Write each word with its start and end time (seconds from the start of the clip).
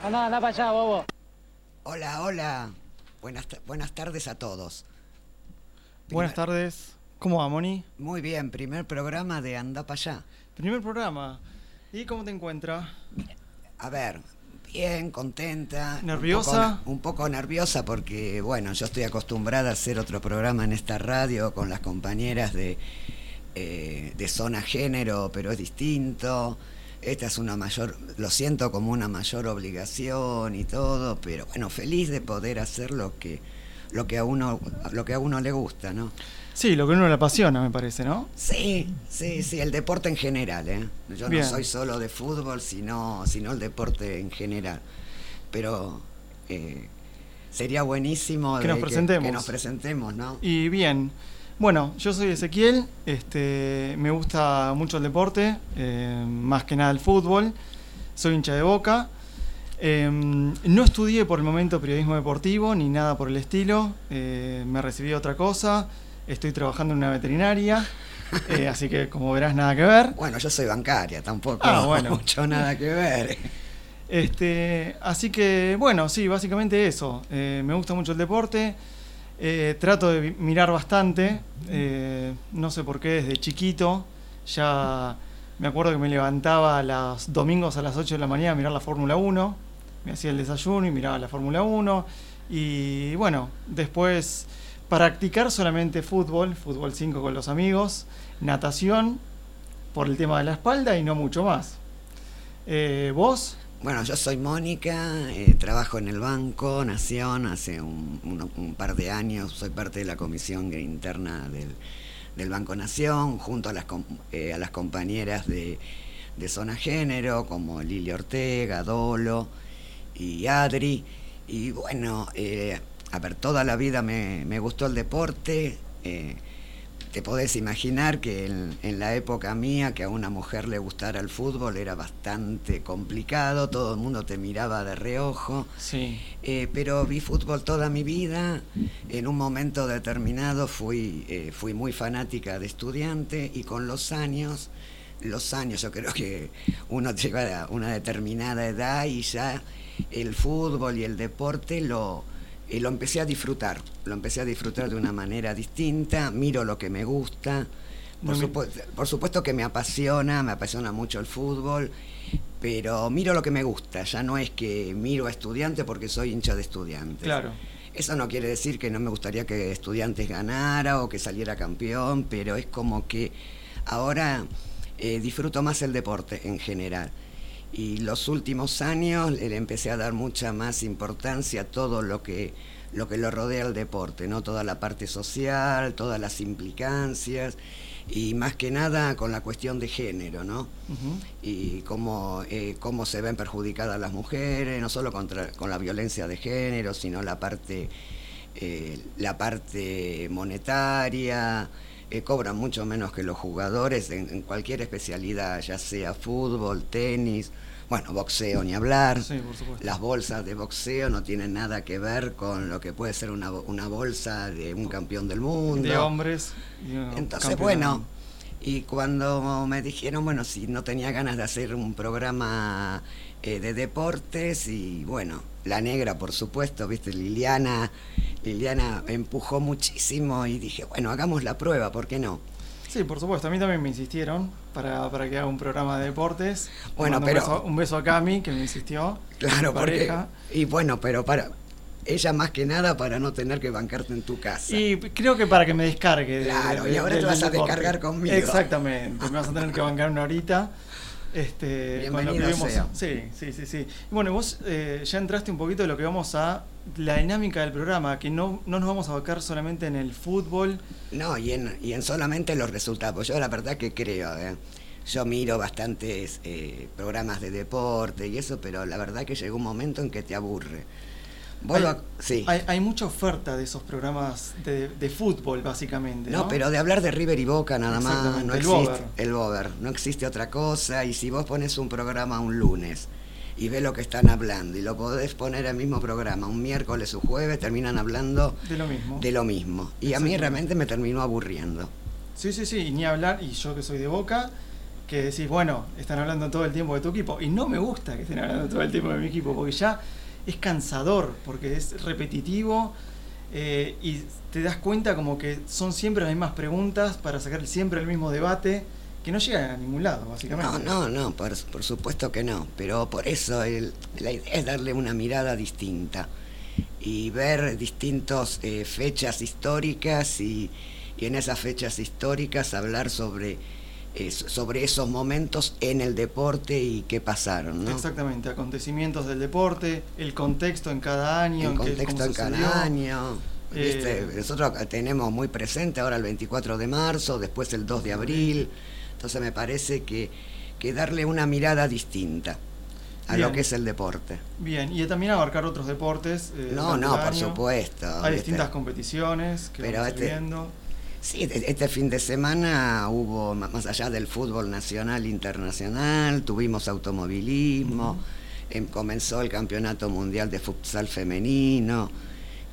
Anda, 0.00 0.26
anda 0.26 0.40
para 0.40 0.54
allá, 0.54 0.70
bobo. 0.70 1.04
Hola, 1.82 2.22
hola. 2.22 2.70
Buenas, 3.20 3.48
buenas 3.66 3.90
tardes 3.90 4.28
a 4.28 4.36
todos. 4.36 4.84
Buenas 6.08 6.34
tardes. 6.34 6.92
¿Cómo 7.18 7.38
va, 7.38 7.48
Moni? 7.48 7.82
Muy 7.98 8.20
bien, 8.20 8.52
primer 8.52 8.84
programa 8.84 9.42
de 9.42 9.56
Anda 9.56 9.84
para 9.84 10.00
allá. 10.00 10.24
Primer 10.54 10.82
programa. 10.82 11.40
¿Y 11.92 12.04
cómo 12.04 12.22
te 12.22 12.30
encuentras? 12.30 12.88
A 13.78 13.90
ver, 13.90 14.20
bien, 14.72 15.10
contenta. 15.10 16.00
¿Nerviosa? 16.04 16.68
Un 16.68 16.76
poco, 16.76 16.90
un 16.90 16.98
poco 17.00 17.28
nerviosa 17.28 17.84
porque, 17.84 18.40
bueno, 18.40 18.72
yo 18.74 18.86
estoy 18.86 19.02
acostumbrada 19.02 19.70
a 19.70 19.72
hacer 19.72 19.98
otro 19.98 20.20
programa 20.20 20.62
en 20.62 20.74
esta 20.74 20.98
radio 20.98 21.52
con 21.54 21.68
las 21.68 21.80
compañeras 21.80 22.52
de, 22.52 22.78
eh, 23.56 24.14
de 24.16 24.28
zona 24.28 24.62
género, 24.62 25.32
pero 25.32 25.50
es 25.50 25.58
distinto. 25.58 26.56
Esta 27.02 27.26
es 27.26 27.38
una 27.38 27.56
mayor, 27.56 27.96
lo 28.16 28.28
siento 28.30 28.72
como 28.72 28.90
una 28.90 29.06
mayor 29.08 29.46
obligación 29.46 30.54
y 30.54 30.64
todo, 30.64 31.16
pero 31.20 31.46
bueno, 31.46 31.70
feliz 31.70 32.08
de 32.08 32.20
poder 32.20 32.58
hacer 32.58 32.90
lo 32.90 33.18
que, 33.18 33.40
lo 33.92 34.06
que 34.06 34.18
a 34.18 34.24
uno, 34.24 34.60
lo 34.92 35.04
que 35.04 35.14
a 35.14 35.18
uno 35.18 35.40
le 35.40 35.52
gusta, 35.52 35.92
¿no? 35.92 36.10
Sí, 36.54 36.74
lo 36.74 36.88
que 36.88 36.94
a 36.94 36.96
uno 36.96 37.06
le 37.06 37.14
apasiona, 37.14 37.62
me 37.62 37.70
parece, 37.70 38.04
¿no? 38.04 38.28
Sí, 38.34 38.88
sí, 39.08 39.44
sí, 39.44 39.60
el 39.60 39.70
deporte 39.70 40.08
en 40.08 40.16
general, 40.16 40.68
¿eh? 40.68 40.88
Yo 41.16 41.28
Bien. 41.28 41.44
no 41.44 41.48
soy 41.48 41.62
solo 41.62 42.00
de 42.00 42.08
fútbol, 42.08 42.60
sino, 42.60 43.22
sino 43.28 43.52
el 43.52 43.60
deporte 43.60 44.18
en 44.18 44.32
general. 44.32 44.80
Pero 45.52 46.00
eh, 46.48 46.88
sería 47.52 47.82
buenísimo 47.84 48.56
Que 48.58 48.66
de 48.66 48.72
nos 48.74 48.80
presentemos. 48.80 49.24
que 49.24 49.32
nos 49.32 49.44
presentemos, 49.44 50.14
¿no? 50.16 50.38
Y 50.42 50.68
bien. 50.68 51.12
Bueno, 51.58 51.92
yo 51.98 52.12
soy 52.12 52.28
Ezequiel, 52.28 52.84
este, 53.04 53.96
me 53.98 54.10
gusta 54.12 54.72
mucho 54.76 54.98
el 54.98 55.02
deporte, 55.02 55.56
eh, 55.76 56.24
más 56.28 56.62
que 56.64 56.76
nada 56.76 56.92
el 56.92 57.00
fútbol, 57.00 57.52
soy 58.14 58.34
hincha 58.34 58.54
de 58.54 58.62
boca. 58.62 59.08
Eh, 59.80 60.08
no 60.10 60.84
estudié 60.84 61.24
por 61.24 61.38
el 61.40 61.44
momento 61.44 61.80
periodismo 61.80 62.14
deportivo 62.16 62.74
ni 62.74 62.88
nada 62.88 63.16
por 63.16 63.28
el 63.28 63.36
estilo, 63.36 63.92
eh, 64.10 64.64
me 64.66 64.82
recibí 64.82 65.12
otra 65.14 65.36
cosa, 65.36 65.88
estoy 66.28 66.52
trabajando 66.52 66.94
en 66.94 66.98
una 66.98 67.10
veterinaria, 67.10 67.84
así 68.70 68.88
que 68.88 69.08
como 69.08 69.32
verás 69.32 69.54
nada 69.56 69.74
que 69.74 69.82
ver. 69.82 70.10
Bueno, 70.14 70.38
yo 70.38 70.50
soy 70.50 70.66
bancaria, 70.66 71.22
tampoco 71.22 71.58
Ah, 71.66 71.84
bueno. 71.86 72.10
mucho 72.10 72.46
nada 72.46 72.78
que 72.78 72.84
ver. 72.88 73.36
Este, 74.08 74.96
así 75.00 75.30
que, 75.30 75.76
bueno, 75.78 76.08
sí, 76.08 76.28
básicamente 76.28 76.86
eso. 76.86 77.22
Me 77.30 77.74
gusta 77.74 77.94
mucho 77.94 78.12
el 78.12 78.18
deporte. 78.18 78.74
Eh, 79.38 79.76
trato 79.78 80.10
de 80.10 80.32
mirar 80.32 80.70
bastante. 80.70 81.40
eh, 81.68 82.34
no 82.52 82.70
sé 82.70 82.84
por 82.84 83.00
qué, 83.00 83.22
desde 83.22 83.36
chiquito. 83.36 84.04
Ya 84.46 85.16
me 85.58 85.68
acuerdo 85.68 85.92
que 85.92 85.98
me 85.98 86.08
levantaba 86.08 86.82
los 86.82 87.32
domingos 87.32 87.76
a 87.76 87.82
las 87.82 87.96
8 87.96 88.14
de 88.14 88.18
la 88.18 88.26
mañana 88.26 88.52
a 88.52 88.54
mirar 88.54 88.72
la 88.72 88.80
Fórmula 88.80 89.16
1. 89.16 89.56
Me 90.04 90.12
hacía 90.12 90.30
el 90.30 90.38
desayuno 90.38 90.86
y 90.86 90.90
miraba 90.90 91.18
la 91.18 91.28
Fórmula 91.28 91.62
1. 91.62 92.06
Y 92.50 93.14
bueno, 93.16 93.50
después 93.66 94.46
practicar 94.88 95.50
solamente 95.50 96.02
fútbol, 96.02 96.54
fútbol 96.54 96.94
5 96.94 97.20
con 97.20 97.34
los 97.34 97.48
amigos, 97.48 98.06
natación 98.40 99.18
por 99.92 100.06
el 100.06 100.16
tema 100.16 100.38
de 100.38 100.44
la 100.44 100.52
espalda 100.52 100.96
y 100.96 101.04
no 101.04 101.14
mucho 101.14 101.44
más. 101.44 101.76
Eh, 102.66 103.12
¿Vos? 103.14 103.57
Bueno, 103.80 104.02
yo 104.02 104.16
soy 104.16 104.36
Mónica, 104.36 105.30
eh, 105.30 105.54
trabajo 105.56 105.98
en 105.98 106.08
el 106.08 106.18
Banco 106.18 106.84
Nación 106.84 107.46
hace 107.46 107.80
un, 107.80 108.74
par 108.76 108.96
de 108.96 109.12
años, 109.12 109.52
soy 109.52 109.70
parte 109.70 110.00
de 110.00 110.04
la 110.04 110.16
comisión 110.16 110.72
interna 110.72 111.48
del, 111.48 111.76
del 112.34 112.48
Banco 112.48 112.74
Nación, 112.74 113.38
junto 113.38 113.68
a 113.68 113.72
las, 113.72 113.84
eh, 114.32 114.52
a 114.52 114.58
las 114.58 114.70
compañeras 114.70 115.46
de, 115.46 115.78
de 116.36 116.48
Zona 116.48 116.74
Género, 116.74 117.46
como 117.46 117.80
Lili 117.80 118.10
Ortega, 118.10 118.82
Dolo 118.82 119.46
y 120.16 120.48
Adri. 120.48 121.04
Y 121.46 121.70
bueno, 121.70 122.26
eh, 122.34 122.80
a 123.12 123.18
ver, 123.20 123.36
toda 123.36 123.62
la 123.62 123.76
vida 123.76 124.02
me, 124.02 124.44
me 124.44 124.58
gustó 124.58 124.86
el 124.86 124.94
deporte. 124.94 125.78
eh, 126.02 126.36
te 127.12 127.22
podés 127.22 127.56
imaginar 127.56 128.20
que 128.20 128.46
en, 128.46 128.76
en 128.82 128.98
la 128.98 129.14
época 129.14 129.54
mía 129.54 129.94
que 129.94 130.02
a 130.04 130.08
una 130.08 130.30
mujer 130.30 130.68
le 130.68 130.78
gustara 130.78 131.20
el 131.20 131.28
fútbol 131.28 131.76
era 131.76 131.94
bastante 131.94 132.82
complicado, 132.82 133.70
todo 133.70 133.94
el 133.94 134.00
mundo 134.00 134.24
te 134.24 134.36
miraba 134.38 134.84
de 134.84 134.94
reojo, 134.94 135.66
Sí. 135.78 136.20
eh, 136.42 136.68
pero 136.72 137.04
vi 137.06 137.20
fútbol 137.20 137.64
toda 137.64 137.88
mi 137.88 138.02
vida, 138.02 138.62
en 139.08 139.26
un 139.26 139.36
momento 139.36 139.86
determinado 139.86 140.68
fui, 140.68 141.24
eh, 141.28 141.50
fui 141.52 141.74
muy 141.74 141.92
fanática 141.92 142.58
de 142.58 142.66
estudiante 142.66 143.50
y 143.54 143.64
con 143.64 143.86
los 143.86 144.12
años, 144.12 144.70
los 145.20 145.54
años 145.54 145.80
yo 145.82 145.90
creo 145.90 146.12
que 146.12 146.50
uno 146.90 147.12
llega 147.12 147.64
a 147.64 147.68
una 147.68 147.92
determinada 147.92 148.66
edad 148.66 149.04
y 149.06 149.22
ya 149.22 149.62
el 150.10 150.34
fútbol 150.34 150.96
y 150.98 151.04
el 151.04 151.16
deporte 151.16 151.80
lo, 151.80 152.22
eh, 152.70 152.80
lo 152.80 152.88
empecé 152.88 153.20
a 153.20 153.24
disfrutar, 153.24 153.80
lo 154.04 154.14
empecé 154.14 154.40
a 154.40 154.44
disfrutar 154.44 154.88
de 154.90 154.96
una 154.96 155.12
manera 155.12 155.54
distinta, 155.54 156.30
miro 156.30 156.64
lo 156.64 156.78
que 156.78 156.90
me 156.90 157.04
gusta, 157.04 157.66
por, 158.24 158.36
supu- 158.36 159.06
supuesto 159.06 159.42
que 159.42 159.52
me 159.52 159.62
apasiona, 159.62 160.42
me 160.42 160.52
apasiona 160.52 160.90
mucho 160.92 161.20
el 161.20 161.26
fútbol, 161.26 161.90
pero 162.60 163.08
miro 163.10 163.32
lo 163.34 163.42
que 163.42 163.50
me 163.50 163.62
gusta, 163.62 164.02
ya 164.02 164.22
no 164.22 164.36
es 164.38 164.50
que 164.50 164.92
miro 164.94 165.26
a 165.26 165.30
estudiantes 165.30 165.84
porque 165.84 166.08
soy 166.08 166.32
hincha 166.32 166.54
de 166.54 166.62
estudiantes. 166.62 167.22
Claro. 167.24 167.52
Eso 167.94 168.14
no 168.16 168.28
quiere 168.28 168.48
decir 168.48 168.78
que 168.78 168.90
no 168.90 169.00
me 169.00 169.10
gustaría 169.10 169.46
que 169.46 169.72
estudiantes 169.72 170.28
ganara 170.28 171.02
o 171.02 171.08
que 171.08 171.18
saliera 171.18 171.56
campeón, 171.56 172.24
pero 172.24 172.56
es 172.56 172.66
como 172.66 173.06
que 173.08 173.32
ahora 173.86 174.44
eh, 174.98 175.20
disfruto 175.20 175.62
más 175.62 175.82
el 175.82 175.92
deporte 175.92 176.40
en 176.44 176.58
general. 176.58 177.10
Y 177.72 177.98
los 177.98 178.28
últimos 178.28 178.82
años 178.82 179.30
le 179.32 179.54
empecé 179.56 179.90
a 179.90 179.96
dar 179.96 180.12
mucha 180.12 180.52
más 180.52 180.82
importancia 180.82 181.62
a 181.62 181.64
todo 181.64 182.02
lo 182.02 182.22
que 182.22 182.54
lo 182.92 183.06
que 183.06 183.18
lo 183.18 183.30
rodea 183.30 183.66
al 183.66 183.74
deporte, 183.74 184.28
¿no? 184.28 184.42
Toda 184.42 184.64
la 184.64 184.80
parte 184.80 185.06
social, 185.06 185.94
todas 185.94 186.18
las 186.18 186.40
implicancias 186.40 187.58
y 188.08 188.34
más 188.34 188.56
que 188.56 188.70
nada 188.70 189.16
con 189.16 189.32
la 189.32 189.42
cuestión 189.42 189.78
de 189.78 189.88
género, 189.88 190.44
¿no? 190.44 190.68
Y 191.42 191.82
cómo, 191.82 192.42
eh, 192.48 192.76
cómo 192.80 193.04
se 193.04 193.20
ven 193.20 193.36
perjudicadas 193.36 194.00
las 194.00 194.12
mujeres, 194.12 194.80
no 194.80 194.88
solo 194.88 195.12
contra, 195.12 195.52
con 195.52 195.68
la 195.68 195.78
violencia 195.78 196.26
de 196.26 196.36
género, 196.38 196.94
sino 196.94 197.22
la 197.22 197.38
parte, 197.38 197.90
eh, 198.54 198.98
la 199.18 199.36
parte 199.36 200.28
monetaria, 200.30 201.68
eh, 202.10 202.22
cobran 202.22 202.56
mucho 202.56 202.84
menos 202.86 203.12
que 203.12 203.22
los 203.22 203.36
jugadores 203.36 204.10
en, 204.10 204.28
en 204.30 204.42
cualquier 204.42 204.80
especialidad, 204.82 205.60
ya 205.60 205.78
sea 205.78 206.14
fútbol, 206.14 206.84
tenis, 206.84 207.50
bueno, 207.88 208.12
boxeo 208.12 208.62
ni 208.64 208.74
hablar. 208.74 209.22
Sí, 209.22 209.38
por 209.38 209.56
supuesto. 209.56 209.84
Las 209.84 209.98
bolsas 209.98 210.44
de 210.44 210.54
boxeo 210.54 211.08
no 211.08 211.22
tienen 211.22 211.54
nada 211.54 211.84
que 211.84 211.98
ver 211.98 212.34
con 212.34 212.68
lo 212.68 212.80
que 212.80 212.92
puede 212.92 213.14
ser 213.14 213.30
una, 213.30 213.50
una 213.50 213.88
bolsa 213.88 214.50
de 214.50 214.74
un 214.74 214.88
campeón 214.88 215.26
del 215.28 215.40
mundo. 215.40 215.88
De 215.88 215.96
hombres. 215.96 216.52
y 216.86 216.94
Entonces, 216.94 217.50
campeón. 217.50 217.58
bueno, 217.58 218.04
y 218.60 218.82
cuando 218.82 219.66
me 219.66 219.80
dijeron, 219.80 220.24
bueno, 220.24 220.44
si 220.44 220.66
no 220.66 220.84
tenía 220.84 221.12
ganas 221.12 221.36
de 221.36 221.44
hacer 221.44 221.74
un 221.74 221.94
programa 221.94 223.02
eh, 223.42 223.60
de 223.60 223.74
deportes, 223.74 224.68
y 224.68 225.04
bueno, 225.04 225.42
la 225.64 225.80
negra, 225.80 226.18
por 226.18 226.32
supuesto, 226.32 226.86
viste, 226.88 227.12
Liliana, 227.12 227.90
Liliana 228.44 229.02
empujó 229.08 229.60
muchísimo 229.60 230.46
y 230.46 230.58
dije, 230.58 230.84
bueno, 230.84 231.10
hagamos 231.10 231.44
la 231.44 231.58
prueba, 231.58 231.92
¿por 231.92 232.06
qué 232.06 232.18
no? 232.18 232.40
Sí, 232.88 233.04
por 233.04 233.20
supuesto. 233.20 233.48
A 233.48 233.50
mí 233.50 233.58
también 233.58 233.82
me 233.82 233.90
insistieron 233.90 234.50
para, 234.72 235.10
para 235.10 235.28
que 235.28 235.36
haga 235.36 235.46
un 235.46 235.58
programa 235.58 235.98
de 235.98 236.06
deportes. 236.06 236.70
Bueno, 236.96 237.20
pero- 237.20 237.40
Un 237.40 237.48
beso, 237.50 237.62
un 237.64 237.76
beso 237.76 237.96
a 237.98 238.02
Cami, 238.04 238.40
que 238.40 238.50
me 238.50 238.60
insistió. 238.62 239.18
Claro, 239.38 239.74
porque, 239.74 240.06
pareja. 240.06 240.28
y 240.50 240.64
bueno, 240.64 240.98
pero 240.98 241.22
para, 241.22 241.50
ella 242.06 242.32
más 242.32 242.50
que 242.50 242.64
nada 242.64 242.96
para 242.96 243.18
no 243.18 243.34
tener 243.34 243.60
que 243.60 243.68
bancarte 243.68 244.14
en 244.14 244.22
tu 244.22 244.40
casa. 244.40 244.74
Y 244.74 244.96
creo 244.98 245.36
que 245.36 245.46
para 245.46 245.66
que 245.66 245.74
me 245.74 245.84
descargue. 245.84 246.38
de- 246.38 246.44
Claro, 246.46 246.84
de- 246.84 246.92
y 246.92 246.96
ahora 246.96 247.16
del 247.16 247.24
te 247.24 247.26
vas 247.30 247.42
a 247.42 247.50
descargar 247.50 248.00
conmigo. 248.00 248.34
Exactamente. 248.34 249.22
Me 249.26 249.32
vas 249.36 249.48
a 249.48 249.52
tener 249.52 249.70
que 249.70 249.82
bancar 249.82 250.10
una 250.10 250.22
horita. 250.22 250.70
Este, 251.34 252.08
con 252.10 252.24
lo 252.24 252.32
que 252.32 252.38
Bienvenido 252.38 252.48
vimos- 252.56 252.72
sea. 252.72 252.86
Sí, 252.94 253.24
sí, 253.38 253.52
sí, 253.52 253.66
sí. 253.66 253.86
Bueno, 254.10 254.32
vos 254.32 254.58
eh, 254.64 255.02
ya 255.04 255.18
entraste 255.18 255.50
un 255.50 255.58
poquito 255.58 255.82
de 255.82 255.88
lo 255.88 255.96
que 255.96 256.04
vamos 256.04 256.34
a. 256.34 256.64
La 256.96 257.18
dinámica 257.18 257.60
del 257.60 257.72
programa, 257.72 258.18
que 258.18 258.30
no, 258.30 258.62
no 258.64 258.80
nos 258.80 258.88
vamos 258.88 259.08
a 259.08 259.12
abocar 259.12 259.42
solamente 259.42 259.86
en 259.86 259.94
el 259.94 260.14
fútbol. 260.14 260.80
No, 261.12 261.36
y 261.36 261.52
en, 261.52 261.76
y 261.82 261.92
en 261.92 262.00
solamente 262.02 262.54
los 262.56 262.70
resultados. 262.70 263.26
Yo 263.28 263.38
la 263.38 263.48
verdad 263.48 263.76
que 263.76 263.92
creo, 263.92 264.34
¿eh? 264.38 264.56
yo 265.06 265.26
miro 265.26 265.58
bastantes 265.58 266.40
eh, 266.44 266.88
programas 266.96 267.42
de 267.42 267.50
deporte 267.50 268.26
y 268.28 268.38
eso, 268.38 268.58
pero 268.62 268.86
la 268.86 268.96
verdad 268.96 269.26
que 269.26 269.34
llegó 269.34 269.56
un 269.56 269.64
momento 269.64 270.00
en 270.00 270.10
que 270.10 270.22
te 270.22 270.34
aburre. 270.34 270.84
Hay- 271.68 271.96
sí. 272.18 272.44
Hay, 272.46 272.62
hay 272.66 272.80
mucha 272.80 273.06
oferta 273.06 273.56
de 273.56 273.64
esos 273.64 273.82
programas 273.82 274.54
de, 274.64 274.88
de 274.88 275.10
fútbol, 275.10 275.62
básicamente. 275.62 276.30
No, 276.30 276.38
No, 276.44 276.48
pero 276.48 276.70
de 276.70 276.78
hablar 276.78 277.00
de 277.02 277.10
River 277.10 277.38
y 277.38 277.44
Boca 277.44 277.78
nada 277.78 278.00
más, 278.00 278.44
no 278.44 278.54
el 278.54 278.60
existe 278.60 278.66
Bober. 278.90 279.02
el 279.16 279.32
Bober, 279.32 279.70
no 279.80 279.90
existe 279.90 280.26
otra 280.26 280.50
cosa 280.50 281.04
y 281.04 281.12
si 281.14 281.30
vos 281.30 281.44
pones 281.44 281.76
un 281.78 281.88
programa 281.88 282.38
un 282.40 282.58
lunes 282.58 283.08
y 283.56 283.68
ves 283.68 283.82
lo 283.82 283.92
que 283.92 284.00
están 284.02 284.30
hablando 284.30 284.78
y 284.78 284.82
lo 284.82 284.96
podés 284.96 285.34
poner 285.34 285.66
el 285.66 285.74
mismo 285.76 286.00
programa 286.00 286.46
un 286.46 286.62
miércoles 286.62 287.12
o 287.14 287.20
jueves, 287.20 287.58
terminan 287.58 287.98
hablando 287.98 288.54
de 288.68 288.76
lo 288.78 288.86
mismo. 288.86 289.18
de 289.20 289.32
lo 289.32 289.42
mismo. 289.44 289.90
Y 290.00 290.14
a 290.14 290.20
mí 290.20 290.36
realmente 290.36 290.76
me 290.76 290.86
terminó 290.86 291.22
aburriendo. 291.22 291.88
Sí, 292.36 292.52
sí, 292.52 292.64
sí, 292.66 292.78
y 292.78 292.90
ni 292.92 293.04
hablar, 293.04 293.40
y 293.42 293.50
yo 293.50 293.74
que 293.74 293.82
soy 293.82 293.98
de 293.98 294.06
Boca, 294.06 294.50
que 295.08 295.22
decís, 295.24 295.48
bueno, 295.48 295.86
están 295.98 296.20
hablando 296.20 296.48
todo 296.52 296.64
el 296.66 296.72
tiempo 296.72 296.94
de 296.94 297.00
tu 297.00 297.08
equipo. 297.08 297.40
Y 297.40 297.48
no 297.48 297.68
me 297.68 297.78
gusta 297.78 298.14
que 298.14 298.22
estén 298.22 298.38
hablando 298.38 298.68
todo 298.68 298.80
el 298.82 298.92
tiempo 298.92 299.10
de 299.10 299.18
mi 299.18 299.26
equipo, 299.26 299.52
porque 299.56 299.72
ya 299.72 299.98
es 300.46 300.56
cansador, 300.56 301.34
porque 301.44 301.76
es 301.76 302.02
repetitivo 302.02 302.94
eh, 303.52 303.96
y 304.02 304.22
te 304.52 304.62
das 304.62 304.76
cuenta 304.76 305.14
como 305.14 305.38
que 305.38 305.60
son 305.66 305.92
siempre 305.92 306.24
las 306.24 306.32
mismas 306.32 306.52
preguntas 306.52 307.16
para 307.16 307.40
sacar 307.40 307.66
siempre 307.66 308.00
el 308.00 308.06
mismo 308.06 308.30
debate 308.30 308.84
que 309.24 309.32
no 309.32 309.38
llega 309.38 309.74
a 309.74 309.76
ningún 309.76 310.02
lado, 310.02 310.26
básicamente. 310.26 310.84
No, 310.84 311.08
no, 311.08 311.08
no, 311.08 311.30
por, 311.32 311.54
supuesto 311.82 312.32
que 312.32 312.44
no, 312.44 312.66
pero 312.76 313.10
por 313.10 313.26
eso 313.26 313.62
la 314.20 314.32
idea 314.32 314.52
es 314.54 314.64
darle 314.64 314.92
una 314.92 315.12
mirada 315.12 315.56
distinta 315.56 316.28
y 317.00 317.30
ver 317.30 317.76
distintas 317.76 318.60
eh, 318.62 318.84
fechas 318.84 319.42
históricas 319.42 320.40
y, 320.40 320.70
en 321.18 321.34
esas 321.34 321.58
fechas 321.58 321.98
históricas 321.98 322.74
hablar 322.74 323.10
sobre, 323.10 323.58
sobre 324.30 324.84
esos 324.84 325.08
momentos 325.08 325.76
en 325.80 326.00
el 326.00 326.14
deporte 326.14 326.78
y 326.80 327.02
qué 327.02 327.20
pasaron. 327.20 327.84
¿no? 327.84 327.90
Exactamente, 327.90 328.48
acontecimientos 328.48 329.26
del 329.26 329.38
deporte, 329.38 330.02
el 330.16 330.34
contexto 330.34 330.90
en 330.90 331.00
cada 331.00 331.42
año. 331.42 331.70
El 331.70 331.76
contexto 331.76 332.24
en 332.24 332.32
cada 332.32 332.82
año. 332.82 333.38
Eh, 333.74 334.26
nosotros 334.34 334.72
tenemos 334.88 335.30
muy 335.30 335.48
presente 335.48 336.00
ahora 336.00 336.16
el 336.16 336.22
24 336.22 336.78
de 336.78 336.86
marzo, 336.86 337.38
después 337.38 337.72
el 337.74 337.86
2 337.86 338.04
de 338.04 338.12
abril, 338.12 338.68
entonces 339.12 339.40
me 339.40 339.52
parece 339.52 340.02
que, 340.04 340.30
que 340.78 340.92
darle 340.92 341.24
una 341.24 341.46
mirada 341.46 341.86
distinta 341.86 342.58
a 343.28 343.36
lo 343.36 343.52
que 343.52 343.60
es 343.60 343.72
el 343.72 343.84
deporte. 343.84 344.38
Bien, 344.58 344.90
y 344.90 345.06
también 345.06 345.32
abarcar 345.32 345.64
otros 345.66 345.86
deportes. 345.86 346.52
Eh, 346.56 346.72
no, 346.74 346.96
no, 346.96 347.22
por 347.22 347.34
supuesto. 347.34 348.06
Hay 348.22 348.34
distintas 348.34 348.70
competiciones 348.70 349.70
que 349.72 349.82
Pero 349.82 350.04
este, 350.06 350.24
viendo. 350.24 350.68
Sí, 351.20 351.42
este, 351.42 351.70
este 351.70 351.88
fin 351.88 352.08
de 352.08 352.20
semana 352.20 353.08
hubo, 353.10 353.54
más 353.54 353.86
allá 353.86 354.08
del 354.08 354.26
fútbol 354.26 354.70
nacional 354.70 355.24
e 355.26 355.28
internacional, 355.28 356.42
tuvimos 356.42 356.86
automovilismo, 356.86 358.18
em, 358.70 358.86
comenzó 358.86 359.40
el 359.40 359.48
Campeonato 359.48 360.08
Mundial 360.10 360.48
de 360.50 360.60
Futsal 360.60 361.08
Femenino, 361.08 362.10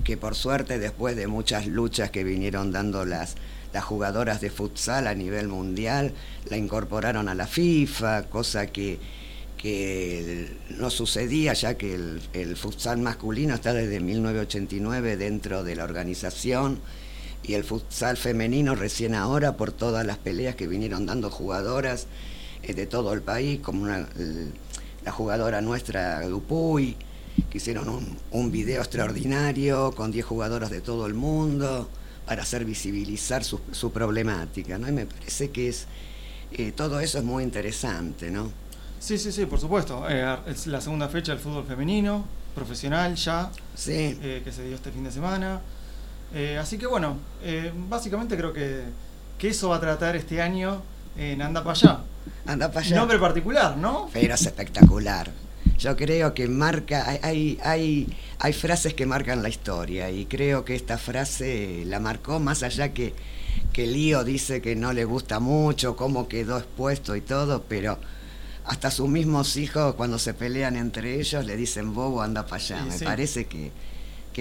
que 0.04 0.16
por 0.16 0.36
suerte 0.36 0.78
después 0.78 1.16
de 1.16 1.28
muchas 1.28 1.66
luchas 1.66 2.12
que 2.12 2.24
vinieron 2.24 2.72
dando 2.72 3.04
las, 3.04 3.36
las 3.74 3.84
jugadoras 3.84 4.42
de 4.42 4.52
futsal 4.52 5.08
a 5.08 5.16
nivel 5.16 5.48
mundial, 5.48 6.14
la 6.50 6.58
incorporaron 6.58 7.28
a 7.30 7.36
la 7.36 7.48
FIFA, 7.48 8.24
cosa 8.30 8.68
que 8.68 9.00
que 9.58 10.48
no 10.78 10.92
sucedía 10.92 11.54
ya 11.54 11.76
que 11.76 11.96
el, 11.96 12.56
futsal 12.56 13.00
masculino 13.00 13.56
está 13.56 13.74
desde 13.74 14.00
1989 14.00 15.18
dentro 15.18 15.64
de 15.64 15.76
la 15.76 15.86
organización 15.86 16.80
y 17.48 17.54
el 17.54 17.64
futsal 17.64 18.18
femenino 18.18 18.76
recién 18.76 19.16
ahora 19.16 19.58
por 19.58 19.72
todas 19.72 20.06
las 20.06 20.18
peleas 20.18 20.56
que 20.56 20.68
vinieron 20.68 21.06
dando 21.06 21.30
jugadoras 21.30 22.08
eh, 22.64 22.74
de 22.74 22.88
todo 22.88 23.14
el 23.14 23.22
país, 23.22 23.60
como 23.62 23.88
la 23.88 25.12
jugadora 25.12 25.62
nuestra 25.62 26.28
Dupuy, 26.28 26.96
que 27.50 27.58
hicieron 27.58 27.90
un, 27.90 28.18
un 28.32 28.52
video 28.52 28.82
extraordinario 28.82 29.92
con 29.92 30.12
10 30.12 30.26
jugadoras 30.26 30.70
de 30.70 30.82
todo 30.82 31.06
el 31.06 31.14
mundo 31.14 31.90
para 32.26 32.42
hacer 32.42 32.66
visibilizar 32.66 33.44
su, 33.44 33.92
problemática, 33.92 34.78
¿no? 34.78 34.88
Y 34.90 34.92
me 34.92 35.06
parece 35.06 35.52
que 35.52 35.70
es 35.70 35.86
eh, 36.52 36.72
todo 36.72 37.00
eso 37.00 37.20
es 37.20 37.24
muy 37.24 37.44
interesante, 37.44 38.32
¿no? 38.32 38.52
Sí, 39.00 39.18
sí, 39.18 39.32
sí, 39.32 39.46
por 39.46 39.60
supuesto. 39.60 40.06
Eh, 40.10 40.38
es 40.48 40.68
la 40.68 40.82
segunda 40.82 41.08
fecha 41.08 41.32
del 41.32 41.42
fútbol 41.42 41.66
femenino, 41.66 42.26
profesional 42.56 43.16
ya, 43.16 43.52
sí. 43.76 44.18
Eh, 44.22 44.42
que 44.44 44.52
se 44.52 44.66
dio 44.66 44.76
este 44.76 44.92
fin 44.92 45.04
de 45.04 45.12
semana. 45.12 45.62
Eh, 46.36 46.58
así 46.60 46.78
que 46.78 46.86
bueno, 46.86 47.18
básicamente 47.88 48.36
creo 48.36 48.52
que, 48.52 48.84
que, 49.38 49.48
eso 49.48 49.70
va 49.70 49.78
a 49.78 49.80
tratar 49.80 50.18
este 50.18 50.42
año 50.42 50.82
en 51.18 51.42
Anda 51.42 51.64
para 51.64 51.72
allá. 51.72 52.00
Anda 52.46 52.68
para 52.70 52.86
allá. 52.86 52.98
Nombre 52.98 53.18
particular, 53.18 53.78
¿no? 53.78 54.10
Pero 54.12 54.34
es 54.34 54.42
espectacular. 54.42 55.32
Yo 55.78 55.96
creo 55.96 56.34
que 56.34 56.48
marca, 56.48 57.06
hay, 57.24 57.60
hay, 57.64 58.08
hay 58.40 58.54
frases 58.54 58.94
que 58.94 59.06
marcan 59.06 59.42
la 59.42 59.50
historia 59.50 60.10
y 60.10 60.26
creo 60.26 60.64
que 60.64 60.76
esta 60.76 60.98
frase 60.98 61.84
la 61.86 62.00
marcó 62.00 62.40
más 62.40 62.64
allá 62.64 62.94
que, 62.94 63.14
que 63.74 63.88
Lío 63.88 64.24
dice 64.24 64.62
que 64.62 64.76
no 64.76 64.94
le 64.94 65.06
gusta 65.06 65.40
mucho, 65.40 65.96
cómo 65.96 66.28
quedó 66.28 66.58
expuesto 66.58 67.16
y 67.16 67.22
todo, 67.22 67.64
pero 67.68 67.98
hasta 68.66 68.90
sus 68.90 69.10
mismos 69.10 69.58
hijos 69.58 69.96
cuando 69.96 70.18
se 70.18 70.34
pelean 70.34 70.76
entre 70.76 71.20
ellos 71.20 71.46
le 71.46 71.58
dicen 71.58 71.94
bobo 71.94 72.22
anda 72.22 72.46
para 72.46 72.56
allá. 72.56 72.86
Me 72.86 72.98
parece 73.00 73.46
que, 73.46 73.72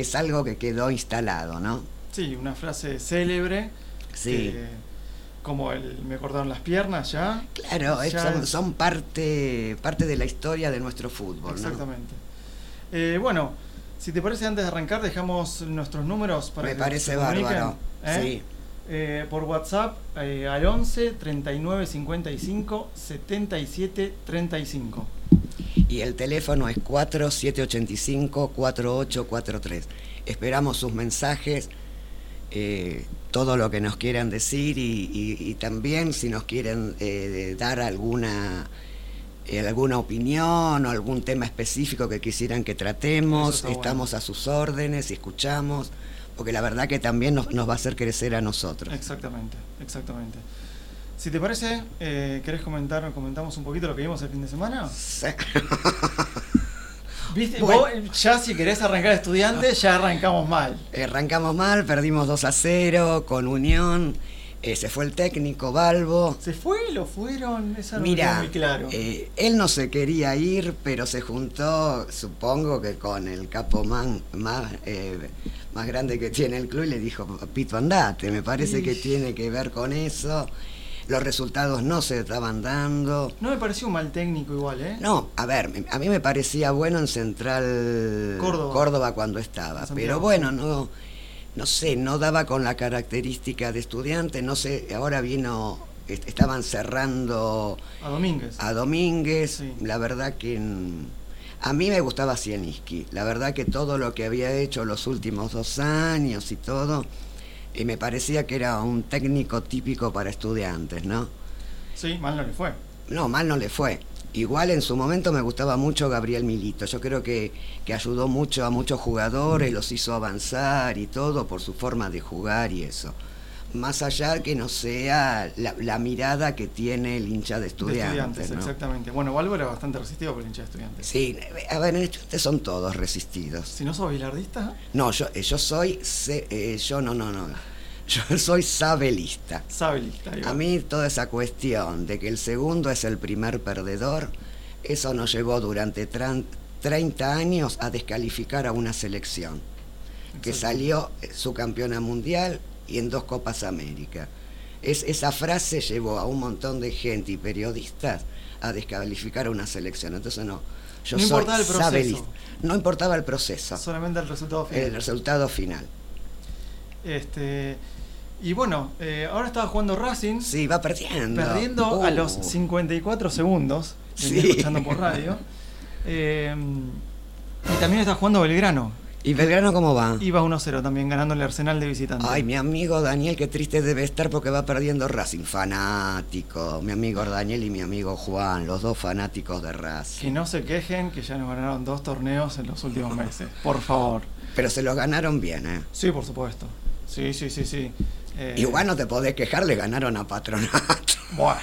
es 0.03 0.15
algo 0.15 0.45
que 0.45 0.57
quedó 0.57 0.91
instalado, 0.91 1.61
¿no? 1.61 1.83
Sí, 2.13 2.37
una 2.37 2.55
frase 2.55 2.99
célebre. 2.99 3.71
Sí. 4.13 4.55
como 5.43 5.73
el 5.73 5.99
me 6.07 6.17
cortaron 6.19 6.49
las 6.49 6.61
piernas 6.61 7.13
ya. 7.13 7.45
Claro, 7.53 7.99
son, 8.45 8.75
parte, 8.75 9.77
parte 9.83 10.07
de 10.07 10.17
la 10.17 10.25
historia 10.25 10.71
de 10.71 10.81
nuestro 10.81 11.11
fútbol. 11.11 11.55
Exactamente. 11.55 12.15
Eh, 12.93 13.19
bueno, 13.21 13.53
si 13.99 14.13
te 14.13 14.21
parece, 14.21 14.47
antes 14.47 14.65
de 14.65 14.69
arrancar, 14.69 15.01
dejamos 15.01 15.63
nuestros 15.63 16.05
números 16.05 16.51
para 16.51 16.69
Me 16.69 16.75
parece 16.75 17.17
bárbaro. 17.17 17.75
¿eh? 18.05 18.21
Sí. 18.23 18.43
Eh, 18.87 19.27
por 19.31 19.45
WhatsApp 19.45 19.97
eh, 20.17 20.47
al 20.47 20.67
11 20.67 21.13
39 21.13 21.87
55 21.87 22.91
77 22.95 24.15
35. 24.27 25.07
Y 25.89 26.01
el 26.01 26.15
teléfono 26.15 26.69
es 26.69 26.77
4785 26.83 28.53
4843. 28.55 29.89
Esperamos 30.27 30.77
sus 30.79 30.93
mensajes, 30.93 31.69
eh, 32.51 33.05
todo 33.31 33.57
lo 33.57 33.71
que 33.71 33.81
nos 33.81 33.97
quieran 33.97 34.31
decir 34.31 34.77
y, 34.79 35.57
también 35.61 36.13
si 36.13 36.29
nos 36.29 36.45
quieren 36.45 36.97
dar 37.59 37.81
alguna 37.81 38.69
alguna 39.67 39.99
opinión 39.99 40.87
o 40.87 40.91
algún 40.91 41.23
tema 41.23 41.45
específico 41.45 42.09
que 42.09 42.21
quisieran 42.21 42.65
que 42.65 42.75
tratemos, 42.75 43.65
estamos 43.65 44.15
a 44.15 44.21
sus 44.21 44.47
órdenes 44.47 45.11
y 45.11 45.15
escuchamos 45.15 45.91
porque 46.37 46.53
la 46.53 46.61
verdad 46.61 46.89
que 46.89 46.99
también 46.99 47.35
nos, 47.35 47.69
va 47.69 47.73
a 47.73 47.77
hacer 47.77 47.97
crecer 47.97 48.35
a 48.35 48.41
nosotros. 48.41 48.93
Exactamente, 48.95 49.57
exactamente. 49.81 50.39
Si 51.25 51.31
te 51.31 51.41
parece, 51.41 51.83
eh, 52.01 52.43
¿querés 52.45 52.61
comentar, 52.61 53.11
comentamos 53.15 53.57
un 53.57 53.65
poquito 53.65 53.87
lo 53.87 53.97
que 53.97 54.03
vimos 54.03 54.21
el 54.21 54.29
fin 54.29 54.43
de 54.43 54.47
semana? 54.47 54.91
Sí. 54.91 55.29
¿Viste? 57.35 57.61
Vos, 57.61 57.89
ya 58.21 58.39
si 58.39 58.55
querés 58.55 58.83
arrancar 58.83 59.13
estudiante, 59.13 59.73
ya 59.73 59.95
arrancamos 59.95 60.47
mal. 60.47 60.79
Arrancamos 61.03 61.55
mal, 61.55 61.87
perdimos 61.87 62.27
2 62.27 62.45
a 62.45 62.53
0 62.53 63.25
con 63.27 63.49
Unión. 63.49 64.15
Eh, 64.61 64.77
se 64.77 64.91
fue 64.91 65.07
el 65.07 65.15
técnico 65.15 65.73
Balbo. 65.73 66.37
¿Se 66.39 66.53
fue? 66.53 66.93
¿Lo 66.93 67.07
fueron? 67.07 67.75
Esa 67.79 67.97
no 67.97 68.03
Mira, 68.03 68.41
muy 68.41 68.49
claro. 68.49 68.89
Eh, 68.93 69.31
él 69.37 69.57
no 69.57 69.67
se 69.67 69.89
quería 69.89 70.37
ir, 70.37 70.75
pero 70.85 71.07
se 71.07 71.23
juntó, 71.23 72.07
supongo 72.13 72.83
que 72.83 72.97
con 72.97 73.29
el 73.29 73.49
capo 73.49 73.83
más, 73.83 74.09
eh, 74.85 75.31
más 75.73 75.87
grande 75.87 76.19
que 76.19 76.29
tiene 76.29 76.59
el 76.59 76.69
club 76.69 76.85
y 76.85 76.89
le 76.89 76.99
dijo, 76.99 77.27
Pito, 77.55 77.79
andate. 77.79 78.31
Me 78.31 78.43
parece 78.43 78.83
que 78.83 78.95
tiene 78.95 79.35
que 79.35 79.49
ver 79.49 79.71
con 79.71 79.95
eso. 79.95 80.47
Los 81.09 81.23
resultados 81.23 81.83
no 81.83 82.01
se 82.01 82.21
estaban 82.21 82.63
dando. 82.63 83.33
No 83.41 83.51
me 83.51 83.57
pareció 83.57 83.89
un 83.89 83.93
mal 83.95 84.11
técnico 84.11 84.55
igual, 84.55 84.81
¿eh? 84.81 84.97
No, 85.01 85.29
a 85.37 85.47
ver, 85.47 85.85
a 85.91 85.99
mí 85.99 86.09
me 86.09 86.21
parecía 86.21 86.71
bueno 86.71 86.99
en 86.99 87.09
Central 87.09 88.39
Córdoba, 88.41 89.13
cuando 89.13 89.39
estaba. 89.39 89.87
Pero 89.95 90.21
bueno, 90.21 90.51
no 90.51 90.89
no 91.57 91.67
sé, 91.67 91.97
no 91.97 92.19
daba 92.19 92.47
con 92.47 92.65
la 92.65 92.77
característica 92.77 93.73
de 93.73 93.79
estudiante, 93.79 94.43
no 94.43 94.57
sé, 94.57 94.89
ahora 94.95 95.21
vino, 95.21 95.79
estaban 96.09 96.63
cerrando... 96.63 97.79
A 98.03 98.09
Domínguez. 98.09 98.57
A 98.59 98.73
Domínguez, 98.73 99.63
la 99.81 99.99
verdad 99.99 100.35
que... 100.35 100.61
a 101.61 101.73
mí 101.73 101.91
me 101.91 102.01
gustaba 102.01 102.37
Sieniski, 102.37 103.07
la 103.13 103.23
verdad 103.23 103.55
que 103.55 103.65
todo 103.65 103.99
lo 103.99 104.15
que 104.15 104.25
había 104.25 104.53
hecho 104.53 104.85
los 104.85 105.07
últimos 105.07 105.53
dos 105.53 105.79
años 105.79 106.51
y 106.51 106.57
todo, 106.57 107.05
y 107.75 107.85
me 107.85 107.99
parecía 107.99 108.47
que 108.47 108.57
era 108.57 108.81
un 108.81 109.03
técnico 109.03 109.63
típico 109.63 110.13
para 110.13 110.31
estudiantes, 110.31 111.05
¿no? 111.05 111.29
Sí, 111.95 112.19
mal 112.19 112.37
no 112.37 112.43
le 112.43 112.53
fue. 112.53 112.73
No, 113.09 113.29
mal 113.29 113.49
no 113.49 113.57
le 113.57 113.69
fue. 113.69 114.01
Igual 114.33 114.71
en 114.71 114.83
su 114.83 114.97
momento 114.97 115.33
me 115.33 115.41
gustaba 115.41 115.77
mucho 115.77 116.09
Gabriel 116.09 116.43
Milito. 116.43 116.87
Yo 116.87 117.01
creo 117.01 117.23
que, 117.23 117.53
ayudó 117.93 118.27
mucho 118.27 118.65
a 118.65 118.71
muchos 118.71 119.01
jugadores, 119.01 119.73
los 119.73 119.93
hizo 119.93 120.13
avanzar 120.13 120.99
y 120.99 121.07
todo 121.07 121.47
por 121.47 121.61
su 121.61 121.73
forma 121.73 122.11
de 122.11 122.21
jugar 122.21 122.73
y 122.73 122.83
eso. 122.83 123.15
Más 123.75 124.03
allá 124.03 124.41
que 124.41 124.55
no 124.55 124.69
sea 124.69 125.53
la, 125.57 125.99
mirada 125.99 126.55
que 126.55 126.69
tiene 126.69 127.17
el 127.17 127.29
hincha 127.29 127.59
de 127.59 127.67
estudiantes. 127.67 128.51
exactamente. 128.51 129.11
Bueno, 129.11 129.35
Valvo 129.35 129.57
era 129.57 129.67
bastante 129.67 129.99
resistido 129.99 130.33
por 130.33 130.43
el 130.43 130.49
hincha 130.49 130.63
de 130.63 130.67
estudiantes. 130.67 131.07
Sí, 131.07 131.37
a 131.71 131.79
ver, 131.81 131.97
en 131.97 132.03
estudiantes 132.03 132.41
son 132.41 132.61
todos 132.61 132.95
resistidos. 132.95 133.69
Si 133.69 133.85
no 133.85 133.93
sos 133.93 134.11
bilardista. 134.13 134.77
No, 134.93 135.11
yo, 135.11 135.27
eh, 135.35 135.43
yo 135.43 135.59
soy. 135.59 136.01
Eh, 136.29 136.79
yo 136.79 137.01
no, 137.03 137.15
no, 137.15 137.33
no. 137.33 137.49
Yo 138.07 138.37
soy 138.37 138.63
sabelista. 138.63 139.65
Sabelista. 139.67 140.33
A 140.45 140.53
mí 140.53 140.79
toda 140.81 141.07
esa 141.07 141.31
cuestión 141.31 142.07
de 142.07 142.19
que 142.19 142.29
el 142.29 142.37
segundo 142.37 142.91
es 142.91 143.03
el 143.05 143.17
primer 143.17 143.63
perdedor, 143.63 144.29
eso 144.83 145.15
nos 145.15 145.33
llevó 145.33 145.59
durante 145.61 146.07
30 146.07 147.35
años 147.35 147.79
a 147.81 147.89
descalificar 147.89 148.67
a 148.67 148.73
una 148.73 148.93
selección 148.93 149.63
que 150.43 150.53
salió 150.53 151.11
eh, 151.23 151.31
su 151.33 151.55
campeona 151.55 152.01
mundial 152.01 152.61
y 152.89 152.99
en 152.99 153.11
dos 153.11 153.25
Copas 153.25 153.63
América. 153.63 154.29
es, 154.83 155.03
esa 155.05 155.33
frase 155.33 155.81
llevó 155.81 156.19
a 156.19 156.27
un 156.27 156.39
montón 156.41 156.81
de 156.81 156.91
gente 156.91 157.33
y 157.33 157.37
periodistas 157.37 158.23
a 158.61 158.73
descalificar 158.73 159.47
a 159.47 159.51
una 159.51 159.67
selección. 159.67 160.15
Entonces 160.15 160.45
no, 160.45 160.61
yo 161.05 161.17
No 161.17 161.23
soy 161.23 161.31
importaba 161.31 161.59
el 161.59 161.65
proceso. 161.65 161.85
sabelista. 161.85 162.29
No 162.63 162.75
importaba 162.75 163.15
el 163.17 163.25
proceso, 163.25 163.77
Solamente 163.77 164.21
el 164.21 164.29
resultado 164.29 164.67
final. 164.67 164.83
el 164.85 164.95
resultado 164.95 165.49
final. 165.49 165.87
Este, 167.05 167.77
y 168.43 168.53
bueno, 168.53 168.93
eh, 169.01 169.29
ahora 169.31 169.49
estaba 169.49 169.67
jugando 169.69 169.97
Racing, 169.97 170.41
Sí, 170.41 170.67
va 170.67 170.81
perdiendo. 170.81 171.43
perdiendo 171.43 171.85
a 172.05 172.11
Uh, 172.11 172.15
los 172.15 172.33
54 172.33 173.31
segundos, 173.31 173.95
venía 174.23 174.43
Sí. 174.43 174.51
escuchando 174.51 174.83
por 174.83 174.99
radio. 174.99 175.37
Eh, 176.07 176.55
y 176.55 177.81
también 177.81 178.01
está 178.01 178.15
jugando 178.15 178.43
Belgrano. 178.43 178.93
¿Y 179.27 179.33
Belgrano 179.33 179.73
cómo 179.73 179.95
va? 179.95 180.19
Iba 180.21 180.43
1-0 180.43 180.83
también, 180.83 181.09
ganando 181.09 181.33
el 181.33 181.41
Arsenal 181.41 181.81
de 181.81 181.87
visitante. 181.87 182.27
Ay, 182.29 182.43
mi 182.43 182.57
amigo 182.57 183.01
Daniel, 183.01 183.37
qué 183.37 183.47
triste 183.47 183.81
debe 183.81 184.05
estar 184.05 184.29
porque 184.29 184.51
va 184.51 184.67
perdiendo 184.67 185.09
Racing. 185.09 185.45
Fanático. 185.45 186.83
Mi 186.83 186.93
amigo 186.93 187.25
Daniel 187.25 187.65
y 187.65 187.71
mi 187.71 187.81
amigo 187.81 188.17
Juan, 188.17 188.67
los 188.67 188.83
dos 188.83 188.99
fanáticos 188.99 189.63
de 189.63 189.73
Racing. 189.73 190.21
Que 190.27 190.31
no 190.31 190.45
se 190.45 190.63
quejen, 190.65 191.11
que 191.11 191.23
ya 191.23 191.39
nos 191.39 191.49
ganaron 191.49 191.87
dos 191.87 192.03
torneos 192.03 192.59
en 192.59 192.67
los 192.67 192.85
últimos 192.85 193.17
meses. 193.17 193.49
Por 193.63 193.81
favor. 193.81 194.21
Pero 194.55 194.69
se 194.69 194.83
los 194.83 194.95
ganaron 194.95 195.41
bien, 195.41 195.67
¿eh? 195.67 195.81
Sí, 195.91 196.11
por 196.13 196.25
supuesto. 196.27 196.67
Sí, 197.09 197.33
sí, 197.33 197.49
sí, 197.49 197.65
sí. 197.65 197.91
Eh, 198.37 198.57
Igual 198.59 198.87
no 198.87 198.95
te 198.95 199.07
podés 199.07 199.35
quejar, 199.35 199.65
le 199.65 199.75
ganaron 199.75 200.19
a 200.19 200.27
Patronato. 200.27 201.15
Buah. 201.33 201.57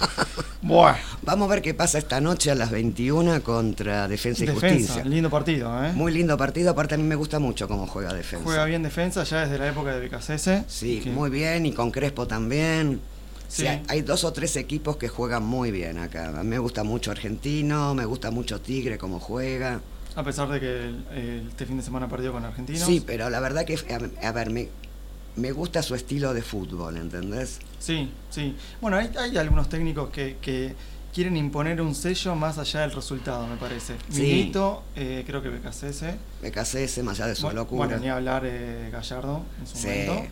Buah. 0.62 0.96
Vamos 1.22 1.48
a 1.48 1.54
ver 1.54 1.62
qué 1.62 1.74
pasa 1.74 1.98
esta 1.98 2.20
noche 2.20 2.50
a 2.50 2.54
las 2.54 2.70
21 2.70 3.42
contra 3.42 4.08
Defensa 4.08 4.44
y 4.44 4.46
Defensa, 4.46 4.68
Justicia. 4.94 5.04
lindo 5.04 5.30
partido, 5.30 5.84
¿eh? 5.84 5.92
Muy 5.92 6.12
lindo 6.12 6.36
partido, 6.36 6.70
aparte 6.70 6.94
a 6.94 6.98
mí 6.98 7.04
me 7.04 7.14
gusta 7.14 7.38
mucho 7.38 7.68
cómo 7.68 7.86
juega 7.86 8.12
Defensa. 8.14 8.44
Juega 8.44 8.64
bien 8.64 8.82
defensa 8.82 9.22
ya 9.24 9.40
desde 9.42 9.58
la 9.58 9.68
época 9.68 9.92
de 9.94 10.00
Becasese. 10.00 10.64
Sí, 10.68 11.00
que- 11.02 11.10
muy 11.10 11.30
bien, 11.30 11.66
y 11.66 11.72
con 11.72 11.90
Crespo 11.90 12.26
también. 12.26 13.00
Sí, 13.48 13.62
Sí. 13.62 13.68
hay, 13.88 14.02
dos 14.02 14.24
o 14.24 14.32
tres 14.32 14.56
equipos 14.56 14.96
que 14.96 15.06
juegan 15.08 15.44
muy 15.44 15.70
bien 15.70 15.98
acá. 15.98 16.28
A 16.30 16.42
mí 16.42 16.48
me 16.48 16.58
gusta 16.58 16.82
mucho 16.82 17.12
Argentino, 17.12 17.94
me 17.94 18.04
gusta 18.04 18.32
mucho 18.32 18.60
Tigre 18.60 18.98
cómo 18.98 19.20
juega. 19.20 19.80
A 20.16 20.24
pesar 20.24 20.48
de 20.48 20.58
que 20.58 20.66
el- 20.66 21.04
el- 21.14 21.46
este 21.48 21.64
fin 21.66 21.76
de 21.76 21.82
semana 21.84 22.08
perdió 22.08 22.32
con 22.32 22.44
Argentinos. 22.44 22.82
Sí, 22.82 23.02
pero 23.06 23.30
la 23.30 23.38
verdad 23.38 23.64
que, 23.64 23.74
a, 23.74 24.28
a 24.28 24.32
ver, 24.32 24.50
me, 24.50 24.68
me 25.36 25.52
gusta 25.52 25.82
su 25.82 25.94
estilo 25.94 26.32
de 26.34 26.42
fútbol, 26.42 26.96
¿entendés? 26.96 27.58
Sí, 27.78 28.10
sí. 28.30 28.56
Bueno, 28.80 28.96
hay, 28.96 29.10
hay 29.18 29.36
algunos 29.36 29.68
técnicos 29.68 30.10
que, 30.10 30.36
que 30.40 30.74
quieren 31.14 31.36
imponer 31.36 31.80
un 31.80 31.94
sello 31.94 32.34
más 32.34 32.58
allá 32.58 32.80
del 32.80 32.92
resultado, 32.92 33.46
me 33.46 33.56
parece. 33.56 33.94
Sí. 34.10 34.22
Milito, 34.22 34.82
eh, 34.94 35.24
creo 35.26 35.42
que 35.42 35.50
casé 36.50 36.84
ese 36.84 37.02
más 37.02 37.18
allá 37.20 37.28
de 37.28 37.34
su 37.34 37.42
Bueno, 37.42 37.60
locura. 37.60 37.86
bueno, 37.86 38.02
ni 38.02 38.08
hablar 38.08 38.42
eh, 38.44 38.88
Gallardo 38.92 39.42
en 39.60 39.66
su 39.66 39.76
sí. 39.76 39.86
momento. 39.88 40.26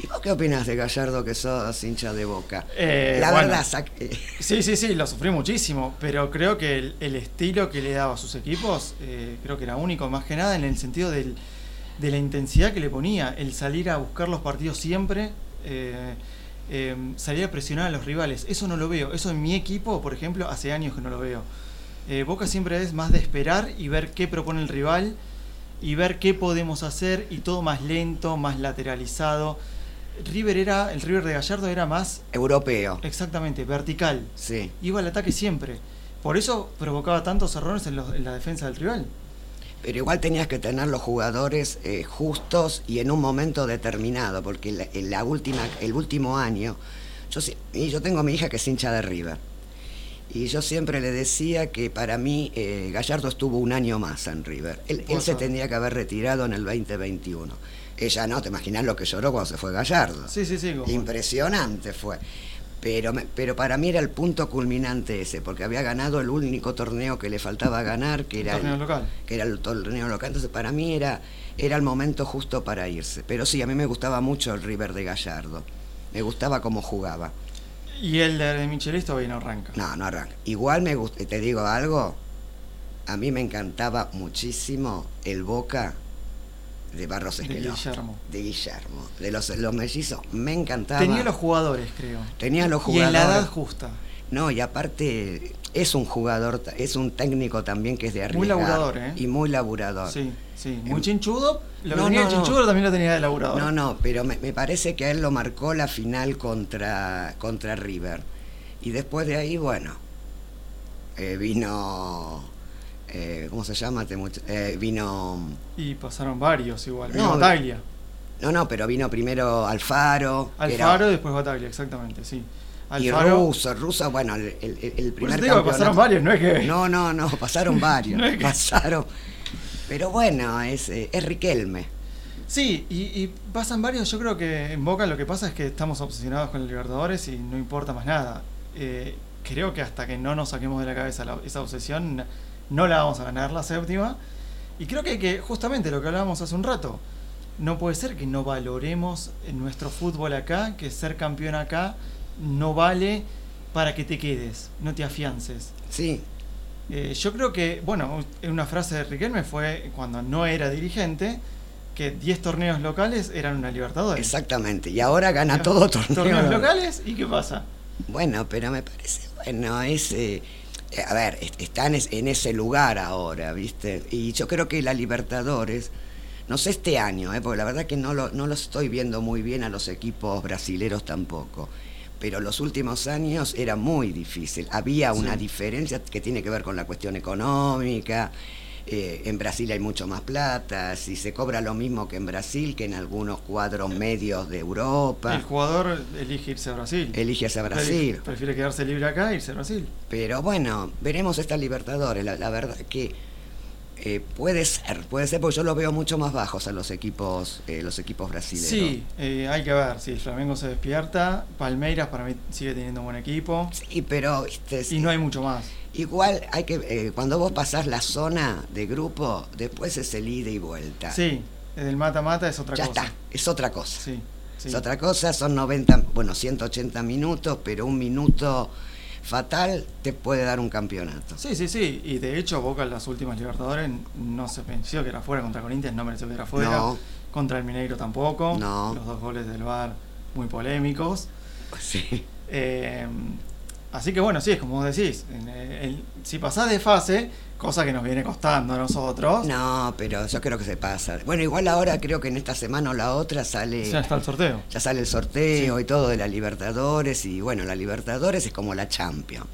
¿Y 0.00 0.06
vos 0.06 0.20
qué 0.20 0.30
opinas 0.30 0.64
de 0.64 0.76
Gallardo 0.76 1.24
que 1.24 1.34
sos 1.34 1.82
hincha 1.82 2.12
de 2.12 2.24
boca? 2.24 2.64
Eh, 2.76 3.18
la 3.20 3.32
bueno. 3.32 3.48
verdad, 3.48 3.84
eh, 3.98 4.10
Sí, 4.38 4.62
sí, 4.62 4.76
sí, 4.76 4.94
lo 4.94 5.06
sufrí 5.08 5.30
muchísimo, 5.30 5.96
pero 5.98 6.30
creo 6.30 6.56
que 6.56 6.78
el, 6.78 6.94
el 7.00 7.16
estilo 7.16 7.68
que 7.68 7.82
le 7.82 7.92
daba 7.92 8.14
a 8.14 8.16
sus 8.16 8.34
equipos, 8.36 8.94
eh, 9.00 9.38
creo 9.42 9.56
que 9.58 9.64
era 9.64 9.74
único, 9.76 10.08
más 10.08 10.24
que 10.24 10.36
nada 10.36 10.54
en 10.54 10.62
el 10.62 10.78
sentido 10.78 11.10
del- 11.10 11.34
de 11.98 12.10
la 12.10 12.16
intensidad 12.16 12.72
que 12.72 12.80
le 12.80 12.90
ponía, 12.90 13.34
el 13.36 13.52
salir 13.52 13.90
a 13.90 13.96
buscar 13.96 14.28
los 14.28 14.40
partidos 14.40 14.76
siempre, 14.78 15.30
eh, 15.64 16.14
eh, 16.70 16.96
salir 17.16 17.44
a 17.44 17.50
presionar 17.50 17.86
a 17.86 17.90
los 17.90 18.04
rivales, 18.04 18.46
eso 18.48 18.68
no 18.68 18.76
lo 18.76 18.88
veo, 18.88 19.12
eso 19.12 19.30
en 19.30 19.42
mi 19.42 19.54
equipo, 19.54 20.00
por 20.00 20.12
ejemplo, 20.14 20.48
hace 20.48 20.72
años 20.72 20.94
que 20.94 21.00
no 21.00 21.10
lo 21.10 21.18
veo. 21.18 21.42
Eh, 22.08 22.22
Boca 22.22 22.46
siempre 22.46 22.80
es 22.82 22.92
más 22.92 23.12
de 23.12 23.18
esperar 23.18 23.70
y 23.76 23.88
ver 23.88 24.12
qué 24.12 24.28
propone 24.28 24.62
el 24.62 24.68
rival 24.68 25.14
y 25.82 25.94
ver 25.94 26.18
qué 26.18 26.34
podemos 26.34 26.82
hacer 26.82 27.26
y 27.30 27.38
todo 27.38 27.62
más 27.62 27.82
lento, 27.82 28.36
más 28.36 28.58
lateralizado. 28.58 29.58
River 30.32 30.56
era, 30.56 30.92
el 30.92 31.00
River 31.00 31.24
de 31.24 31.32
Gallardo 31.34 31.68
era 31.68 31.86
más 31.86 32.22
europeo. 32.32 32.98
Exactamente, 33.02 33.64
vertical. 33.64 34.22
Sí. 34.34 34.70
Iba 34.82 35.00
al 35.00 35.06
ataque 35.06 35.32
siempre. 35.32 35.78
Por 36.22 36.36
eso 36.36 36.70
provocaba 36.78 37.22
tantos 37.22 37.54
errores 37.56 37.86
en, 37.86 37.94
los- 37.96 38.14
en 38.14 38.24
la 38.24 38.32
defensa 38.34 38.66
del 38.66 38.76
rival. 38.76 39.06
Pero 39.82 39.98
igual 39.98 40.20
tenías 40.20 40.46
que 40.48 40.58
tener 40.58 40.88
los 40.88 41.00
jugadores 41.00 41.78
eh, 41.84 42.02
justos 42.04 42.82
y 42.86 42.98
en 42.98 43.10
un 43.10 43.20
momento 43.20 43.66
determinado, 43.66 44.42
porque 44.42 44.72
la- 44.72 44.88
en 44.92 45.10
la 45.10 45.24
última, 45.24 45.66
el 45.80 45.92
último 45.92 46.36
año, 46.38 46.76
yo, 47.30 47.40
y 47.72 47.88
yo 47.88 48.02
tengo 48.02 48.18
a 48.18 48.22
mi 48.22 48.34
hija 48.34 48.48
que 48.48 48.56
es 48.56 48.66
hincha 48.68 48.90
de 48.92 49.02
River, 49.02 49.36
y 50.34 50.46
yo 50.48 50.60
siempre 50.62 51.00
le 51.00 51.10
decía 51.10 51.70
que 51.70 51.88
para 51.90 52.18
mí 52.18 52.52
eh, 52.54 52.90
Gallardo 52.92 53.28
estuvo 53.28 53.56
un 53.58 53.72
año 53.72 53.98
más 53.98 54.26
en 54.26 54.44
River. 54.44 54.80
Él, 54.88 55.04
él 55.08 55.22
se 55.22 55.34
tendría 55.36 55.68
que 55.68 55.74
haber 55.74 55.94
retirado 55.94 56.44
en 56.44 56.52
el 56.52 56.64
2021. 56.64 57.54
Ella 57.96 58.26
no, 58.26 58.42
te 58.42 58.48
imaginas 58.48 58.84
lo 58.84 58.94
que 58.94 59.04
lloró 59.06 59.32
cuando 59.32 59.46
se 59.48 59.56
fue 59.56 59.72
Gallardo. 59.72 60.28
Sí, 60.28 60.44
sí, 60.44 60.58
sí. 60.58 60.74
Impresionante 60.86 61.92
fue. 61.92 62.18
Pero, 62.80 63.12
me- 63.12 63.26
pero 63.34 63.56
para 63.56 63.76
mí 63.76 63.88
era 63.88 63.98
el 64.00 64.08
punto 64.10 64.48
culminante 64.48 65.20
ese, 65.20 65.40
porque 65.40 65.64
había 65.64 65.82
ganado 65.82 66.20
el 66.20 66.30
único 66.30 66.74
torneo 66.74 67.18
que 67.18 67.28
le 67.28 67.38
faltaba 67.40 67.82
ganar, 67.82 68.26
que 68.26 68.40
era, 68.40 68.52
torneo 68.52 68.74
el, 68.74 68.80
local. 68.80 69.08
que 69.26 69.34
era 69.34 69.44
el 69.44 69.58
torneo 69.58 70.06
local. 70.08 70.28
Entonces 70.28 70.50
para 70.50 70.70
mí 70.70 70.94
era, 70.94 71.20
era 71.58 71.74
el 71.76 71.82
momento 71.82 72.24
justo 72.24 72.62
para 72.62 72.88
irse. 72.88 73.24
Pero 73.26 73.44
sí, 73.46 73.60
a 73.62 73.66
mí 73.66 73.74
me 73.74 73.86
gustaba 73.86 74.20
mucho 74.20 74.54
el 74.54 74.62
River 74.62 74.92
de 74.92 75.04
Gallardo. 75.04 75.64
Me 76.14 76.22
gustaba 76.22 76.60
cómo 76.62 76.80
jugaba. 76.80 77.32
Y 78.00 78.20
el 78.20 78.38
de 78.38 78.66
Michelis 78.68 79.04
todavía 79.04 79.28
no 79.28 79.36
arranca. 79.38 79.72
No, 79.74 79.96
no 79.96 80.04
arranca. 80.06 80.36
Igual 80.44 80.82
me 80.82 80.94
gusta, 80.94 81.24
te 81.24 81.40
digo 81.40 81.62
algo, 81.62 82.14
a 83.06 83.16
mí 83.16 83.32
me 83.32 83.40
encantaba 83.40 84.08
muchísimo 84.12 85.04
el 85.24 85.42
Boca 85.42 85.94
de 86.92 87.06
Barros 87.06 87.36
de 87.38 87.42
Esquelón. 87.44 87.74
Guillermo. 87.74 88.16
De 88.30 88.42
Guillermo. 88.42 89.08
De 89.20 89.30
los, 89.30 89.48
los 89.56 89.74
mellizos, 89.74 90.20
me 90.32 90.52
encantaba. 90.52 91.00
Tenía 91.00 91.22
los 91.22 91.34
jugadores, 91.36 91.88
creo. 91.96 92.20
Tenía 92.38 92.66
los 92.68 92.82
Y 92.88 92.98
en 93.00 93.12
la 93.12 93.20
jugadores. 93.20 93.38
edad 93.42 93.46
justa. 93.50 93.90
No, 94.30 94.50
y 94.50 94.60
aparte 94.60 95.52
es 95.74 95.94
un 95.94 96.04
jugador, 96.04 96.62
es 96.76 96.96
un 96.96 97.10
técnico 97.12 97.64
también 97.64 97.96
que 97.96 98.08
es 98.08 98.14
de 98.14 98.24
arriba. 98.24 98.38
Muy 98.38 98.46
laburador, 98.48 98.98
¿eh? 98.98 99.12
Y 99.16 99.26
muy 99.26 99.48
laburador. 99.48 100.10
Sí, 100.10 100.32
sí. 100.56 100.80
Muy 100.84 101.00
chinchudo. 101.00 101.62
Lo 101.84 101.94
que 101.94 102.00
No, 102.00 102.04
tenía 102.06 102.24
no, 102.24 102.28
de 102.30 102.36
no. 102.36 102.42
chinchudo 102.42 102.66
también 102.66 102.84
lo 102.84 102.90
tenía 102.92 103.14
de 103.14 103.20
laburador. 103.20 103.58
No, 103.62 103.70
no, 103.72 103.96
pero 104.02 104.24
me, 104.24 104.36
me 104.38 104.52
parece 104.52 104.94
que 104.96 105.04
a 105.06 105.10
él 105.10 105.20
lo 105.22 105.30
marcó 105.30 105.72
la 105.74 105.88
final 105.88 106.36
contra, 106.36 107.36
contra 107.38 107.74
River. 107.76 108.22
Y 108.82 108.90
después 108.90 109.26
de 109.26 109.36
ahí, 109.36 109.56
bueno, 109.56 109.94
eh, 111.16 111.36
vino, 111.38 112.44
eh, 113.10 113.46
¿cómo 113.50 113.64
se 113.64 113.74
llama? 113.74 114.02
este 114.02 114.16
eh, 114.48 114.76
vino, 114.78 115.38
Y 115.76 115.94
pasaron 115.94 116.38
varios 116.38 116.86
igual. 116.86 117.10
No, 117.10 117.14
Vino 117.14 117.34
de- 117.36 117.40
Bataglia. 117.40 117.80
no, 118.40 118.52
no, 118.52 118.68
pero 118.68 118.86
vino 118.86 119.08
primero 119.10 119.66
Alfaro. 119.66 120.52
era- 120.58 120.64
Alfaro 120.66 121.08
y 121.08 121.10
después 121.12 121.34
Bataglia, 121.34 121.68
exactamente, 121.68 122.24
sí. 122.24 122.42
y 122.98 123.08
Alfaro. 123.08 123.36
Russo, 123.46 123.74
Russo, 123.74 124.10
bueno, 124.10 124.34
el, 124.34 124.56
el- 124.62 124.94
el 124.96 125.12
primer 125.12 125.40
digo 125.40 125.64
pasaron 125.64 125.94
varios, 125.96 126.22
no 126.22 126.32
es 126.32 126.40
que. 126.40 126.64
No, 126.66 126.88
no, 126.88 127.12
no, 127.12 127.28
pasaron 127.30 127.78
varios. 127.80 128.18
No 128.18 128.26
es 128.26 128.36
que- 128.38 128.42
Pasaron. 128.44 129.04
Pero 129.88 130.10
bueno, 130.10 130.60
es, 130.62 130.88
eh, 130.90 131.08
es 131.12 131.24
Riquelme. 131.24 131.86
Sí, 132.46 132.86
y, 132.88 133.02
y 133.22 133.34
pasan 133.52 133.82
varios. 133.82 134.10
Yo 134.10 134.18
creo 134.18 134.36
que 134.38 134.72
en 134.72 134.82
Boca 134.84 135.06
lo 135.06 135.16
que 135.18 135.26
pasa 135.26 135.48
es 135.48 135.54
que 135.54 135.66
estamos 135.66 136.00
obsesionados 136.00 136.48
con 136.50 136.62
el 136.62 136.66
Libertadores 136.68 137.28
y 137.28 137.36
no 137.38 137.58
importa 137.58 137.92
más 137.92 138.06
nada. 138.06 138.42
Eh, 138.74 139.14
creo 139.44 139.72
que 139.74 139.82
hasta 139.82 140.06
que 140.06 140.16
no 140.18 140.34
nos 140.34 140.50
saquemos 140.50 140.80
de 140.80 140.86
la 140.86 140.94
cabeza 140.94 141.24
la- 141.26 141.38
esa 141.44 141.60
obsesión, 141.60 142.24
no 142.70 142.86
la 142.86 142.98
vamos 142.98 143.20
a 143.20 143.24
ganar 143.24 143.52
la 143.52 143.62
séptima. 143.62 144.16
Y 144.78 144.86
creo 144.86 145.02
que 145.02 145.18
que, 145.18 145.40
justamente 145.40 145.90
lo 145.90 146.00
que 146.00 146.08
hablábamos 146.08 146.40
hace 146.40 146.54
un 146.54 146.62
rato, 146.62 147.00
no 147.58 147.78
puede 147.78 147.94
ser 147.96 148.16
que 148.16 148.26
no 148.26 148.44
valoremos 148.44 149.30
en 149.46 149.58
nuestro 149.58 149.90
fútbol 149.90 150.32
acá, 150.32 150.76
que 150.76 150.90
ser 150.90 151.16
campeón 151.16 151.54
acá 151.56 151.96
no 152.40 152.74
vale 152.74 153.24
para 153.72 153.94
que 153.94 154.04
te 154.04 154.18
quedes, 154.18 154.70
no 154.80 154.94
te 154.94 155.04
afiances. 155.04 155.72
Sí, 155.90 156.22
Eh, 156.90 157.12
yo 157.14 157.32
creo 157.34 157.52
que, 157.52 157.82
bueno, 157.84 158.24
una 158.44 158.64
frase 158.64 158.94
de 158.94 159.04
Riquelme 159.04 159.42
fue 159.44 159.90
cuando 159.94 160.22
no 160.22 160.46
era 160.46 160.70
dirigente, 160.70 161.38
que 161.94 162.12
10 162.12 162.40
torneos 162.40 162.80
locales 162.80 163.30
eran 163.34 163.56
una 163.58 163.70
Libertadores. 163.70 164.24
exactamente. 164.24 164.88
Y 164.90 165.00
ahora 165.00 165.32
gana 165.32 165.60
todo 165.62 165.90
torneo. 165.90 166.14
Torneos 166.14 166.48
locales, 166.48 167.02
¿y 167.04 167.14
qué 167.14 167.26
pasa? 167.26 167.64
Bueno, 168.06 168.48
pero 168.48 168.70
me 168.70 168.82
parece, 168.82 169.28
bueno, 169.44 169.82
es... 169.82 170.12
eh, 170.12 170.42
a 171.06 171.14
ver, 171.14 171.38
est- 171.40 171.60
están 171.60 171.94
es- 171.94 172.08
en 172.12 172.28
ese 172.28 172.52
lugar 172.52 172.98
ahora, 172.98 173.52
¿viste? 173.52 174.02
Y 174.10 174.32
yo 174.32 174.48
creo 174.48 174.68
que 174.68 174.80
la 174.82 174.94
Libertadores, 174.94 175.90
no 176.48 176.56
sé 176.58 176.70
este 176.70 176.98
año, 176.98 177.34
¿eh? 177.34 177.40
porque 177.40 177.58
la 177.58 177.64
verdad 177.64 177.86
que 177.86 177.96
no 177.96 178.14
lo, 178.14 178.30
no 178.30 178.46
lo 178.46 178.54
estoy 178.54 178.88
viendo 178.88 179.20
muy 179.20 179.42
bien 179.42 179.64
a 179.64 179.68
los 179.68 179.88
equipos 179.88 180.42
brasileros 180.42 181.04
tampoco. 181.04 181.68
Pero 182.20 182.40
los 182.40 182.58
últimos 182.60 183.06
años 183.06 183.54
era 183.56 183.76
muy 183.76 184.10
difícil. 184.12 184.66
Había 184.72 185.12
una 185.12 185.34
Sí. 185.34 185.38
diferencia 185.40 186.02
que 186.02 186.20
tiene 186.20 186.42
que 186.42 186.50
ver 186.50 186.62
con 186.64 186.74
la 186.74 186.84
cuestión 186.84 187.14
económica. 187.16 188.32
Eh, 188.90 189.22
en 189.26 189.38
Brasil 189.38 189.70
hay 189.70 189.78
mucho 189.78 190.06
más 190.06 190.20
plata. 190.22 190.96
Si 190.96 191.14
se 191.16 191.32
cobra 191.32 191.60
lo 191.60 191.74
mismo 191.74 192.08
que 192.08 192.16
en 192.16 192.26
Brasil, 192.26 192.74
que 192.74 192.84
en 192.86 192.94
algunos 192.94 193.40
cuadros 193.40 193.90
medios 193.94 194.48
de 194.48 194.58
Europa, 194.60 195.34
El 195.34 195.42
jugador 195.42 196.00
elige 196.18 196.52
irse 196.52 196.70
a 196.70 196.74
Brasil. 196.74 197.10
elige 197.14 197.46
hacia 197.46 197.62
Prefi- 197.62 197.68
Brasil. 197.74 198.20
Prefiere 198.24 198.54
quedarse 198.54 198.84
libre 198.84 199.04
acá 199.04 199.32
e 199.32 199.36
irse 199.36 199.50
a 199.50 199.54
Brasil. 199.54 199.86
Pero 200.08 200.40
bueno, 200.42 200.90
veremos 201.00 201.38
esta 201.38 201.56
Libertadores. 201.56 202.24
La, 202.24 202.36
la 202.36 202.50
verdad 202.50 202.76
que 202.88 203.14
Eh, 204.00 204.20
puede 204.36 204.64
ser, 204.64 205.00
puede 205.10 205.26
ser, 205.26 205.40
porque 205.40 205.56
yo 205.56 205.64
lo 205.64 205.74
veo 205.74 205.90
mucho 205.90 206.18
más 206.18 206.32
bajos 206.32 206.68
a 206.68 206.72
los 206.72 206.92
equipos, 206.92 207.62
eh, 207.66 207.82
los 207.82 207.98
equipos 207.98 208.30
brasileños. 208.30 208.70
Sí, 208.70 209.02
eh, 209.18 209.48
hay 209.50 209.64
que 209.64 209.72
ver, 209.72 209.98
si 209.98 210.12
el 210.12 210.20
Flamengo 210.20 210.54
se 210.54 210.68
despierta, 210.68 211.44
Palmeiras 211.58 212.06
para 212.06 212.22
mí 212.24 212.36
sigue 212.52 212.74
teniendo 212.74 213.00
un 213.00 213.06
buen 213.06 213.16
equipo. 213.16 213.68
Sí, 213.72 214.02
pero 214.02 214.44
¿viste? 214.44 214.86
Y 214.94 215.00
no 215.00 215.10
hay 215.10 215.18
mucho 215.18 215.42
más. 215.42 215.64
Igual 215.98 216.46
hay 216.52 216.62
que, 216.62 216.74
eh, 216.74 217.12
cuando 217.12 217.40
vos 217.40 217.50
pasás 217.50 217.88
la 217.88 218.00
zona 218.00 218.64
de 218.72 218.86
grupo, 218.86 219.46
después 219.56 219.96
es 219.96 220.14
el 220.14 220.28
ida 220.28 220.48
y 220.48 220.58
vuelta. 220.58 221.10
Sí, 221.10 221.42
el 221.74 221.96
mata-mata 221.96 222.48
es 222.48 222.60
otra 222.60 222.76
ya 222.76 222.86
cosa. 222.86 223.00
está, 223.02 223.14
es 223.32 223.48
otra 223.48 223.72
cosa. 223.72 224.00
Sí, 224.00 224.20
sí. 224.58 224.68
Es 224.68 224.74
otra 224.76 224.96
cosa, 224.96 225.32
son 225.32 225.56
90, 225.56 226.04
bueno, 226.14 226.36
180 226.36 227.02
minutos, 227.02 227.58
pero 227.64 227.84
un 227.84 227.98
minuto 227.98 228.70
fatal 229.24 229.84
te 230.02 230.12
puede 230.12 230.44
dar 230.44 230.60
un 230.60 230.70
campeonato. 230.70 231.36
Sí, 231.36 231.56
sí, 231.56 231.66
sí. 231.66 232.00
Y 232.04 232.18
de 232.18 232.38
hecho, 232.38 232.62
Boca 232.62 232.84
en 232.84 232.90
las 232.90 233.08
últimas 233.08 233.36
Libertadores 233.36 233.90
no 234.16 234.46
se 234.46 234.62
pensó 234.62 235.02
que 235.02 235.08
era 235.08 235.20
fuera 235.20 235.42
contra 235.42 235.62
Corinthians, 235.62 235.96
no 235.96 236.04
mereció 236.04 236.28
que 236.28 236.34
era 236.34 236.46
fuera. 236.46 236.70
No. 236.70 236.98
Contra 237.32 237.58
el 237.58 237.64
Mineiro 237.64 237.96
tampoco. 237.96 238.56
No. 238.56 238.94
Los 238.94 239.04
dos 239.04 239.20
goles 239.20 239.48
del 239.48 239.64
VAR 239.64 239.94
muy 240.36 240.46
polémicos. 240.46 241.26
Sí. 241.80 242.24
Eh, 242.48 243.06
así 243.98 244.12
que 244.12 244.20
bueno, 244.20 244.40
sí, 244.40 244.52
es 244.52 244.58
como 244.58 244.76
vos 244.76 244.96
decís. 244.96 245.24
en 245.32 245.48
el- 245.48 245.72
el- 245.72 246.04
si 246.24 246.38
pasás 246.38 246.68
de 246.70 246.78
fase, 246.80 247.30
cosa 247.58 247.84
que 247.84 247.92
nos 247.92 248.02
viene 248.04 248.22
costando 248.22 248.74
a 248.74 248.78
nosotros, 248.78 249.46
No, 249.46 249.94
pero 249.96 250.26
yo 250.26 250.40
creo 250.40 250.56
que 250.58 250.64
se 250.64 250.76
pasa. 250.76 251.18
Bueno, 251.26 251.42
igual 251.42 251.66
ahora 251.68 251.98
creo 252.00 252.20
que 252.20 252.28
en 252.28 252.36
esta 252.36 252.54
semana 252.54 252.90
o 252.90 252.94
la 252.94 253.14
otra 253.14 253.44
sale 253.44 253.90
ya 253.90 254.00
está 254.00 254.14
el 254.16 254.22
sorteo. 254.22 254.62
ya 254.70 254.80
sale 254.80 255.00
el 255.00 255.06
sorteo 255.06 255.78
y 255.80 255.84
todo 255.84 256.08
de 256.08 256.16
la 256.16 256.28
Libertadores 256.28 257.24
y 257.24 257.40
bueno, 257.40 257.64
la 257.64 257.74
Libertadores 257.74 258.46
es 258.46 258.52
como 258.52 258.74
la 258.74 258.88
Champions. 258.88 259.46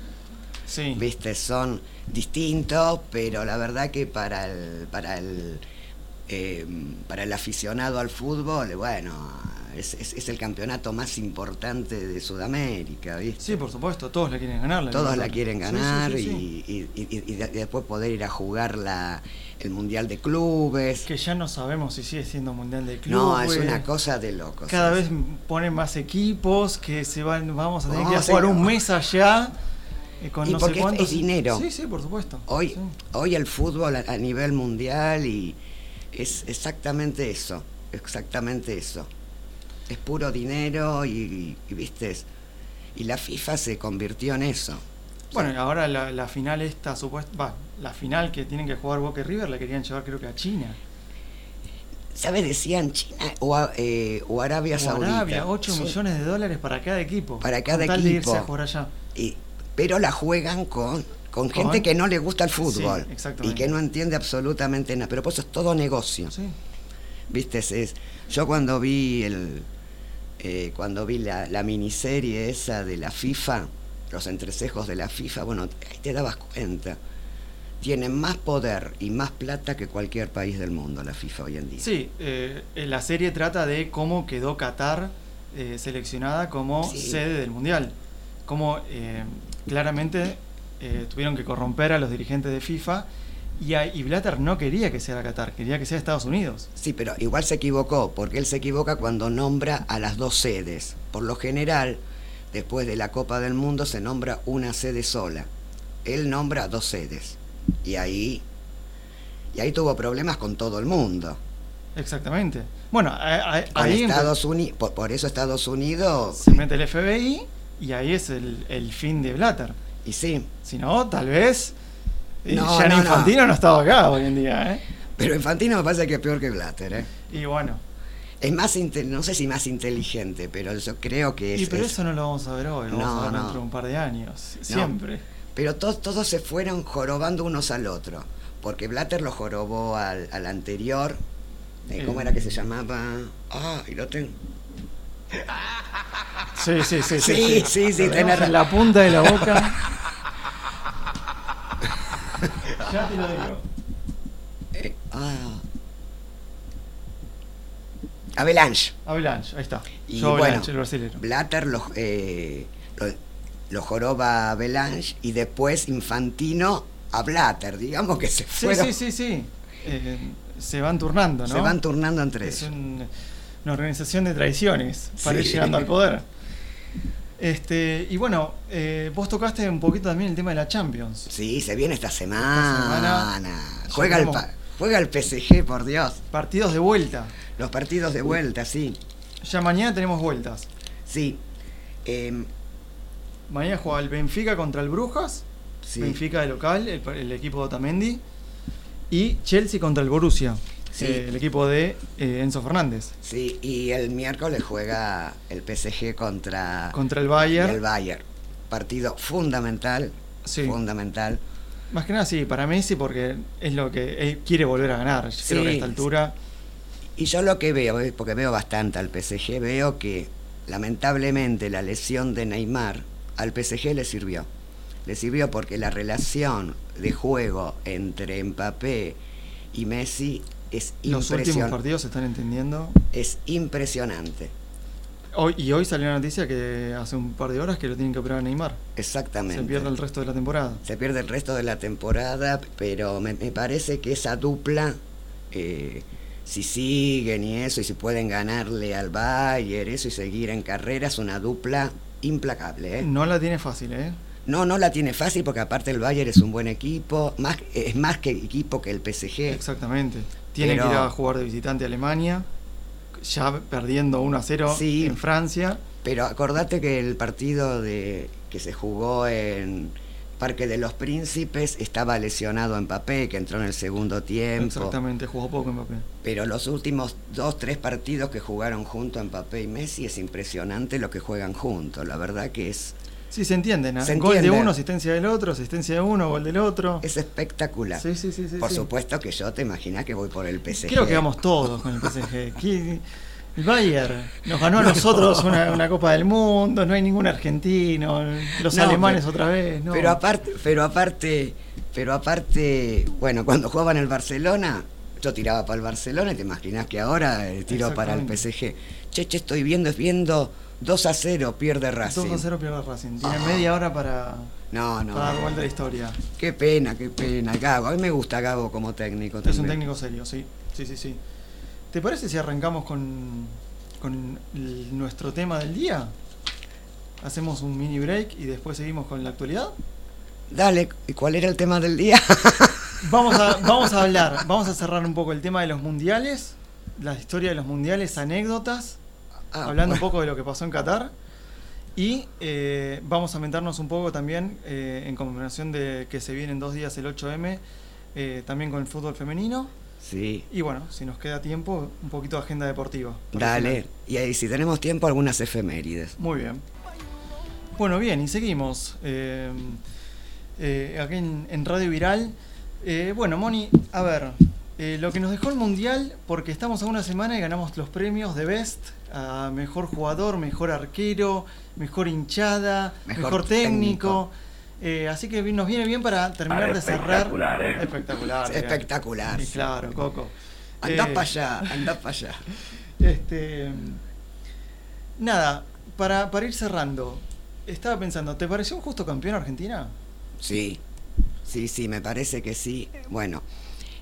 Sí. 0.66 0.94
Viste, 0.98 1.34
son 1.34 1.80
distintos, 2.06 3.00
pero 3.10 3.44
la 3.44 3.56
verdad 3.56 3.90
que 3.90 4.06
para 4.06 4.46
el 4.46 4.86
para 4.90 5.18
el 5.18 5.58
eh, 6.28 6.66
para 7.06 7.22
el 7.24 7.32
aficionado 7.32 7.98
al 7.98 8.08
fútbol, 8.10 8.74
bueno, 8.76 9.12
es, 9.76 9.94
es- 9.94 10.12
es 10.14 10.28
el 10.28 10.38
campeonato 10.38 10.92
más 10.92 11.18
importante 11.18 12.06
de 12.06 12.20
Sudamérica, 12.20 13.16
¿viste? 13.16 13.40
Sí, 13.42 13.56
por 13.56 13.70
supuesto, 13.70 14.10
todos 14.10 14.30
la 14.30 14.38
quieren 14.38 14.60
ganar. 14.62 14.90
Todos 14.90 15.16
la 15.16 15.28
quieren 15.28 15.56
sí, 15.56 15.62
ganar 15.62 16.12
sí, 16.12 16.18
sí. 16.24 16.64
y, 16.66 16.72
y- 16.72 16.88
y- 16.94 17.32
y 17.32 17.34
de- 17.36 17.44
y 17.52 17.56
después 17.58 17.84
poder 17.84 18.12
ir 18.12 18.24
a 18.24 18.28
jugar 18.28 18.78
la, 18.78 19.22
el 19.60 19.70
Mundial 19.70 20.08
de 20.08 20.18
Clubes. 20.18 21.02
Que 21.02 21.16
ya 21.16 21.34
no 21.34 21.48
sabemos 21.48 21.94
si 21.94 22.02
sigue 22.02 22.24
siendo 22.24 22.52
Mundial 22.54 22.86
de 22.86 22.98
Clubes. 22.98 23.10
no, 23.10 23.40
es 23.40 23.56
una 23.58 23.82
cosa 23.82 24.18
de 24.18 24.32
locos. 24.32 24.68
Cada 24.68 24.90
vez 24.90 25.08
ponen 25.48 25.74
más 25.74 25.96
equipos 25.96 26.78
que 26.78 27.04
se 27.04 27.22
van, 27.22 27.54
vamos 27.56 27.86
a 27.86 27.90
tener 27.90 28.06
que 28.06 28.18
jugar 28.20 28.44
ir- 28.44 28.50
un 28.50 28.62
mes 28.62 28.90
allá. 28.90 29.50
eh, 30.22 30.30
con 30.30 30.48
Y 30.48 30.52
no 30.52 30.58
porque 30.58 30.76
sé 30.76 30.80
cuántos. 30.80 31.06
es 31.08 31.10
dinero. 31.12 31.58
Sí, 31.60 31.70
sí, 31.70 31.86
por 31.86 32.00
supuesto. 32.00 32.40
Hoy, 32.46 32.76
hoy 33.12 33.34
el 33.34 33.46
fútbol 33.46 33.96
a, 33.96 34.04
a 34.06 34.16
nivel 34.16 34.52
mundial 34.52 35.26
y 35.26 35.54
es 36.12 36.44
exactamente 36.46 37.30
eso, 37.30 37.62
exactamente 37.92 38.76
eso. 38.78 39.06
Es 39.88 39.98
puro 39.98 40.32
dinero 40.32 41.04
y, 41.04 41.10
y- 41.10 41.56
y, 41.70 41.74
viste, 41.74 42.16
y 42.96 43.04
la 43.04 43.16
FIFA 43.18 43.56
se 43.56 43.78
convirtió 43.78 44.34
en 44.34 44.42
eso. 44.44 44.74
Bueno, 45.32 45.60
ahora 45.60 45.88
la, 45.88 46.10
la 46.12 46.28
final 46.28 46.62
esta 46.62 46.94
supuesta, 46.96 47.30
va, 47.36 47.54
la 47.82 47.92
final 47.92 48.30
que 48.30 48.44
tienen 48.44 48.66
que 48.66 48.76
jugar 48.76 49.00
Boca 49.00 49.20
y 49.20 49.24
River 49.24 49.48
la 49.48 49.58
querían 49.58 49.82
llevar 49.82 50.04
creo 50.04 50.18
que 50.20 50.26
a 50.28 50.34
China. 50.34 50.74
¿Sabes? 52.14 52.44
Decían 52.44 52.92
China 52.92 53.16
o, 53.40 53.58
eh, 53.76 54.22
o 54.28 54.40
Arabia 54.40 54.76
O 54.76 54.78
Saudita. 54.78 55.16
Arabia, 55.16 55.46
8 55.46 55.72
Son- 55.74 55.84
millones 55.84 56.18
de 56.18 56.24
dólares 56.24 56.58
para 56.58 56.80
cada 56.80 57.00
equipo. 57.00 57.40
Para 57.40 57.56
con 57.58 57.64
cada 57.64 57.86
tal 57.86 58.02
de 58.04 58.10
equipo. 58.10 58.30
irse 58.30 58.38
a 58.38 58.42
jugar 58.42 58.60
allá. 58.62 58.88
y- 59.16 59.36
pero 59.74 59.98
la 59.98 60.12
juegan 60.12 60.66
con, 60.66 61.02
con 61.32 61.48
Con- 61.48 61.50
gente 61.50 61.82
que 61.82 61.96
no 61.96 62.06
le 62.06 62.18
gusta 62.18 62.44
el 62.44 62.50
fútbol 62.50 63.04
Sí, 63.16 63.28
y 63.42 63.54
que 63.54 63.66
no 63.66 63.80
entiende 63.80 64.14
absolutamente 64.14 64.94
nada. 64.94 65.08
Pero 65.08 65.20
por 65.24 65.32
eso 65.32 65.42
es 65.42 65.50
todo 65.50 65.74
negocio. 65.74 66.30
Sí. 66.30 66.48
Viste, 67.28 67.58
es, 67.58 67.72
es- 67.72 67.94
yo 68.30 68.46
cuando 68.46 68.78
vi 68.78 69.24
el 69.24 69.62
eh, 70.44 70.72
cuando 70.76 71.06
vi 71.06 71.16
la, 71.18 71.46
la 71.48 71.62
miniserie 71.62 72.50
esa 72.50 72.84
de 72.84 72.98
la 72.98 73.10
FIFA, 73.10 73.66
los 74.12 74.26
entrecejos 74.26 74.86
de 74.86 74.94
la 74.94 75.08
FIFA, 75.08 75.42
bueno, 75.44 75.62
ahí 75.90 75.98
te 76.02 76.12
dabas 76.12 76.36
cuenta. 76.36 76.98
Tienen 77.80 78.18
más 78.18 78.36
poder 78.36 78.92
y 79.00 79.10
más 79.10 79.30
plata 79.30 79.76
que 79.76 79.86
cualquier 79.88 80.28
país 80.30 80.58
del 80.58 80.70
mundo 80.70 81.02
la 81.02 81.12
FIFA 81.14 81.44
hoy 81.44 81.56
en 81.56 81.70
día. 81.70 81.80
Sí, 81.80 82.10
eh, 82.18 82.62
eh, 82.76 82.86
la 82.86 83.00
serie 83.00 83.30
trata 83.30 83.64
de 83.66 83.90
cómo 83.90 84.26
quedó 84.26 84.56
Qatar 84.56 85.10
eh, 85.56 85.76
seleccionada 85.78 86.50
como 86.50 86.84
Sí. 86.90 86.98
sede 86.98 87.40
del 87.40 87.50
Mundial. 87.50 87.90
Cómo 88.46 88.80
claramente 89.66 90.36
tuvieron 91.08 91.34
que 91.34 91.44
corromper 91.44 91.92
a 91.92 91.98
los 91.98 92.10
dirigentes 92.10 92.52
de 92.52 92.60
FIFA 92.60 93.06
y, 93.60 93.74
a- 93.74 93.86
y 93.94 94.02
Blatter 94.02 94.40
no 94.40 94.58
quería 94.58 94.90
que 94.90 95.00
sea 95.00 95.22
Qatar, 95.22 95.52
quería 95.52 95.78
que 95.78 95.86
sea 95.86 95.98
Estados 95.98 96.24
Unidos. 96.24 96.68
Sí, 96.74 96.92
pero 96.92 97.14
igual 97.18 97.44
se 97.44 97.54
equivocó, 97.56 98.12
porque 98.14 98.38
él 98.38 98.46
se 98.46 98.56
equivoca 98.56 98.96
cuando 98.96 99.30
nombra 99.30 99.84
a 99.88 99.98
las 99.98 100.16
dos 100.16 100.36
sedes. 100.36 100.96
Por 101.12 101.22
lo 101.22 101.36
general, 101.36 101.98
después 102.52 102.86
de 102.86 102.96
la 102.96 103.10
Copa 103.12 103.40
del 103.40 103.54
Mundo 103.54 103.86
se 103.86 104.00
nombra 104.00 104.40
una 104.46 104.72
sede 104.72 105.02
sola. 105.02 105.46
Él 106.04 106.28
nombra 106.30 106.68
dos 106.68 106.84
sedes. 106.84 107.36
Y 107.84 107.96
ahí, 107.96 108.42
y 109.54 109.60
ahí 109.60 109.72
tuvo 109.72 109.94
problemas 109.96 110.36
con 110.36 110.56
todo 110.56 110.78
el 110.78 110.84
mundo. 110.86 111.36
Exactamente. 111.96 112.62
Bueno, 112.90 113.10
a- 113.10 113.64
ahí 113.74 114.02
Estados 114.02 114.44
Unidos, 114.44 114.76
por, 114.78 114.94
por 114.94 115.12
eso 115.12 115.26
Estados 115.26 115.66
Unidos, 115.68 116.38
se 116.38 116.50
mete 116.50 116.74
el 116.74 116.86
FBI 116.86 117.42
y 117.80 117.92
ahí 117.92 118.12
es 118.12 118.30
el, 118.30 118.66
el 118.68 118.92
fin 118.92 119.22
de 119.22 119.32
Blatter. 119.34 119.72
y 120.04 120.12
sí, 120.12 120.44
Si 120.62 120.76
no, 120.78 121.08
tal 121.08 121.26
vez 121.28 121.72
No, 122.44 122.76
Gianni 122.78 122.96
no, 122.96 123.02
no. 123.02 123.08
Infantino 123.08 123.46
no. 123.46 123.54
estaba 123.54 123.82
acá 123.82 124.10
hoy 124.10 124.24
en 124.26 124.34
día. 124.36 124.74
¿eh? 124.74 124.80
pero 125.16 125.34
Infantino 125.34 125.76
me 125.78 125.84
parece 125.84 126.06
que 126.06 126.14
es 126.14 126.20
peor 126.20 126.40
que 126.40 126.50
Blatter, 126.50 126.92
¿eh? 126.92 127.06
Y 127.32 127.44
bueno, 127.46 127.78
Es 128.40 128.52
más, 128.52 128.76
no 128.76 129.22
sé 129.22 129.34
si 129.34 129.46
más 129.46 129.66
inteligente, 129.66 130.48
pero 130.52 130.74
yo 130.76 130.96
creo 130.96 131.34
que 131.34 131.54
es... 131.54 131.60
y 131.62 131.66
pero 131.66 131.84
es- 131.84 131.92
eso 131.92 132.04
no 132.04 132.12
lo 132.12 132.22
vamos 132.22 132.46
a 132.48 132.52
ver 132.54 132.66
hoy, 132.66 132.90
lo 132.90 132.98
vamos 132.98 133.14
No, 133.14 133.20
a 133.20 133.22
ver 133.24 133.32
no. 133.32 133.38
dentro 133.38 133.54
de 133.60 133.64
un 133.64 133.70
par 133.70 133.86
de 133.86 133.96
años, 133.96 134.56
siempre. 134.60 135.20
Pero 135.54 135.76
to- 135.76 135.96
todos 135.96 136.26
se 136.28 136.40
fueron 136.40 136.82
jorobando 136.82 137.44
unos 137.44 137.70
al 137.70 137.86
otro. 137.86 138.24
Porque 138.60 138.88
Blatter 138.88 139.22
lo 139.22 139.30
jorobó 139.30 139.96
al, 139.96 140.28
al 140.32 140.46
anterior. 140.46 141.16
eh, 141.90 142.02
¿Cómo 142.04 142.20
era 142.20 142.32
que 142.32 142.40
se 142.40 142.50
llamaba? 142.50 142.98
Ah, 143.50 143.82
y 143.86 143.94
lo 143.94 144.06
tengo. 144.08 144.30
Sí, 146.56 146.82
sí, 146.84 147.02
sí. 147.02 147.20
Sí, 147.20 147.62
sí, 147.66 147.92
sí, 147.92 148.08
ra- 148.08 148.44
en 148.46 148.52
la 148.52 148.68
punta 148.68 149.00
de 149.00 149.10
la 149.10 149.20
boca. 149.22 149.74
ya 152.94 153.08
te 153.08 153.16
lo 153.16 153.28
digo. 153.28 153.58
Eh, 154.74 154.94
ah. 155.12 155.60
Avalanche. 158.36 158.92
Avalanche, 159.06 159.56
ahí 159.56 159.62
está. 159.62 159.82
Y 160.08 160.18
Yo 160.20 160.30
bueno, 160.30 160.44
Avalanche, 160.44 160.72
el. 160.72 161.10
Blatter 161.10 161.66
lo, 161.66 161.84
eh, 161.94 162.66
lo, 162.96 163.06
lo 163.70 163.82
joroba 163.82 164.48
a 164.48 164.50
Avalanche 164.52 165.16
y 165.22 165.32
después 165.32 165.88
Infantino 165.88 166.84
a 167.12 167.22
Blatter. 167.22 167.78
Digamos 167.78 168.18
que 168.18 168.26
se 168.26 168.44
Sí, 168.44 168.66
fueron. 168.66 168.86
sí, 168.86 168.92
sí, 168.92 169.12
sí. 169.12 169.44
Eh, 169.86 170.18
se 170.58 170.80
van 170.80 170.98
turnando, 170.98 171.46
¿no? 171.46 171.52
Se 171.54 171.60
van 171.60 171.80
turnando 171.80 172.22
entre 172.22 172.48
Es 172.48 172.62
ellos. 172.62 172.72
un- 172.74 173.06
una 173.64 173.72
organización 173.72 174.24
de 174.24 174.34
traiciones 174.34 175.10
para 175.22 175.38
ir 175.38 175.46
Sí. 175.46 175.52
llegando 175.52 175.78
al 175.78 175.86
poder. 175.86 176.20
Este, 177.38 178.06
y 178.10 178.16
bueno, 178.16 178.54
eh, 178.70 179.10
vos 179.14 179.28
tocaste 179.28 179.68
un 179.68 179.80
poquito 179.80 180.08
también 180.08 180.30
el 180.30 180.36
tema 180.36 180.50
de 180.50 180.56
la 180.56 180.68
Champions. 180.68 181.26
Sí, 181.30 181.60
se 181.60 181.74
viene 181.74 181.94
esta 181.94 182.10
semana. 182.10 182.80
semana 183.34 183.82
Juega, 183.90 184.18
el, 184.18 184.28
juega 184.78 184.98
el 184.98 185.08
PSG, 185.12 185.64
por 185.64 185.84
Dios. 185.84 186.14
Partidos 186.30 186.72
de 186.72 186.78
vuelta. 186.78 187.26
Los 187.58 187.70
partidos 187.70 188.14
de 188.14 188.22
vuelta, 188.22 188.64
sí. 188.64 188.94
Ya 189.50 189.60
mañana 189.60 189.94
tenemos 189.94 190.20
vueltas. 190.20 190.68
Sí. 191.04 191.38
Em, 192.04 192.44
Mañana 193.50 193.76
juega 193.76 194.00
el 194.00 194.08
Benfica 194.08 194.56
contra 194.56 194.80
el 194.80 194.88
Brujas. 194.88 195.42
sí. 195.86 196.00
Benfica 196.00 196.40
de 196.40 196.46
local, 196.46 196.88
el, 196.88 197.06
el 197.08 197.32
equipo 197.32 197.58
de 197.58 197.64
Otamendi. 197.64 198.20
Y 199.10 199.36
Chelsea 199.44 199.78
contra 199.78 200.02
el 200.02 200.08
Borussia, 200.08 200.56
Sí. 200.94 201.06
eh, 201.06 201.26
el 201.28 201.36
equipo 201.36 201.66
de 201.66 201.96
eh, 202.18 202.40
Enzo 202.42 202.62
Fernández. 202.62 203.10
Sí, 203.20 203.58
y 203.62 203.90
el 203.90 204.10
miércoles 204.10 204.62
juega 204.62 205.34
el 205.50 205.62
PSG 205.62 206.14
contra 206.14 206.90
Contra 206.92 207.20
el 207.20 207.26
Bayern. 207.28 207.68
el 207.70 207.80
Bayern. 207.80 208.22
Partido 208.68 209.16
fundamental. 209.18 210.12
Sí. 210.44 210.62
Fundamental. 210.64 211.38
Más 211.92 212.06
que 212.06 212.12
nada, 212.12 212.24
sí, 212.26 212.44
para 212.44 212.66
Messi, 212.66 212.96
porque 212.96 213.36
es 213.60 213.72
lo 213.72 213.90
que 213.90 214.14
él 214.18 214.38
quiere 214.46 214.64
volver 214.64 214.90
a 214.92 214.98
ganar. 214.98 215.28
Yo 215.30 215.42
Creo 215.48 215.62
que 215.62 215.68
a 215.68 215.70
Sí, 215.72 215.76
esta 215.76 215.84
altura. 215.86 216.34
Y 217.16 217.24
yo 217.26 217.42
lo 217.42 217.58
que 217.58 217.72
veo, 217.72 218.00
eh, 218.00 218.12
porque 218.12 218.34
veo 218.34 218.50
bastante 218.52 218.98
al 218.98 219.08
PSG, 219.10 219.60
veo 219.60 219.98
que 219.98 220.28
lamentablemente 220.66 221.70
la 221.70 221.82
lesión 221.82 222.34
de 222.34 222.46
Neymar 222.46 223.02
al 223.36 223.50
PSG 223.52 223.94
le 223.94 224.04
sirvió. 224.04 224.44
Le 225.06 225.14
sirvió 225.16 225.50
porque 225.50 225.78
la 225.78 225.90
relación 225.90 226.74
de 226.98 227.12
juego 227.12 227.74
entre 227.84 228.42
Mbappé 228.44 229.14
y 229.72 229.86
Messi 229.86 230.42
es 230.76 230.94
Los 231.02 231.30
últimos 231.30 231.70
partidos 231.70 232.02
se 232.02 232.08
están 232.08 232.24
entendiendo. 232.24 232.88
Es 233.12 233.38
impresionante. 233.46 234.50
Hoy, 235.36 235.54
y 235.56 235.72
hoy 235.72 235.84
salió 235.84 236.06
la 236.06 236.14
noticia 236.14 236.46
que 236.46 236.94
hace 236.96 237.16
un 237.16 237.32
par 237.32 237.50
de 237.50 237.60
horas 237.60 237.76
que 237.76 237.88
lo 237.88 237.96
tienen 237.96 238.12
que 238.12 238.20
operar 238.20 238.38
a 238.38 238.42
Neymar. 238.42 238.76
Exactamente. 238.96 239.62
Se 239.62 239.66
pierde 239.66 239.88
el 239.88 239.96
resto 239.96 240.20
de 240.20 240.26
la 240.26 240.32
temporada. 240.32 240.74
Se 240.84 240.96
pierde 240.96 241.20
el 241.20 241.28
resto 241.28 241.54
de 241.54 241.64
la 241.64 241.78
temporada, 241.78 242.60
pero 242.76 243.20
me, 243.20 243.34
parece 243.34 243.98
que 243.98 244.12
esa 244.12 244.36
dupla, 244.36 244.94
eh, 245.50 246.02
si 246.44 246.62
siguen 246.62 247.42
y 247.42 247.56
eso, 247.56 247.80
y 247.80 247.84
si 247.84 247.94
pueden 247.94 248.28
ganarle 248.28 248.94
al 248.94 249.10
Bayern, 249.10 249.90
eso, 249.90 250.06
y 250.06 250.12
seguir 250.12 250.50
en 250.50 250.62
carrera, 250.62 251.08
es 251.08 251.18
una 251.18 251.40
dupla 251.40 251.90
implacable. 252.20 253.00
¿eh? 253.00 253.02
No 253.02 253.26
la 253.26 253.40
tiene 253.40 253.58
fácil, 253.58 253.92
¿eh? 253.92 254.12
No, 254.46 254.66
no 254.66 254.78
la 254.78 254.92
tiene 254.92 255.14
fácil 255.14 255.42
porque 255.42 255.60
aparte 255.60 255.90
el 255.90 255.98
Bayern 255.98 256.28
es 256.28 256.36
un 256.36 256.52
buen 256.52 256.68
equipo, 256.68 257.34
más, 257.38 257.56
es 257.72 257.96
más 257.96 258.18
que 258.18 258.30
equipo 258.30 258.82
que 258.82 258.90
el 258.90 259.00
PSG. 259.00 259.40
Exactamente. 259.40 260.18
Tiene 260.54 260.78
que 260.78 260.86
ir 260.86 260.94
a 260.94 261.10
jugar 261.10 261.36
de 261.36 261.44
visitante 261.44 261.84
a 261.84 261.88
Alemania, 261.88 262.44
ya 263.22 263.60
perdiendo 263.68 264.22
1 264.22 264.36
a 264.36 264.42
0 264.42 264.76
en 264.80 265.16
Francia. 265.16 265.78
Pero 266.02 266.24
acordate 266.24 266.80
que 266.80 266.98
el 266.98 267.16
partido 267.16 267.82
de 267.82 268.30
que 268.50 268.60
se 268.60 268.72
jugó 268.72 269.26
en 269.26 269.90
Parque 270.38 270.66
de 270.66 270.78
los 270.78 270.92
Príncipes 270.92 271.76
estaba 271.80 272.18
lesionado 272.18 272.76
en 272.76 272.86
Papé, 272.86 273.28
que 273.28 273.36
entró 273.36 273.58
en 273.58 273.64
el 273.64 273.72
segundo 273.72 274.22
tiempo. 274.22 274.66
Exactamente, 274.66 275.26
jugó 275.26 275.48
poco 275.48 275.70
en 275.70 275.76
Papé. 275.76 275.94
Pero 276.22 276.44
los 276.44 276.66
últimos 276.66 277.16
dos, 277.34 277.58
tres 277.58 277.78
partidos 277.78 278.30
que 278.30 278.40
jugaron 278.40 278.84
junto 278.84 279.20
en 279.20 279.30
Papé 279.30 279.62
y 279.62 279.66
Messi 279.66 280.06
es 280.06 280.18
impresionante 280.18 280.98
lo 280.98 281.10
que 281.10 281.20
juegan 281.20 281.52
juntos. 281.52 282.06
La 282.06 282.16
verdad 282.16 282.50
que 282.50 282.68
es 282.68 282.94
Sí, 283.34 283.44
se 283.44 283.54
entienden. 283.54 283.96
¿no? 283.96 284.04
gol 284.18 284.40
de 284.40 284.48
uno, 284.48 284.70
asistencia 284.70 285.12
del 285.12 285.26
otro, 285.26 285.50
asistencia 285.50 285.96
de 285.96 286.00
uno, 286.00 286.28
gol 286.28 286.44
del 286.44 286.56
otro. 286.56 287.00
Es 287.02 287.16
espectacular. 287.16 288.00
Sí, 288.00 288.14
sí, 288.14 288.30
sí. 288.30 288.46
por 288.60 288.70
supuesto 288.70 289.18
que 289.18 289.32
yo 289.32 289.52
te 289.52 289.62
imaginas 289.62 290.04
que 290.04 290.14
voy 290.14 290.28
por 290.28 290.46
el 290.46 290.60
PSG. 290.60 290.86
Creo 290.86 291.04
que 291.04 291.16
vamos 291.16 291.38
todos 291.38 291.82
con 291.82 291.96
el 291.96 292.00
PSG. 292.00 292.62
el 292.64 293.64
Bayern 293.64 294.22
nos 294.44 294.60
ganó 294.60 294.78
a 294.78 294.82
nosotros 294.84 295.42
una, 295.42 295.88
Copa 295.88 296.12
del 296.12 296.24
Mundo, 296.24 296.86
no 296.86 296.94
hay 296.94 297.02
ningún 297.02 297.26
argentino, 297.26 298.22
los 298.62 298.78
alemanes 298.78 299.24
otra 299.26 299.48
vez. 299.48 299.82
No. 299.82 299.92
Pero 299.92 300.10
aparte, 300.10 300.52
pero 300.62 300.84
aparte, 300.84 301.54
pero 301.92 302.12
aparte, 302.12 303.04
bueno, 303.18 303.44
cuando 303.44 303.68
jugaban 303.68 303.96
el 303.96 304.06
Barcelona, 304.06 304.84
yo 305.20 305.34
tiraba 305.34 305.66
para 305.66 305.78
el 305.78 305.82
Barcelona 305.82 306.34
y 306.34 306.36
te 306.36 306.42
imaginas 306.42 306.86
que 306.86 307.00
ahora 307.00 307.50
eh, 307.50 307.64
tiro 307.64 307.92
para 307.94 308.14
el 308.14 308.20
PSG. 308.28 308.74
Che, 309.10 309.26
che, 309.26 309.38
estoy 309.38 309.64
viendo, 309.64 309.90
es 309.90 309.96
viendo 309.96 310.52
2 310.80 311.06
a 311.06 311.14
0 311.14 311.56
pierde 311.58 311.90
Racing. 311.90 312.28
2 312.28 312.32
a 312.32 312.38
0 312.38 312.58
pierde 312.58 312.82
Racing. 312.82 313.18
Tiene 313.18 313.38
media 313.40 313.74
hora 313.74 313.92
para, 313.92 314.36
no, 314.72 315.04
no, 315.04 315.14
dar 315.14 315.40
vuelta 315.40 315.60
a 315.60 315.62
la 315.62 315.68
historia. 315.68 316.12
Qué 316.36 316.52
pena, 316.52 316.96
qué 316.96 317.08
pena. 317.08 317.56
Gabo, 317.56 317.86
a 317.86 317.92
mí 317.92 318.02
me 318.02 318.10
gusta 318.10 318.40
Gabo 318.40 318.72
como 318.72 318.94
técnico. 318.94 319.38
Es 319.38 319.58
un 319.58 319.66
técnico 319.66 319.94
serio, 319.94 320.24
sí. 320.24 320.44
Sí, 320.74 320.84
sí, 320.84 320.96
sí. 320.96 321.16
¿Te 321.92 322.00
parece 322.00 322.28
si 322.28 322.36
arrancamos 322.36 322.84
con, 322.84 323.46
con 324.00 324.38
nuestro 324.92 325.32
tema 325.32 325.60
del 325.60 325.74
día? 325.74 326.08
Hacemos 327.22 327.62
un 327.62 327.78
mini 327.78 328.00
break 328.00 328.38
y 328.38 328.44
después 328.46 328.76
seguimos 328.76 329.06
con 329.06 329.22
la 329.22 329.30
actualidad. 329.30 329.68
Dale, 330.50 330.88
¿y 331.06 331.12
cuál 331.12 331.36
era 331.36 331.48
el 331.48 331.56
tema 331.56 331.78
del 331.80 331.96
día? 331.96 332.20
vamos, 333.10 333.36
a, 333.36 333.56
vamos 333.66 333.92
a 333.92 334.02
hablar, 334.02 334.44
vamos 334.46 334.68
a 334.68 334.74
cerrar 334.74 335.06
un 335.06 335.14
poco 335.14 335.32
el 335.32 335.40
tema 335.40 335.60
de 335.60 335.68
los 335.68 335.80
mundiales, 335.80 336.54
la 337.00 337.14
historia 337.14 337.50
de 337.50 337.54
los 337.54 337.64
mundiales, 337.64 338.18
anécdotas 338.18 338.98
Ah, 339.54 339.66
hablando 339.66 339.94
un 339.94 340.00
poco 340.00 340.20
de 340.20 340.26
lo 340.26 340.34
que 340.34 340.42
pasó 340.42 340.64
en 340.64 340.72
Qatar. 340.72 341.12
Y 341.94 342.24
eh, 342.40 343.00
vamos 343.04 343.36
a 343.36 343.38
meternos 343.38 343.78
un 343.78 343.86
poco 343.86 344.10
también 344.10 344.58
eh, 344.64 345.04
en 345.06 345.14
conmemoración 345.14 345.70
de 345.70 346.08
que 346.10 346.20
se 346.20 346.34
vienen 346.34 346.58
dos 346.58 346.74
días 346.74 346.98
el 346.98 347.06
8M, 347.06 347.58
eh, 348.16 348.42
también 348.44 348.72
con 348.72 348.80
el 348.80 348.88
fútbol 348.88 349.14
femenino. 349.14 349.68
Sí. 350.02 350.44
Y 350.50 350.60
bueno, 350.60 350.82
si 350.90 351.04
nos 351.04 351.18
queda 351.18 351.40
tiempo, 351.40 351.88
un 352.02 352.10
poquito 352.10 352.36
de 352.36 352.42
agenda 352.42 352.66
deportiva. 352.66 353.16
Dale, 353.32 353.86
y 354.08 354.16
ahí 354.16 354.34
si 354.34 354.48
tenemos 354.48 354.80
tiempo, 354.80 355.06
algunas 355.06 355.40
efemérides. 355.40 356.18
Muy 356.18 356.40
bien. 356.40 356.60
Bueno, 357.78 358.00
bien, 358.00 358.20
y 358.20 358.28
seguimos. 358.28 358.96
aquí 358.96 359.06
en 360.58 361.64
Radio 361.64 361.90
Viral. 361.90 362.32
bueno, 363.14 363.38
Moni, 363.38 363.70
a 363.92 364.02
ver, 364.02 364.32
eh, 364.76 364.98
lo 365.00 365.12
que 365.12 365.20
nos 365.20 365.30
dejó 365.30 365.50
el 365.50 365.54
Mundial, 365.54 366.16
porque 366.26 366.50
estamos 366.50 366.82
a 366.82 366.86
una 366.86 367.04
semana 367.04 367.38
y 367.38 367.40
ganamos 367.40 367.76
los 367.76 367.88
premios 367.88 368.34
de 368.34 368.44
Best, 368.44 368.80
a 369.12 369.52
mejor 369.54 369.86
jugador, 369.86 370.36
mejor 370.36 370.72
arquero, 370.72 371.46
mejor 371.76 372.08
hinchada, 372.08 372.92
mejor, 373.06 373.46
técnico. 373.46 374.32
Eh, 374.82 375.08
así 375.08 375.28
que 375.28 375.42
nos 375.52 375.68
viene 375.68 375.86
bien 375.86 376.02
para 376.02 376.32
terminar 376.32 376.74
de 376.74 376.82
cerrar. 376.82 377.30
¿eh? 377.62 377.76
Espectacular. 377.82 378.52
Espectacular. 378.52 379.40
claro, 379.52 379.92
Coco. 379.92 380.28
Andá 380.80 381.06
para 381.06 381.20
allá, 381.20 381.58
andá 381.60 381.94
para 381.94 382.10
allá. 382.10 382.34
Este, 382.98 383.70
nada, 385.20 385.64
para, 385.96 386.32
para 386.32 386.46
ir 386.46 386.52
cerrando, 386.52 387.20
estaba 387.66 387.98
pensando, 387.98 388.36
¿te 388.36 388.48
pareció 388.48 388.74
un 388.76 388.82
justo 388.82 389.06
campeón 389.06 389.36
Argentina? 389.36 389.86
Sí, 390.40 390.80
sí, 391.44 391.68
sí, 391.68 391.86
me 391.86 392.00
parece 392.00 392.42
que 392.42 392.54
sí. 392.54 392.88
Bueno. 393.08 393.40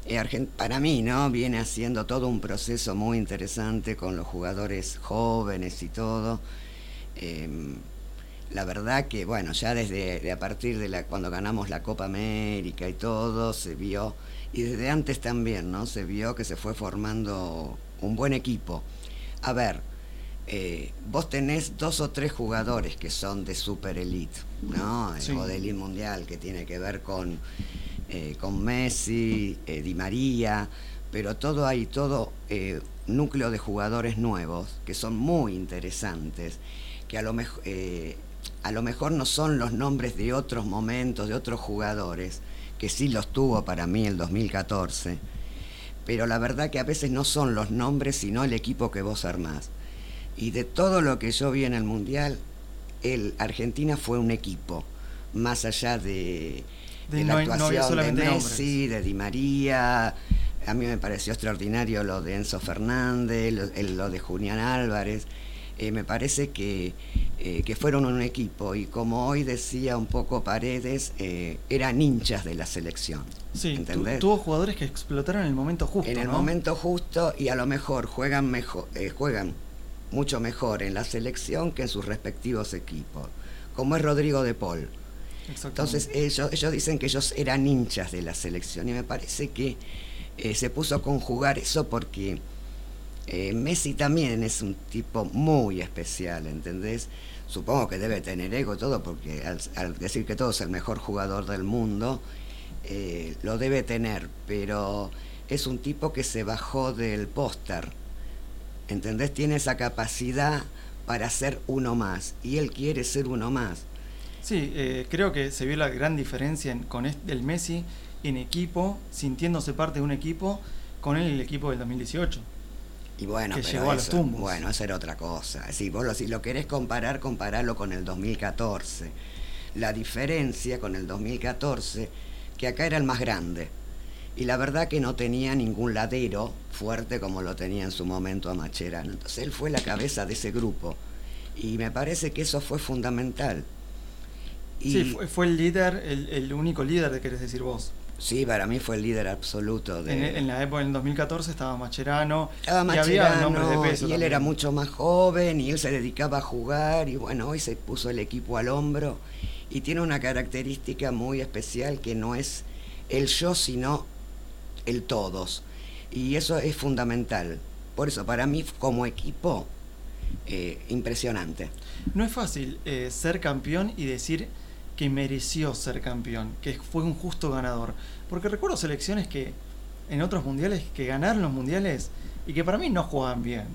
Eh, 0.05 0.47
para 0.57 0.81
mí, 0.81 1.03
¿no? 1.03 1.31
Viene 1.31 1.59
haciendo 1.59 2.07
todo 2.07 2.27
un 2.27 2.41
proceso 2.41 2.95
muy 2.95 3.19
interesante 3.19 3.97
con 3.97 4.17
los 4.17 4.27
jugadores 4.27 4.99
jóvenes 5.01 5.83
y 5.83 5.89
todo. 5.89 6.41
Em, 7.17 7.77
la 8.51 8.65
verdad 8.65 9.07
que, 9.07 9.25
bueno, 9.25 9.53
ya 9.53 9.75
desde 9.75 10.31
a 10.33 10.39
partir 10.39 10.79
de 10.79 11.05
cuando 11.05 11.31
ganamos 11.31 11.71
la 11.71 11.83
Copa 11.83 12.05
América 12.07 12.89
y 12.89 12.95
todo, 12.95 13.53
se 13.53 13.75
vio, 13.75 14.15
y 14.53 14.63
desde 14.63 14.91
antes 14.91 15.21
también, 15.21 15.71
¿no? 15.71 15.87
Se 15.87 16.05
vio 16.05 16.35
que 16.35 16.45
se 16.45 16.57
fue 16.57 16.75
formando 16.75 17.79
un 18.01 18.17
buen 18.17 18.33
equipo. 18.33 18.83
A 19.43 19.53
ver, 19.53 19.81
eh, 20.47 20.93
vos 21.11 21.31
tenés 21.31 21.77
dos 21.79 22.01
o 22.01 22.11
tres 22.11 22.33
jugadores 22.33 22.97
que 22.97 23.11
son 23.11 23.45
de 23.45 23.55
super 23.55 23.97
elite, 23.97 24.41
¿no? 24.63 25.11
O 25.11 25.47
de 25.47 25.57
elite 25.57 25.75
mundial, 25.75 26.27
que 26.27 26.37
tiene 26.37 26.67
que 26.67 26.79
ver 26.79 27.03
con 27.03 27.39
eh, 28.09 28.37
con 28.39 28.63
Messi, 28.63 29.57
eh, 29.67 29.81
Di 29.83 29.95
María, 29.95 30.69
pero 31.11 31.37
todo 31.37 31.67
hay 31.67 31.87
todo 31.87 32.33
núcleo 33.07 33.51
de 33.51 33.59
jugadores 33.59 34.19
nuevos 34.19 34.81
que 34.85 34.95
son 34.95 35.17
muy 35.17 35.55
interesantes, 35.55 36.59
que 37.09 37.19
a 37.19 37.23
lo, 37.23 37.35
a 38.63 38.73
lo 38.73 38.83
mejor 38.83 39.13
no 39.13 39.25
son 39.25 39.59
los 39.59 39.73
nombres 39.73 40.17
de 40.17 40.33
otros 40.33 40.67
momentos, 40.67 41.29
de 41.29 41.35
otros 41.35 41.61
jugadores, 41.61 42.41
que 42.79 42.89
sí 42.89 43.09
los 43.09 43.29
tuvo 43.29 43.65
para 43.65 43.87
mí 43.87 44.07
el 44.07 44.17
2014, 44.17 45.19
pero 46.05 46.27
la 46.27 46.39
verdad 46.39 46.71
que 46.71 46.79
a 46.79 46.85
veces 46.85 47.11
no 47.11 47.25
son 47.25 47.55
los 47.55 47.71
nombres, 47.71 48.17
sino 48.17 48.45
el 48.45 48.53
equipo 48.53 48.91
que 48.91 49.03
vos 49.03 49.25
armás. 49.25 49.71
Y 50.37 50.51
de 50.51 50.65
todo 50.65 51.01
lo 51.01 51.19
que 51.19 51.31
yo 51.31 51.51
vi 51.51 51.65
en 51.65 51.75
el 51.75 51.85
Mundial, 51.85 52.39
el 53.03 53.35
Argentina 53.39 53.97
fue 53.97 54.19
un 54.19 54.31
equipo, 54.31 54.85
más 55.35 55.65
allá 55.65 55.99
de 55.99 56.65
de, 57.13 57.25
la 57.25 57.39
actuación 57.39 58.17
de 58.17 58.25
Messi, 58.25 58.87
de 58.87 59.03
Di 59.03 59.15
María. 59.15 60.15
A 60.67 60.75
mí 60.75 60.87
me 60.87 60.99
pareció 60.99 61.33
extraordinario 61.33 62.05
lo 62.05 62.23
de 62.23 62.37
Enzo 62.37 62.61
Fernández, 62.61 63.53
lo, 63.53 64.11
de 64.11 64.19
Julián 64.19 64.59
Álvarez. 64.59 65.27
Eh, 65.79 65.91
me 65.91 66.05
parece 66.05 66.51
que, 66.51 66.93
eh, 67.39 67.63
que, 67.65 67.75
fueron 67.75 68.05
un 68.05 68.21
equipo 68.21 68.75
y 68.75 68.85
como 68.85 69.27
hoy 69.27 69.43
decía 69.43 69.97
un 69.97 70.07
poco 70.07 70.45
Paredes, 70.45 71.13
eh, 71.19 71.59
eran 71.71 72.01
hinchas 72.01 72.45
de 72.45 72.55
la 72.55 72.67
selección. 72.67 73.25
Sí, 73.55 73.85
tuvo 74.21 74.37
jugadores 74.37 74.77
que 74.77 74.85
explotaron 74.85 75.43
en 75.43 75.49
el 75.49 75.55
momento 75.55 75.87
justo. 75.87 76.11
En 76.11 76.19
el 76.19 76.29
momento 76.29 76.77
justo 76.77 77.35
y 77.37 77.49
a 77.49 77.55
lo 77.55 77.67
mejor 77.67 78.07
juegan, 78.07 78.51
mejor, 78.51 78.87
juegan 79.17 79.55
mucho 80.13 80.41
mejor 80.41 80.83
en 80.83 80.95
la 80.95 81.05
selección 81.05 81.73
que 81.73 81.83
en 81.83 81.89
sus 81.89 82.05
respectivos 82.05 82.75
equipos, 82.75 83.29
como 83.75 83.97
es 83.97 84.03
Rodrigo 84.03 84.43
de 84.43 84.55
Paul. 84.55 84.89
Entonces 85.65 86.09
ellos, 86.15 86.53
ellos 86.53 86.73
dicen 86.73 86.99
que 86.99 87.07
ellos 87.07 87.35
eran 87.37 87.67
hinchas 87.67 88.13
de 88.13 88.23
la 88.23 88.35
selección 88.35 88.89
y 88.89 88.93
me 88.93 89.03
parece 89.03 89.49
que 89.49 89.77
eh, 90.39 90.55
se 90.55 90.71
puso 90.71 90.95
a 90.95 91.03
conjugar 91.03 91.59
eso 91.59 91.89
porque 91.89 92.41
eh, 93.27 93.53
Messi 93.53 93.95
también 93.95 94.43
es 94.43 94.63
un 94.63 94.75
tipo 94.75 95.25
muy 95.25 95.81
especial, 95.81 96.47
¿entendés? 96.47 97.09
Supongo 97.47 97.89
que 97.89 97.99
debe 97.99 98.21
tener 98.21 98.55
ego 98.55 98.77
todo 98.77 99.03
porque 99.03 99.43
al, 99.75 99.99
decir 99.99 100.25
que 100.25 100.37
todo 100.37 100.51
es 100.51 100.61
el 100.61 100.71
mejor 100.71 100.99
jugador 100.99 101.47
del 101.47 101.65
mundo, 101.65 102.23
eh, 102.85 103.37
lo 103.43 103.59
debe 103.59 103.83
tener, 103.83 104.29
pero 104.47 105.11
es 105.49 105.67
un 105.67 105.79
tipo 105.79 106.13
que 106.13 106.25
se 106.25 106.45
bajó 106.45 106.93
del 106.93 107.29
póster, 107.29 107.91
¿entendés? 108.89 109.33
Tiene 109.33 109.57
esa 109.57 109.77
capacidad 109.77 110.65
para 111.07 111.29
ser 111.31 111.61
uno 111.67 111.95
más 111.95 112.35
y 112.43 112.59
él 112.59 112.71
quiere 112.71 113.05
ser 113.05 113.29
uno 113.29 113.51
más. 113.51 113.85
Sí, 114.43 114.73
eh, 114.75 115.07
creo 115.09 115.33
que 115.33 115.51
se 115.51 115.67
vio 115.67 115.77
la 115.77 115.89
gran 115.89 116.17
diferencia 116.17 116.77
con 116.89 117.07
el 117.07 117.43
Messi 117.43 117.85
en 118.23 118.37
equipo, 118.37 118.99
sintiéndose 119.11 119.73
parte 119.73 120.01
de 120.01 120.05
un 120.05 120.11
equipo, 120.11 120.61
con 121.01 121.17
el 121.17 121.41
equipo 121.41 121.71
del 121.71 121.79
2018. 121.79 122.41
Y 123.19 123.27
bueno, 123.27 123.55
que 123.55 123.63
llegó 123.63 123.91
a 123.91 123.95
los 123.95 124.09
tumbos. 124.09 124.41
Bueno, 124.41 124.69
eso 124.69 124.85
era 124.85 124.97
otra 124.97 125.17
cosa. 125.17 125.71
Si 125.73 125.91
vos 125.91 126.05
lo, 126.05 126.15
si 126.15 126.27
lo 126.27 126.43
querés 126.43 126.67
comparar, 126.67 127.21
comparalo 127.21 127.77
con 127.77 127.93
el 127.93 128.05
2014. 128.05 129.11
La 129.77 129.93
diferencia 129.93 130.79
con 130.81 130.97
el 130.97 131.07
2014, 131.07 132.09
que 132.57 132.67
acá 132.67 132.87
era 132.87 132.97
el 132.97 133.05
más 133.05 133.21
grande. 133.21 133.69
Y 134.37 134.45
la 134.45 134.57
verdad 134.57 134.89
que 134.89 135.01
no 135.01 135.15
tenía 135.15 135.55
ningún 135.55 135.95
ladero 135.95 136.53
fuerte 136.71 137.21
como 137.21 137.43
lo 137.43 137.55
tenía 137.55 137.85
en 137.85 137.91
su 137.91 138.07
momento 138.07 138.51
a 138.51 138.55
Macherano. 138.55 139.13
Entonces 139.13 139.45
él 139.45 139.53
fue 139.53 139.71
la 139.71 139.81
cabeza 139.81 140.25
de 140.25 140.33
ese 140.33 140.53
grupo 140.53 140.97
Y 141.57 141.77
me 141.77 141.91
parece 141.91 142.33
que 142.33 142.43
eso 142.43 142.61
fue 142.61 142.79
fundamental. 142.79 143.65
sí, 144.81 145.17
fue, 145.29 145.47
el 145.47 145.57
líder, 145.57 146.03
el, 146.07 146.53
único 146.53 146.83
líder, 146.83 147.11
de 147.11 147.21
querés 147.21 147.41
decir 147.41 147.63
vos. 147.63 147.93
Sí, 148.19 148.47
para 148.47 148.67
mí 148.67 148.79
fue 148.79 148.97
el 148.97 149.03
líder 149.03 149.29
absoluto. 149.29 150.03
De... 150.03 150.39
En, 150.39 150.47
la 150.47 150.63
época, 150.63 150.83
en 150.83 150.93
2014, 150.93 151.51
estaba 151.51 151.77
Macherano. 151.77 152.51
Estaba 152.61 152.85
Macherano, 152.85 153.51
y, 153.93 154.05
y 154.07 154.13
él 154.13 154.23
era 154.23 154.39
mucho 154.39 154.73
más 154.73 154.89
joven 154.89 155.61
y 155.61 155.73
él 155.73 155.79
se 155.79 155.91
dedicaba 155.91 156.39
a 156.39 156.41
jugar 156.41 157.09
y 157.09 157.17
bueno, 157.17 157.49
hoy 157.49 157.59
se 157.59 157.77
puso 157.77 158.11
el 158.11 158.19
equipo 158.19 158.57
al 158.57 158.69
hombro 158.69 159.19
y 159.71 159.81
tiene 159.81 160.03
una 160.03 160.21
característica 160.21 161.13
muy 161.13 161.41
especial 161.41 162.01
que 162.01 162.15
no 162.15 162.35
es 162.35 162.65
el 163.09 163.27
yo, 163.27 163.55
sino 163.55 164.07
el 164.87 165.03
todos. 165.03 165.63
Y 166.11 166.37
eso 166.37 166.59
es 166.59 166.77
fundamental. 166.77 167.59
Por 167.97 168.09
eso, 168.09 168.25
para 168.27 168.47
mí, 168.47 168.65
como 168.79 169.07
equipo, 169.07 169.67
eh, 170.47 170.81
impresionante. 170.89 171.71
No 172.15 172.25
es 172.25 172.33
fácil 172.33 172.79
eh, 172.85 173.09
ser 173.11 173.41
campeón 173.41 173.93
y 173.97 174.07
decir 174.07 174.49
que 174.97 175.09
mereció 175.09 175.75
ser 175.75 176.01
campeón, 176.01 176.53
que 176.61 176.75
fue 176.75 177.03
un 177.03 177.15
justo 177.15 177.51
ganador. 177.51 177.95
Porque 178.29 178.49
recuerdo 178.49 178.77
selecciones 178.77 179.29
que 179.29 179.53
en 180.11 180.23
otros 180.23 180.45
mundiales 180.45 180.83
que 180.95 181.07
ganaron 181.07 181.43
los 181.43 181.53
mundiales 181.53 182.11
y 182.47 182.53
que 182.53 182.65
para 182.65 182.79
mí 182.79 182.91
no 182.91 183.05
jugaban 183.05 183.43
bien. 183.43 183.67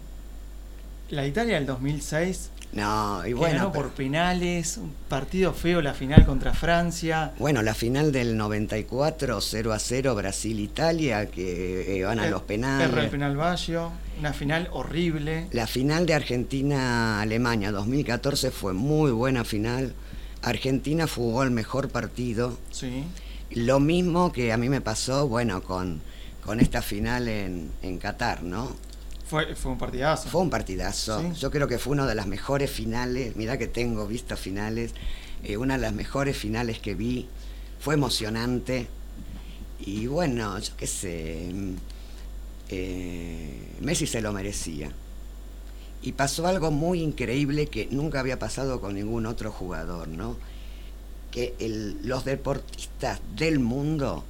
La 1.09 1.25
Italia 1.25 1.55
del 1.55 1.65
2006 1.65 2.51
no, 2.73 3.25
y 3.25 3.33
bueno. 3.33 3.55
Ganó 3.55 3.71
por 3.71 3.89
penales, 3.91 4.77
un 4.77 4.93
partido 5.09 5.53
feo 5.53 5.81
la 5.81 5.93
final 5.93 6.25
contra 6.25 6.53
Francia. 6.53 7.33
Bueno, 7.39 7.61
la 7.61 7.73
final 7.73 8.11
del 8.11 8.37
94, 8.37 9.41
0 9.41 9.73
a 9.73 9.79
0, 9.79 10.15
Brasil-Italia, 10.15 11.27
que 11.27 11.97
eh, 11.97 12.03
van 12.03 12.19
a 12.19 12.27
los 12.27 12.43
penales. 12.43 12.95
El 12.95 13.09
penal 13.09 13.37
Baggio, 13.37 13.91
una 14.19 14.33
final 14.33 14.67
horrible. 14.71 15.47
La 15.51 15.65
final 15.65 16.05
de 16.05 16.13
Argentina-Alemania 16.13 17.71
2014 17.71 18.51
fue 18.51 18.73
muy 18.73 19.11
buena 19.11 19.43
final. 19.43 19.93
Argentina 20.41 21.07
jugó 21.07 21.43
el 21.43 21.51
mejor 21.51 21.89
partido. 21.89 22.57
Sí. 22.71 23.05
Lo 23.51 23.79
mismo 23.79 24.31
que 24.31 24.51
a 24.51 24.57
mí 24.57 24.69
me 24.69 24.81
pasó, 24.81 25.27
bueno, 25.27 25.63
con, 25.63 26.01
con 26.45 26.59
esta 26.59 26.81
final 26.81 27.27
en, 27.27 27.71
en 27.81 27.97
Qatar, 27.97 28.43
¿no? 28.43 28.75
Fue, 29.27 29.55
fue 29.55 29.73
un 29.73 29.77
partidazo. 29.77 30.29
Fue 30.29 30.41
un 30.41 30.49
partidazo. 30.49 31.33
Yo 31.33 31.51
creo 31.51 31.67
que 31.67 31.77
fue 31.77 31.93
una 31.93 32.05
de 32.05 32.15
las 32.15 32.27
mejores 32.27 32.71
finales. 32.71 33.35
Mirá 33.35 33.57
que 33.57 33.67
tengo 33.67 34.07
vistas 34.07 34.39
finales. 34.39 34.93
Eh, 35.43 35.57
una 35.57 35.75
de 35.75 35.81
las 35.81 35.93
mejores 35.93 36.37
finales 36.37 36.79
que 36.79 36.95
vi. 36.95 37.27
Fue 37.79 37.93
emocionante. 37.93 38.87
Y 39.79 40.07
bueno, 40.07 40.57
yo 40.59 40.75
qué 40.77 40.87
sé. 40.87 41.49
Mm, 41.53 41.75
eh, 42.69 43.73
Messi 43.81 44.07
se 44.07 44.21
lo 44.21 44.31
merecía. 44.31 44.91
Y 46.01 46.13
pasó 46.13 46.47
algo 46.47 46.71
muy 46.71 47.01
increíble 47.01 47.67
que 47.67 47.87
nunca 47.91 48.19
había 48.19 48.39
pasado 48.39 48.79
con 48.79 48.95
ningún 48.95 49.25
otro 49.25 49.51
jugador, 49.51 50.07
¿no? 50.07 50.37
Que 51.31 51.53
los 52.01 52.23
deportistas 52.23 53.19
del 53.35 53.59
mundo, 53.59 54.23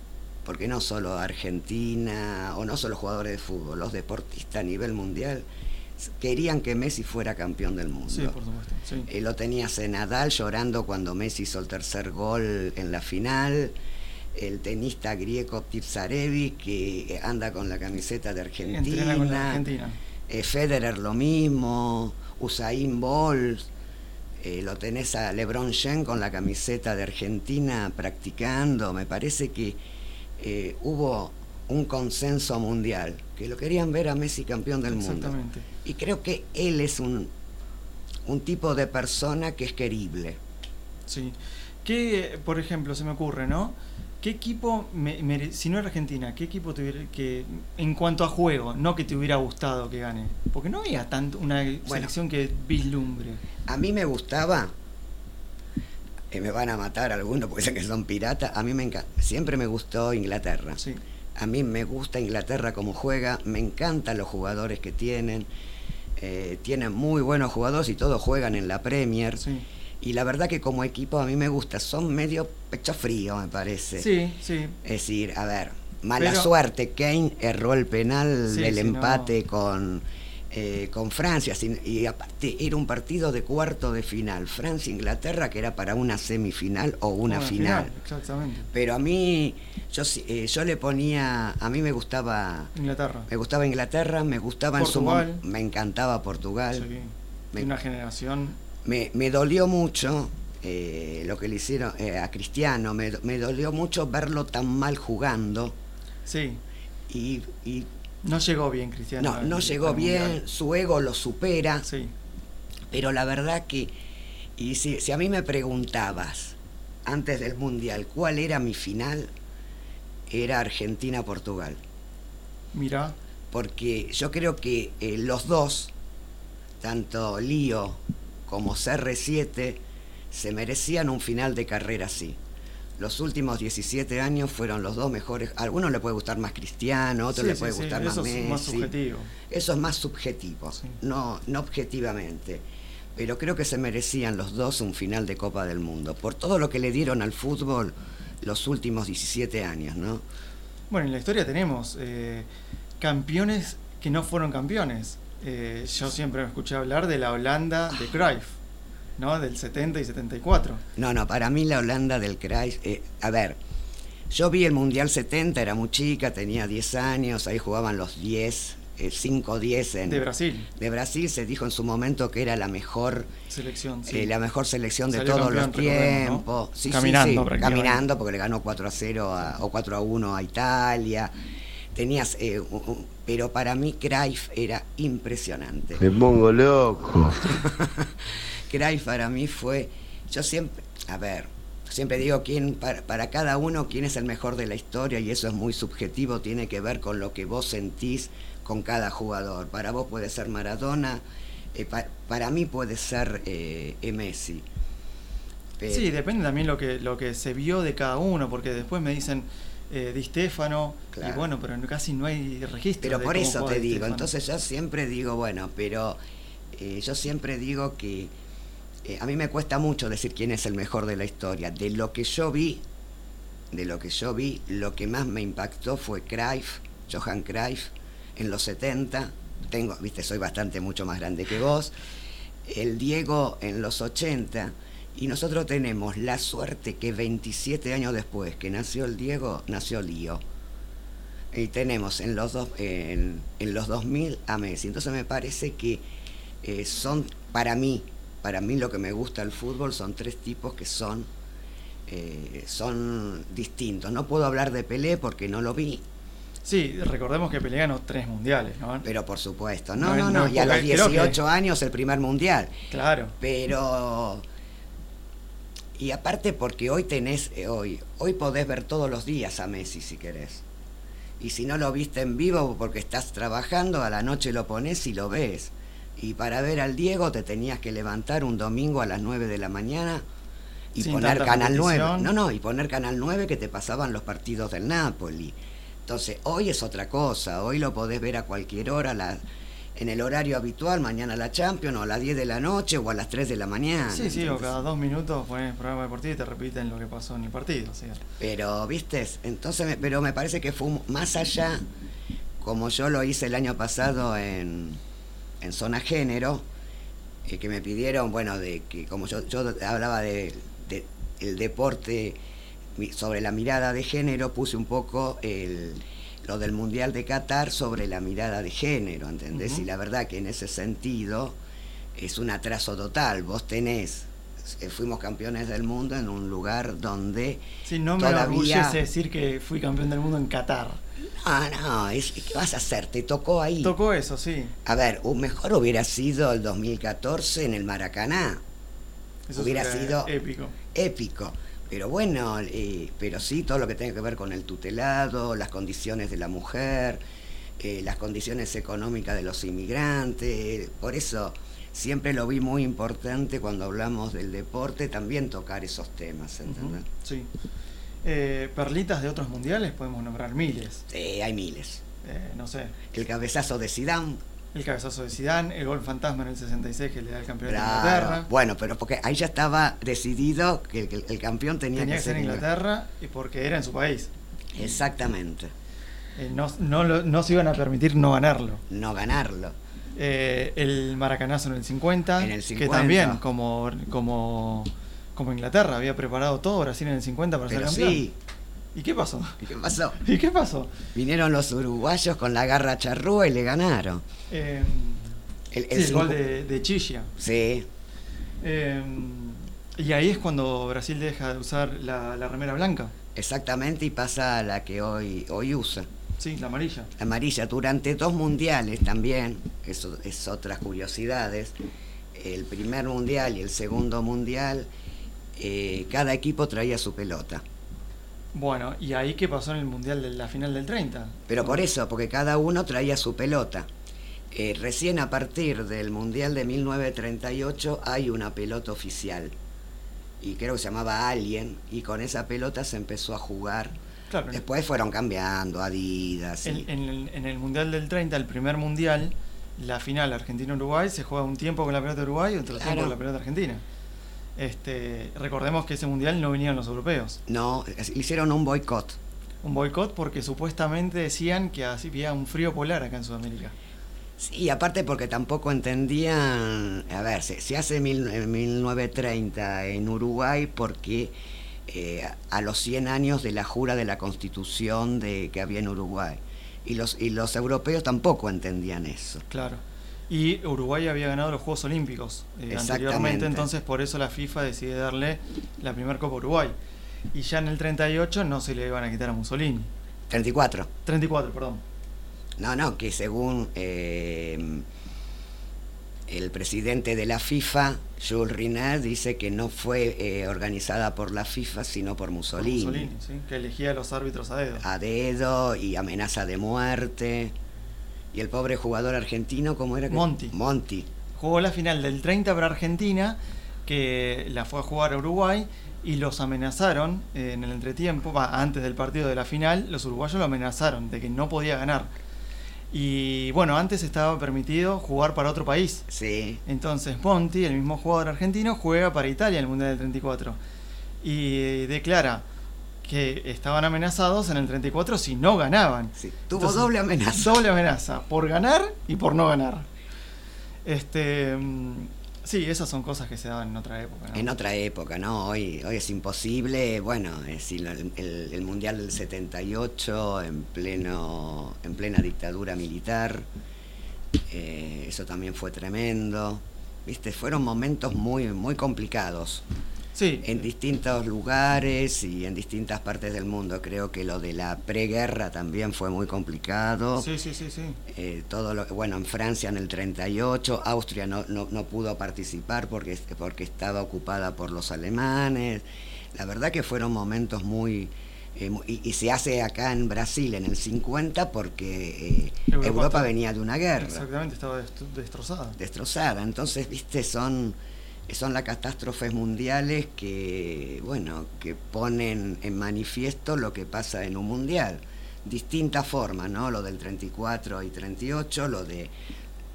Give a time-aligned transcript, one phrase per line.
[0.47, 5.43] porque no solo Argentina o no solo jugadores de fútbol, los deportistas a nivel mundial
[6.21, 8.09] querían que Messi fuera campeón del mundo.
[8.09, 8.73] Sí, por supuesto.
[8.85, 9.03] Sí.
[9.09, 13.71] Eh, lo tenías en Nadal llorando cuando Messi hizo el tercer gol en la final
[14.37, 19.61] el tenista griego Tipsarevic que anda con la camiseta de Argentina.
[20.29, 23.59] Eh, Federer lo mismo, Usain Bolt,
[24.45, 28.93] eh, lo tenés a LeBron James con la camiseta de Argentina practicando.
[28.93, 29.75] Me parece que
[30.41, 31.31] eh, hubo
[31.69, 35.29] un consenso mundial, que lo querían ver a Messi campeón del mundo.
[35.85, 37.27] Y creo que él es un,
[38.27, 40.37] un tipo de persona que es querible.
[41.05, 41.33] Sí.
[41.83, 43.73] Que, por ejemplo, se me ocurre, ¿no?
[44.21, 44.87] ¿Qué equipo,
[45.51, 47.45] si no era Argentina, qué equipo tuviera que,
[47.77, 50.25] en cuanto a juego, no que te hubiera gustado que gane?
[50.51, 53.29] Porque no había tanto una selección que vislumbre.
[53.67, 54.69] A mí me gustaba,
[56.41, 59.57] me van a matar algunos porque dicen que son piratas, a mí me encanta, siempre
[59.57, 60.77] me gustó Inglaterra.
[60.77, 60.95] Sí.
[61.35, 65.45] A mí me gusta Inglaterra como juega, me encantan los jugadores que tienen,
[66.21, 69.37] eh, tienen muy buenos jugadores y todos juegan en la Premier.
[69.37, 69.59] Sí
[70.01, 73.47] y la verdad que como equipo a mí me gusta, son medio pecho frío, me
[73.47, 74.01] parece.
[74.01, 74.67] Sí, sí.
[74.83, 75.71] Es decir, a ver,
[76.03, 80.01] mala suerte, Kane erró el penal del empate con,
[80.49, 85.75] eh, con Francia, y aparte era un partido de cuarto de final, Francia-Inglaterra, que era
[85.75, 87.91] para una semifinal o una, final.
[88.01, 88.61] Exactamente.
[88.71, 89.55] Pero a mí,
[89.91, 92.69] yo, eh, yo le ponía, a mí me gustaba...
[92.77, 93.25] Inglaterra.
[93.29, 95.01] Me gustaba Inglaterra, me gustaba en su
[95.43, 96.87] me encantaba Portugal.
[97.53, 97.63] Sí.
[97.63, 98.49] una generación
[98.85, 100.29] me, dolió mucho
[100.63, 101.91] eh, lo que le hicieron
[102.23, 105.73] a Cristiano, me, dolió mucho verlo tan mal jugando.
[106.23, 106.53] Sí.
[107.09, 107.41] Y,
[108.27, 109.33] no llegó bien Cristiano.
[109.33, 111.83] No, no llegó bien, su ego lo supera.
[111.83, 112.07] Sí.
[112.91, 113.89] Pero la verdad que,
[114.57, 116.55] y si, si a mí me preguntabas
[117.05, 119.27] antes del Mundial cuál era mi final,
[120.29, 121.75] era Argentina-Portugal.
[122.73, 123.13] Mira.
[123.51, 125.89] Porque yo creo que eh, los dos,
[126.81, 127.95] tanto Lío
[128.45, 129.77] como CR7
[130.29, 132.35] se merecían un final de carrera así.
[132.99, 135.51] Los últimos 17 años fueron los dos mejores.
[135.55, 138.39] A algunos le puede gustar más Cristiano, a otros le puede gustar más Messi.
[138.39, 139.19] Es más subjetivo.
[139.51, 142.59] Eso es más subjetivo, no, no objetivamente.
[143.15, 146.59] Pero creo que se merecían los dos un final de Copa del Mundo, por todo
[146.59, 147.93] lo que le dieron al fútbol
[148.41, 150.21] los últimos 17 años, ¿no?
[150.89, 152.43] Bueno, en la historia tenemos eh,
[152.99, 155.17] campeones que no fueron campeones.
[155.43, 158.45] Eh, yo siempre me escuché hablar de la Holanda de Cruyff,
[159.17, 159.39] ¿no?
[159.39, 160.75] Del 70 y 74.
[160.97, 163.55] No, no, para mí la Holanda del Cruyff, eh, a ver,
[164.29, 168.75] yo vi el Mundial 70, era muy chica, tenía 10 años, ahí jugaban los 10,
[168.97, 170.09] 5-10 en...
[170.09, 170.67] De Brasil.
[170.79, 174.65] De Brasil se dijo en su momento que era la mejor selección, eh, la mejor
[174.65, 176.69] selección de todos los tiempos.
[176.91, 181.31] caminando, caminando porque le ganó 4 a 0 o 4 a 1 a Italia
[181.97, 182.61] tenías, eh,
[183.25, 185.97] pero para mí Cruyff era impresionante.
[185.99, 187.31] Me pongo loco.
[188.69, 189.89] Cruyff para mí fue,
[190.31, 191.45] yo siempre, a ver,
[191.89, 195.31] siempre digo quién para, para, cada uno quién es el mejor de la historia y
[195.31, 198.29] eso es muy subjetivo, tiene que ver con lo que vos sentís
[198.63, 199.67] con cada jugador.
[199.67, 201.21] Para vos puede ser Maradona,
[201.75, 201.87] eh,
[202.27, 204.61] para mí puede ser eh, Messi.
[205.79, 209.13] Sí, depende también lo que, lo que se vio de cada uno, porque después me
[209.13, 209.43] dicen
[209.91, 213.01] eh, Di Stefano, y bueno, pero casi no hay registro.
[213.09, 216.17] Pero por eso te digo, entonces yo siempre digo, bueno, pero
[216.79, 218.27] eh, yo siempre digo que
[219.19, 221.71] a mí me cuesta mucho decir quién es el mejor de la historia.
[221.71, 222.81] De lo que yo vi,
[223.71, 226.79] de lo que yo vi, lo que más me impactó fue Cruyff,
[227.11, 227.87] Johan Cruyff,
[228.35, 229.31] en los 70,
[229.69, 231.91] tengo, viste, soy bastante mucho más grande que vos,
[232.75, 234.73] el Diego en los 80,
[235.17, 240.39] y nosotros tenemos la suerte que 27 años después que nació el Diego, nació Lío.
[241.53, 244.87] Y tenemos en los, dos, en, los 2000 a Messi.
[244.87, 245.99] Entonces me parece que
[246.61, 248.03] eh, son, para mí,
[248.41, 251.25] para mí lo que me gusta del fútbol son tres tipos que son,
[252.07, 254.11] eh, son distintos.
[254.11, 256.01] No puedo hablar de Pelé porque no lo vi,
[256.67, 259.01] Sí, recordemos que Pelé ganó tres mundiales, ¿no?
[259.01, 262.67] Pero por supuesto, no, no, no, y a los 18 años el primer mundial.
[262.91, 263.27] Claro.
[263.39, 264.41] Pero...
[265.97, 270.01] Y aparte porque hoy tenés, eh, hoy, hoy podés ver todos los días a Messi
[270.01, 270.63] si querés.
[271.39, 275.07] Y si no lo viste en vivo porque estás trabajando, a la noche lo pones
[275.07, 275.71] y lo ves.
[276.21, 279.57] Y para ver al Diego te tenías que levantar un domingo a las 9 de
[279.57, 280.21] la mañana
[280.95, 282.21] y poner Canal 9.
[282.21, 285.53] No, no, y poner Canal 9 que te pasaban los partidos del Napoli.
[285.99, 289.13] Entonces, hoy es otra cosa, hoy lo podés ver a cualquier hora,
[289.99, 293.09] en el horario habitual, mañana la Champions, o a las 10 de la noche, o
[293.09, 294.11] a las 3 de la mañana.
[294.11, 297.35] Sí, sí, o cada dos minutos pones programa deportivo y te repiten lo que pasó
[297.35, 297.91] en el partido.
[298.39, 301.79] Pero, viste, entonces, pero me parece que fue más allá,
[302.63, 304.95] como yo lo hice el año pasado en,
[305.73, 306.61] Zona Género,
[307.47, 310.53] eh, que me pidieron, bueno, de que como yo, yo hablaba de,
[310.89, 311.05] de
[311.39, 312.35] el deporte
[313.13, 315.93] sobre la mirada de género puse un poco el,
[316.47, 319.79] lo del Mundial de Qatar sobre la mirada de género, ¿entendés?
[319.79, 321.53] Y la verdad que en ese sentido
[322.17, 323.43] es un atraso total.
[323.43, 324.23] Vos tenés,
[324.89, 327.59] fuimos campeones del mundo en un lugar donde...
[327.85, 328.89] Sí, no me todavía...
[328.91, 330.89] decir que fui campeón del mundo en Qatar.
[331.45, 333.07] Ah, no, es, ¿qué vas a hacer?
[333.07, 333.81] Te tocó ahí.
[333.81, 334.65] Tocó eso, sí.
[334.85, 338.59] A ver, un mejor hubiera sido el 2014 en el Maracaná.
[339.49, 340.67] Eso hubiera sido épico.
[340.93, 341.53] Épico.
[341.89, 345.69] Pero bueno, eh, pero sí todo lo que tiene que ver con el tutelado, las
[345.69, 347.19] condiciones de la mujer,
[347.79, 350.89] eh, las condiciones económicas de los inmigrantes.
[350.99, 351.53] Por eso
[351.97, 357.03] siempre lo vi muy importante cuando hablamos del deporte, también tocar esos temas, ¿entendés?
[357.23, 357.43] sí.
[358.29, 361.05] Eh, perlitas de otros mundiales podemos nombrar miles.
[361.07, 362.01] Sí, hay miles.
[362.57, 362.87] no sé.
[363.13, 364.35] El cabezazo de Zidane
[364.77, 367.71] el cabezazo de Zidane, el gol fantasma en el 66 que le da el campeón
[367.71, 368.45] de Inglaterra.
[368.49, 373.27] Bueno, pero porque ahí ya estaba decidido que el, campeón tenía, que, ser Inglaterra y
[373.27, 374.29] porque era en su país.
[374.79, 375.67] Exactamente.
[376.37, 378.77] Eh, no, no, se iban a permitir no ganarlo.
[378.91, 379.71] No ganarlo.
[380.19, 382.85] Eh, el Maracanazo en el 50, en el 50.
[382.85, 384.83] que también como, como,
[385.35, 388.09] como Inglaterra había preparado todo Brasil en el 50 para ser campeón.
[388.09, 388.33] Sí,
[388.97, 389.39] ¿Y qué pasó?
[389.61, 390.11] ¿Y qué pasó?
[390.27, 390.87] ¿Y qué pasó?
[391.13, 394.23] Vinieron los uruguayos con la garra charrúa y le ganaron.
[394.51, 394.81] Eh,
[395.71, 397.21] el, gol de, Chilla.
[397.37, 397.85] Sí.
[398.63, 399.03] Eh,
[399.97, 403.09] y ahí es cuando Brasil deja de usar la, remera blanca.
[403.35, 406.05] Exactamente, y pasa a la que hoy, hoy usa.
[406.37, 407.05] Sí, la amarilla.
[407.17, 407.65] La amarilla.
[407.65, 411.71] Durante dos mundiales también, eso es otras curiosidades.
[412.43, 414.85] El primer mundial y el segundo mundial,
[415.59, 417.63] eh, cada equipo traía su pelota.
[418.53, 421.27] Bueno, ¿y ahí qué pasó en el Mundial de la final del 30?
[421.47, 423.85] Pero por eso, porque cada uno traía su pelota.
[424.51, 429.51] Eh, recién a partir del Mundial de 1938 hay una pelota oficial.
[430.41, 431.77] Y creo que se llamaba Alien.
[431.91, 433.91] Y con esa pelota se empezó a jugar.
[434.29, 436.65] Claro, Después fueron cambiando, Adidas.
[436.67, 439.33] En, en, el, Mundial del 30, el primer Mundial,
[439.85, 443.01] la final Argentina-Uruguay, se juega un tiempo con la pelota de Uruguay y otro tiempo
[443.01, 443.75] con la pelota argentina.
[444.57, 447.41] Este, recordemos que ese mundial no venían los europeos.
[447.47, 447.85] No,
[448.15, 449.13] hicieron un boicot.
[449.63, 453.71] Un boicot porque supuestamente decían que había un frío polar acá en Sudamérica.
[454.37, 461.31] Sí, aparte porque tampoco entendían, a ver, se, hace mil, en 1930 en Uruguay porque
[461.87, 465.87] eh, a los 100 años de la jura de la constitución de, que había en
[465.87, 466.37] Uruguay.
[466.85, 469.39] Y los, y los europeos tampoco entendían eso.
[469.49, 469.77] Claro.
[470.29, 474.95] Y Uruguay había ganado los Juegos Olímpicos eh, anteriormente, entonces por eso la FIFA decide
[474.95, 475.39] darle
[475.81, 476.69] la primera Copa Uruguay.
[477.33, 479.81] Y ya en el 38 no se le iban a quitar a Mussolini.
[480.29, 480.87] 34.
[481.05, 481.77] 34, perdón.
[482.57, 484.81] No, no, que según eh,
[486.27, 487.95] el presidente de la FIFA,
[488.27, 492.85] Jules Rinet, dice que no fue eh, organizada por la FIFA, sino por Mussolini.
[492.85, 494.77] Mussolini, sí, que elegía a los árbitros a dedo.
[494.83, 497.51] A dedo y amenaza de muerte.
[498.33, 500.09] Y el pobre jugador argentino, ¿cómo era?
[500.09, 500.49] Monti.
[500.51, 501.05] Monti.
[501.39, 503.37] jugó la final del 30 para Argentina,
[503.85, 505.65] que la fue a jugar a Uruguay
[506.03, 510.39] y los amenazaron eh, en el entretiempo, antes del partido de la final, los uruguayos
[510.39, 512.05] lo amenazaron de que no podía ganar.
[512.91, 516.03] Y bueno, antes estaba permitido jugar para otro país.
[516.07, 516.59] Sí.
[516.67, 520.53] Entonces Monti, el mismo jugador argentino, juega para Italia en el Mundial del 34.
[521.23, 522.43] Y declara
[523.03, 526.11] que estaban amenazados en el 34 si no ganaban.
[526.13, 527.51] Sí, tuvo doble amenaza.
[527.51, 529.81] Doble amenaza, por ganar y por no ganar.
[530.85, 531.93] Este, mm,
[532.47, 534.31] sí, esas son cosas que se daban en otra época.
[534.33, 535.47] En otra época, ¿no?
[535.47, 536.99] Hoy, hoy es imposible.
[536.99, 543.41] Bueno, es el, el, Mundial del 78 en, pleno, en plena dictadura militar.
[544.51, 546.59] Eh, eso también fue tremendo.
[547.05, 549.63] Viste, fueron momentos muy, muy complicados
[550.21, 553.81] en distintos lugares y en distintas partes del mundo.
[553.81, 557.21] Creo que lo de la preguerra también fue muy complicado.
[557.21, 557.83] Sí, sí, sí, sí.
[558.15, 562.87] Eh, todo lo, bueno, en Francia en el 38, Austria no, no, no pudo participar
[562.87, 565.81] porque, porque estaba ocupada por los alemanes.
[566.37, 568.09] La verdad que fueron momentos muy...
[568.59, 573.59] Eh, y, se hace acá en Brasil en el 50 porque eh, Europa, venía de
[573.59, 574.07] una guerra.
[574.07, 574.81] Exactamente, estaba
[575.15, 575.71] destrozada.
[575.77, 576.41] Destrozada.
[576.41, 577.75] Entonces, viste, son
[578.35, 584.45] son las catástrofes mundiales que, bueno, que ponen en manifiesto lo que pasa en un
[584.45, 584.99] mundial.
[585.45, 586.69] Distintas formas, ¿no?
[586.69, 589.09] Lo del 34 y 38, lo de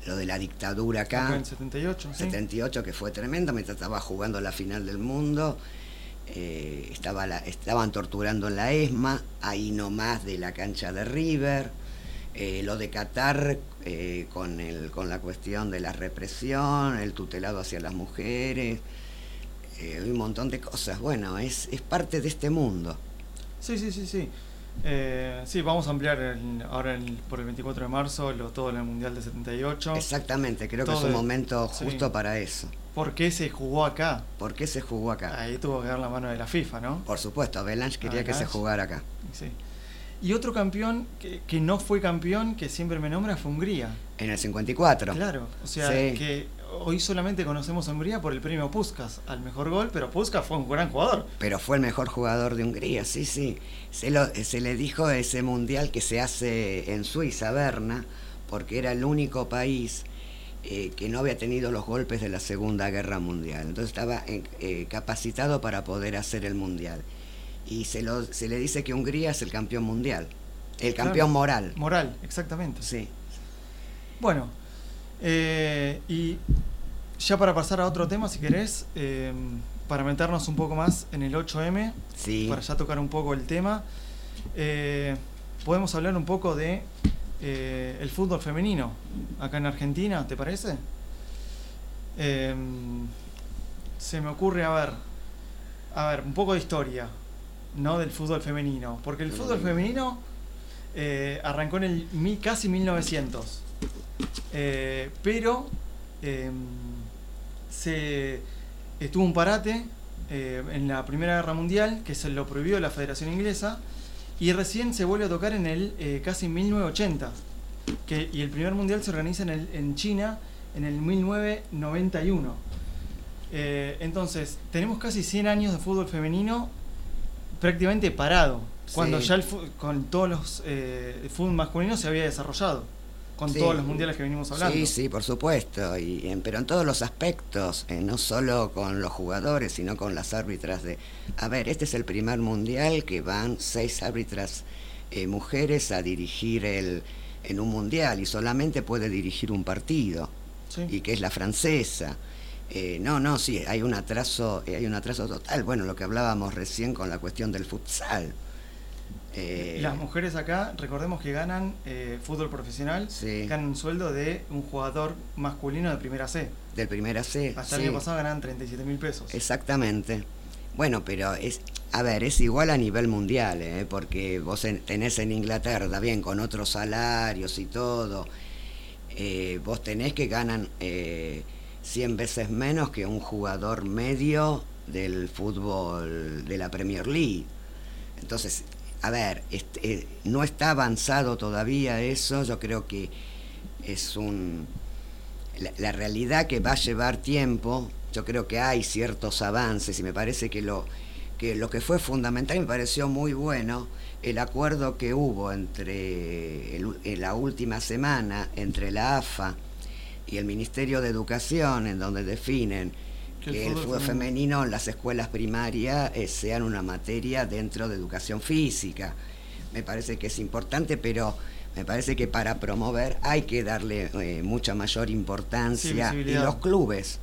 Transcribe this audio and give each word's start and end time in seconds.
lo 0.06 0.16
de 0.16 0.26
la 0.26 0.38
dictadura 0.38 1.02
acá. 1.02 1.34
en 1.34 1.44
78, 1.44 2.14
78 2.14 2.82
que 2.82 2.92
fue 2.92 3.10
tremendo, 3.10 3.52
mientras 3.52 3.76
estaba 3.76 4.00
jugando 4.00 4.40
la 4.40 4.52
final 4.52 4.84
del 4.84 4.98
mundo. 4.98 5.58
Eh, 6.28 6.88
estaba 6.92 7.26
estaban 7.38 7.92
torturando 7.92 8.48
en 8.48 8.56
la 8.56 8.72
ESMA, 8.72 9.22
ahí 9.40 9.70
nomás 9.70 10.24
de 10.24 10.38
la 10.38 10.52
cancha 10.52 10.92
de 10.92 11.04
River. 11.04 11.70
Eh, 12.34 12.62
lo 12.64 12.76
de 12.76 12.88
Qatar 12.88 13.58
eh, 13.84 14.26
con, 14.32 14.58
el, 14.60 14.90
con 14.90 15.08
la 15.08 15.18
cuestión 15.18 15.70
de 15.70 15.80
la 15.80 15.92
represión, 15.92 16.98
el 16.98 17.12
tutelado 17.12 17.60
hacia 17.60 17.78
las 17.80 17.92
mujeres, 17.92 18.80
eh, 19.78 20.02
un 20.04 20.16
montón 20.16 20.48
de 20.48 20.60
cosas. 20.60 20.98
Bueno, 20.98 21.38
es, 21.38 21.68
es 21.72 21.82
parte 21.82 22.20
de 22.20 22.28
este 22.28 22.48
mundo. 22.48 22.96
Sí, 23.60 23.76
sí, 23.76 23.92
sí, 23.92 24.06
sí. 24.06 24.30
sí, 25.44 25.62
vamos 25.62 25.86
a 25.86 25.90
ampliar 25.90 26.38
ahora 26.70 26.98
por 27.28 27.40
el 27.40 27.44
24 27.44 27.84
de 27.84 27.88
marzo 27.88 28.32
lo, 28.32 28.48
todo 28.50 28.70
en 28.70 28.76
el 28.76 28.84
Mundial 28.84 29.14
de 29.14 29.22
78. 29.22 29.94
Exactamente, 29.96 30.68
creo 30.68 30.86
que 30.86 30.92
es 30.92 31.02
un 31.02 31.12
momento 31.12 31.68
justo 31.68 32.10
para 32.10 32.38
eso. 32.38 32.68
¿Por 32.94 33.14
qué 33.14 33.30
se 33.30 33.50
jugó 33.50 33.84
acá? 33.84 34.22
¿Por 34.38 34.54
qué 34.54 34.66
se 34.66 34.80
jugó 34.80 35.12
acá? 35.12 35.40
Ahí 35.40 35.58
tuvo 35.58 35.80
que 35.82 35.88
dar 35.88 35.98
la 35.98 36.08
mano 36.08 36.28
de 36.28 36.36
la 36.36 36.46
FIFA, 36.46 36.80
¿no? 36.80 37.04
Por 37.04 37.18
supuesto, 37.18 37.62
Belange 37.64 37.98
quería 37.98 38.24
que 38.24 38.34
se 38.34 38.46
jugara 38.46 38.82
acá. 38.84 39.02
Sí. 39.32 39.50
Y 40.22 40.34
otro 40.34 40.52
campeón 40.52 41.08
que, 41.18 41.60
no 41.60 41.80
fue 41.80 42.00
campeón, 42.00 42.54
que 42.54 42.68
siempre 42.68 43.00
me 43.00 43.10
nombra, 43.10 43.36
fue 43.36 43.50
Hungría. 43.50 43.92
En 44.18 44.30
el 44.30 44.38
54. 44.38 45.14
Claro, 45.14 45.48
o 45.64 45.66
sea, 45.66 45.90
que 45.90 46.46
hoy 46.78 47.00
solamente 47.00 47.44
conocemos 47.44 47.88
a 47.88 47.92
Hungría 47.92 48.20
por 48.20 48.32
el 48.32 48.40
premio 48.40 48.70
Puskas 48.70 49.20
al 49.26 49.40
mejor 49.40 49.70
gol, 49.70 49.90
pero 49.92 50.12
Puskas 50.12 50.46
fue 50.46 50.58
un 50.58 50.68
gran 50.68 50.90
jugador. 50.90 51.26
Pero 51.40 51.58
fue 51.58 51.76
el 51.76 51.82
mejor 51.82 52.08
jugador 52.08 52.54
de 52.54 52.62
Hungría, 52.62 53.04
sí, 53.04 53.24
sí. 53.24 53.58
Se, 53.90 54.10
lo, 54.10 54.26
se 54.32 54.60
le 54.60 54.76
dijo 54.76 55.10
ese 55.10 55.42
mundial 55.42 55.90
que 55.90 56.00
se 56.00 56.20
hace 56.20 56.94
en 56.94 57.02
Suiza, 57.02 57.50
Berna, 57.50 58.04
porque 58.48 58.78
era 58.78 58.92
el 58.92 59.04
único 59.04 59.48
país 59.48 60.04
eh, 60.62 60.92
que 60.94 61.08
no 61.08 61.18
había 61.18 61.36
tenido 61.36 61.72
los 61.72 61.84
golpes 61.84 62.20
de 62.20 62.28
la 62.28 62.38
Segunda 62.38 62.90
Guerra 62.90 63.18
Mundial. 63.18 63.62
Entonces 63.62 63.86
estaba 63.86 64.22
eh, 64.28 64.86
capacitado 64.88 65.60
para 65.60 65.82
poder 65.82 66.16
hacer 66.16 66.44
el 66.44 66.54
mundial 66.54 67.02
y 67.72 67.84
se, 67.84 68.02
lo, 68.02 68.24
se 68.24 68.48
le 68.48 68.58
dice 68.58 68.82
que 68.84 68.92
Hungría 68.92 69.30
es 69.30 69.40
el 69.42 69.50
campeón 69.50 69.84
mundial, 69.84 70.28
el 70.78 70.94
campeón 70.94 71.32
moral. 71.32 71.72
Moral, 71.76 72.16
exactamente. 72.22 72.82
Sí. 72.82 73.08
Bueno, 74.20 74.48
eh, 75.22 76.02
y 76.06 76.36
ya 77.18 77.38
para 77.38 77.54
pasar 77.54 77.80
a 77.80 77.86
otro 77.86 78.06
tema, 78.06 78.28
si 78.28 78.40
querés, 78.40 78.84
eh, 78.94 79.32
para 79.88 80.04
meternos 80.04 80.46
un 80.48 80.56
poco 80.56 80.74
más 80.74 81.06
en 81.12 81.22
el 81.22 81.34
8M, 81.34 81.94
sí. 82.14 82.46
para 82.48 82.60
ya 82.60 82.76
tocar 82.76 82.98
un 82.98 83.08
poco 83.08 83.32
el 83.32 83.46
tema, 83.46 83.84
eh, 84.54 85.16
podemos 85.64 85.94
hablar 85.94 86.14
un 86.16 86.26
poco 86.26 86.54
de 86.54 86.82
el 87.40 88.08
fútbol 88.08 88.40
femenino 88.40 88.92
acá 89.40 89.56
en 89.56 89.66
Argentina, 89.66 90.28
¿te 90.28 90.36
parece? 90.36 90.76
se 92.16 92.54
me 94.20 94.28
ocurre, 94.28 94.62
a 94.62 94.70
ver, 94.70 94.92
a 95.94 96.10
ver, 96.10 96.20
un 96.20 96.34
poco 96.34 96.52
de 96.52 96.60
historia 96.60 97.08
no 97.76 97.98
del 97.98 98.10
fútbol 98.10 98.42
femenino. 98.42 99.00
Porque 99.02 99.22
el 99.22 99.32
fútbol 99.32 99.60
femenino 99.60 100.18
eh, 100.94 101.40
arrancó 101.42 101.78
en 101.78 101.84
el 101.84 102.06
casi 102.40 102.68
1900. 102.68 103.62
Eh, 104.52 105.10
pero 105.22 105.70
em, 106.20 106.52
se 107.70 108.40
estuvo 109.00 109.24
un 109.24 109.32
parate 109.32 109.86
eh, 110.30 110.62
en 110.72 110.88
la 110.88 111.06
Primera 111.06 111.36
Guerra 111.36 111.54
Mundial, 111.54 112.02
que 112.04 112.14
se 112.14 112.28
lo 112.28 112.46
prohibió 112.46 112.78
la 112.78 112.90
Federación 112.90 113.32
Inglesa, 113.32 113.80
y 114.38 114.52
recién 114.52 114.92
se 114.92 115.04
vuelve 115.04 115.24
a 115.26 115.28
tocar 115.28 115.52
en 115.52 115.66
el 115.66 116.20
casi 116.24 116.48
1980. 116.48 117.30
Que, 118.06 118.30
y 118.32 118.42
el 118.42 118.50
primer 118.50 118.74
mundial 118.74 119.02
se 119.02 119.10
organiza 119.10 119.42
en, 119.42 119.48
el, 119.50 119.68
en 119.72 119.94
China 119.94 120.38
en 120.74 120.84
el 120.84 120.94
1991. 120.94 122.54
entonces, 123.52 124.58
tenemos 124.70 124.98
casi 124.98 125.22
100 125.22 125.46
años 125.46 125.72
de 125.72 125.78
fútbol 125.78 126.08
femenino 126.08 126.70
prácticamente 127.62 128.10
parado, 128.10 128.60
cuando 128.92 129.20
ya 129.20 129.36
el, 129.36 129.44
con 129.78 130.04
todos 130.06 130.28
los 130.28 130.62
eh, 130.66 131.28
fútbol 131.32 131.52
masculino 131.52 131.96
se 131.96 132.08
había 132.08 132.24
desarrollado, 132.24 132.82
con 133.36 133.54
todos 133.54 133.76
los 133.76 133.84
mundiales 133.86 134.16
que 134.16 134.24
venimos 134.24 134.50
hablando. 134.50 134.74
Sí, 134.76 134.84
sí, 134.84 135.08
por 135.08 135.22
supuesto, 135.22 135.96
y, 135.96 136.36
pero 136.42 136.58
en 136.58 136.66
todos 136.66 136.84
los 136.84 137.02
aspectos, 137.02 137.86
eh, 137.88 138.00
no 138.00 138.18
solo 138.18 138.72
con 138.72 139.00
los 139.00 139.12
jugadores, 139.12 139.72
sino 139.74 139.96
con 139.96 140.16
las 140.16 140.34
árbitras 140.34 140.82
de... 140.82 140.98
A 141.36 141.46
ver, 141.46 141.68
este 141.68 141.84
es 141.84 141.94
el 141.94 142.04
primer 142.04 142.40
mundial 142.40 143.04
que 143.04 143.20
van 143.20 143.58
seis 143.60 144.02
árbitras 144.02 144.64
eh, 145.12 145.28
mujeres 145.28 145.92
a 145.92 146.02
dirigir 146.02 146.64
el, 146.64 147.04
en 147.44 147.60
un 147.60 147.68
mundial 147.68 148.18
y 148.18 148.26
solamente 148.26 148.82
puede 148.82 149.08
dirigir 149.08 149.52
un 149.52 149.62
partido, 149.62 150.28
y 150.88 151.00
que 151.00 151.12
es 151.12 151.20
la 151.20 151.30
francesa. 151.30 152.16
Eh, 152.74 152.96
no, 153.02 153.20
no, 153.20 153.38
sí, 153.38 153.62
hay 153.68 153.82
un 153.82 153.92
atraso, 153.92 154.62
eh, 154.64 154.76
hay 154.76 154.86
un 154.86 154.94
atraso 154.94 155.28
total. 155.28 155.62
Bueno, 155.62 155.84
lo 155.84 155.94
que 155.94 156.04
hablábamos 156.04 156.54
recién 156.54 156.94
con 156.94 157.10
la 157.10 157.18
cuestión 157.18 157.52
del 157.52 157.66
futsal. 157.66 158.32
Eh, 159.34 159.78
Las 159.82 159.94
mujeres 159.94 160.36
acá, 160.36 160.72
recordemos 160.78 161.20
que 161.20 161.32
ganan 161.32 161.74
fútbol 162.22 162.48
profesional, 162.48 163.08
ganan 163.46 163.66
un 163.66 163.76
sueldo 163.76 164.10
de 164.12 164.44
un 164.48 164.62
jugador 164.62 165.14
masculino 165.36 165.90
de 165.90 165.98
primera 165.98 166.26
C. 166.28 166.48
Del 166.74 166.88
primera 166.88 167.22
C. 167.22 167.54
Hasta 167.54 167.76
el 167.76 167.82
año 167.82 167.92
pasado 167.92 168.16
ganan 168.16 168.40
37 168.40 168.84
mil 168.84 168.98
pesos. 168.98 169.34
Exactamente. 169.34 170.24
Bueno, 170.74 171.04
pero 171.04 171.34
es, 171.34 171.60
a 171.92 172.02
ver, 172.02 172.24
es 172.24 172.40
igual 172.40 172.70
a 172.70 172.78
nivel 172.78 173.06
mundial, 173.06 173.86
porque 173.90 174.38
vos 174.40 174.66
tenés 174.86 175.18
en 175.18 175.32
Inglaterra, 175.32 176.00
bien, 176.00 176.22
con 176.22 176.40
otros 176.40 176.70
salarios 176.70 177.58
y 177.58 177.66
todo, 177.66 178.26
vos 179.62 179.82
tenés 179.82 180.14
que 180.14 180.26
ganan 180.26 180.68
100 181.82 182.16
veces 182.16 182.50
menos 182.50 182.90
que 182.90 183.06
un 183.06 183.20
jugador 183.20 183.84
medio 183.84 184.64
del 184.86 185.28
fútbol 185.28 186.44
de 186.44 186.58
la 186.58 186.70
Premier 186.70 187.06
League. 187.06 187.44
Entonces, 188.20 188.64
a 189.02 189.10
ver, 189.10 189.42
este, 189.50 189.92
eh, 189.92 190.06
no 190.24 190.44
está 190.44 190.70
avanzado 190.70 191.36
todavía 191.36 192.00
eso, 192.00 192.44
yo 192.44 192.58
creo 192.58 192.86
que 192.86 193.10
es 193.84 194.16
un... 194.16 194.66
La, 195.78 195.92
realidad 195.92 196.46
que 196.46 196.60
va 196.60 196.72
a 196.72 196.76
llevar 196.76 197.18
tiempo, 197.18 197.90
yo 198.12 198.24
creo 198.24 198.48
que 198.48 198.58
hay 198.58 198.82
ciertos 198.82 199.42
avances 199.42 199.98
y 199.98 200.02
me 200.02 200.12
parece 200.12 200.48
que 200.48 200.62
lo 200.62 200.86
que, 201.36 201.54
lo 201.54 201.68
que 201.68 201.80
fue 201.80 201.98
fundamental 201.98 202.58
me 202.58 202.66
pareció 202.66 203.08
muy 203.08 203.32
bueno 203.32 203.86
el 204.22 204.38
acuerdo 204.38 204.96
que 204.96 205.14
hubo 205.14 205.52
entre 205.52 206.76
en 206.76 207.20
la 207.20 207.34
última 207.34 207.80
semana 207.80 208.48
entre 208.56 208.90
la 208.90 209.18
AFA 209.18 209.56
y 210.26 210.38
el 210.38 210.44
Ministerio 210.44 211.00
de 211.00 211.08
Educación, 211.08 211.86
en 211.86 211.98
donde 211.98 212.24
definen 212.24 212.92
que, 213.40 213.66
el 213.66 213.74
fútbol 213.74 214.00
femenino 214.00 214.64
en 214.64 214.70
las 214.70 214.86
escuelas 214.88 215.28
primarias 215.28 216.12
eh, 216.14 216.28
sean 216.28 216.62
una 216.62 216.82
materia 216.82 217.44
dentro 217.44 217.88
de 217.88 217.96
educación 217.96 218.40
física. 218.40 219.14
Me 219.72 219.82
parece 219.82 220.16
que 220.16 220.28
es 220.28 220.38
importante, 220.38 220.96
pero 220.96 221.36
me 221.74 221.84
parece 221.84 222.14
que 222.14 222.28
para 222.28 222.60
promover 222.60 223.16
hay 223.22 223.42
que 223.42 223.64
darle 223.64 224.10
eh, 224.14 224.42
mucha 224.42 224.74
mayor 224.74 225.10
importancia 225.10 226.14
y 226.14 226.34
los 226.34 226.56
clubes. 226.56 227.18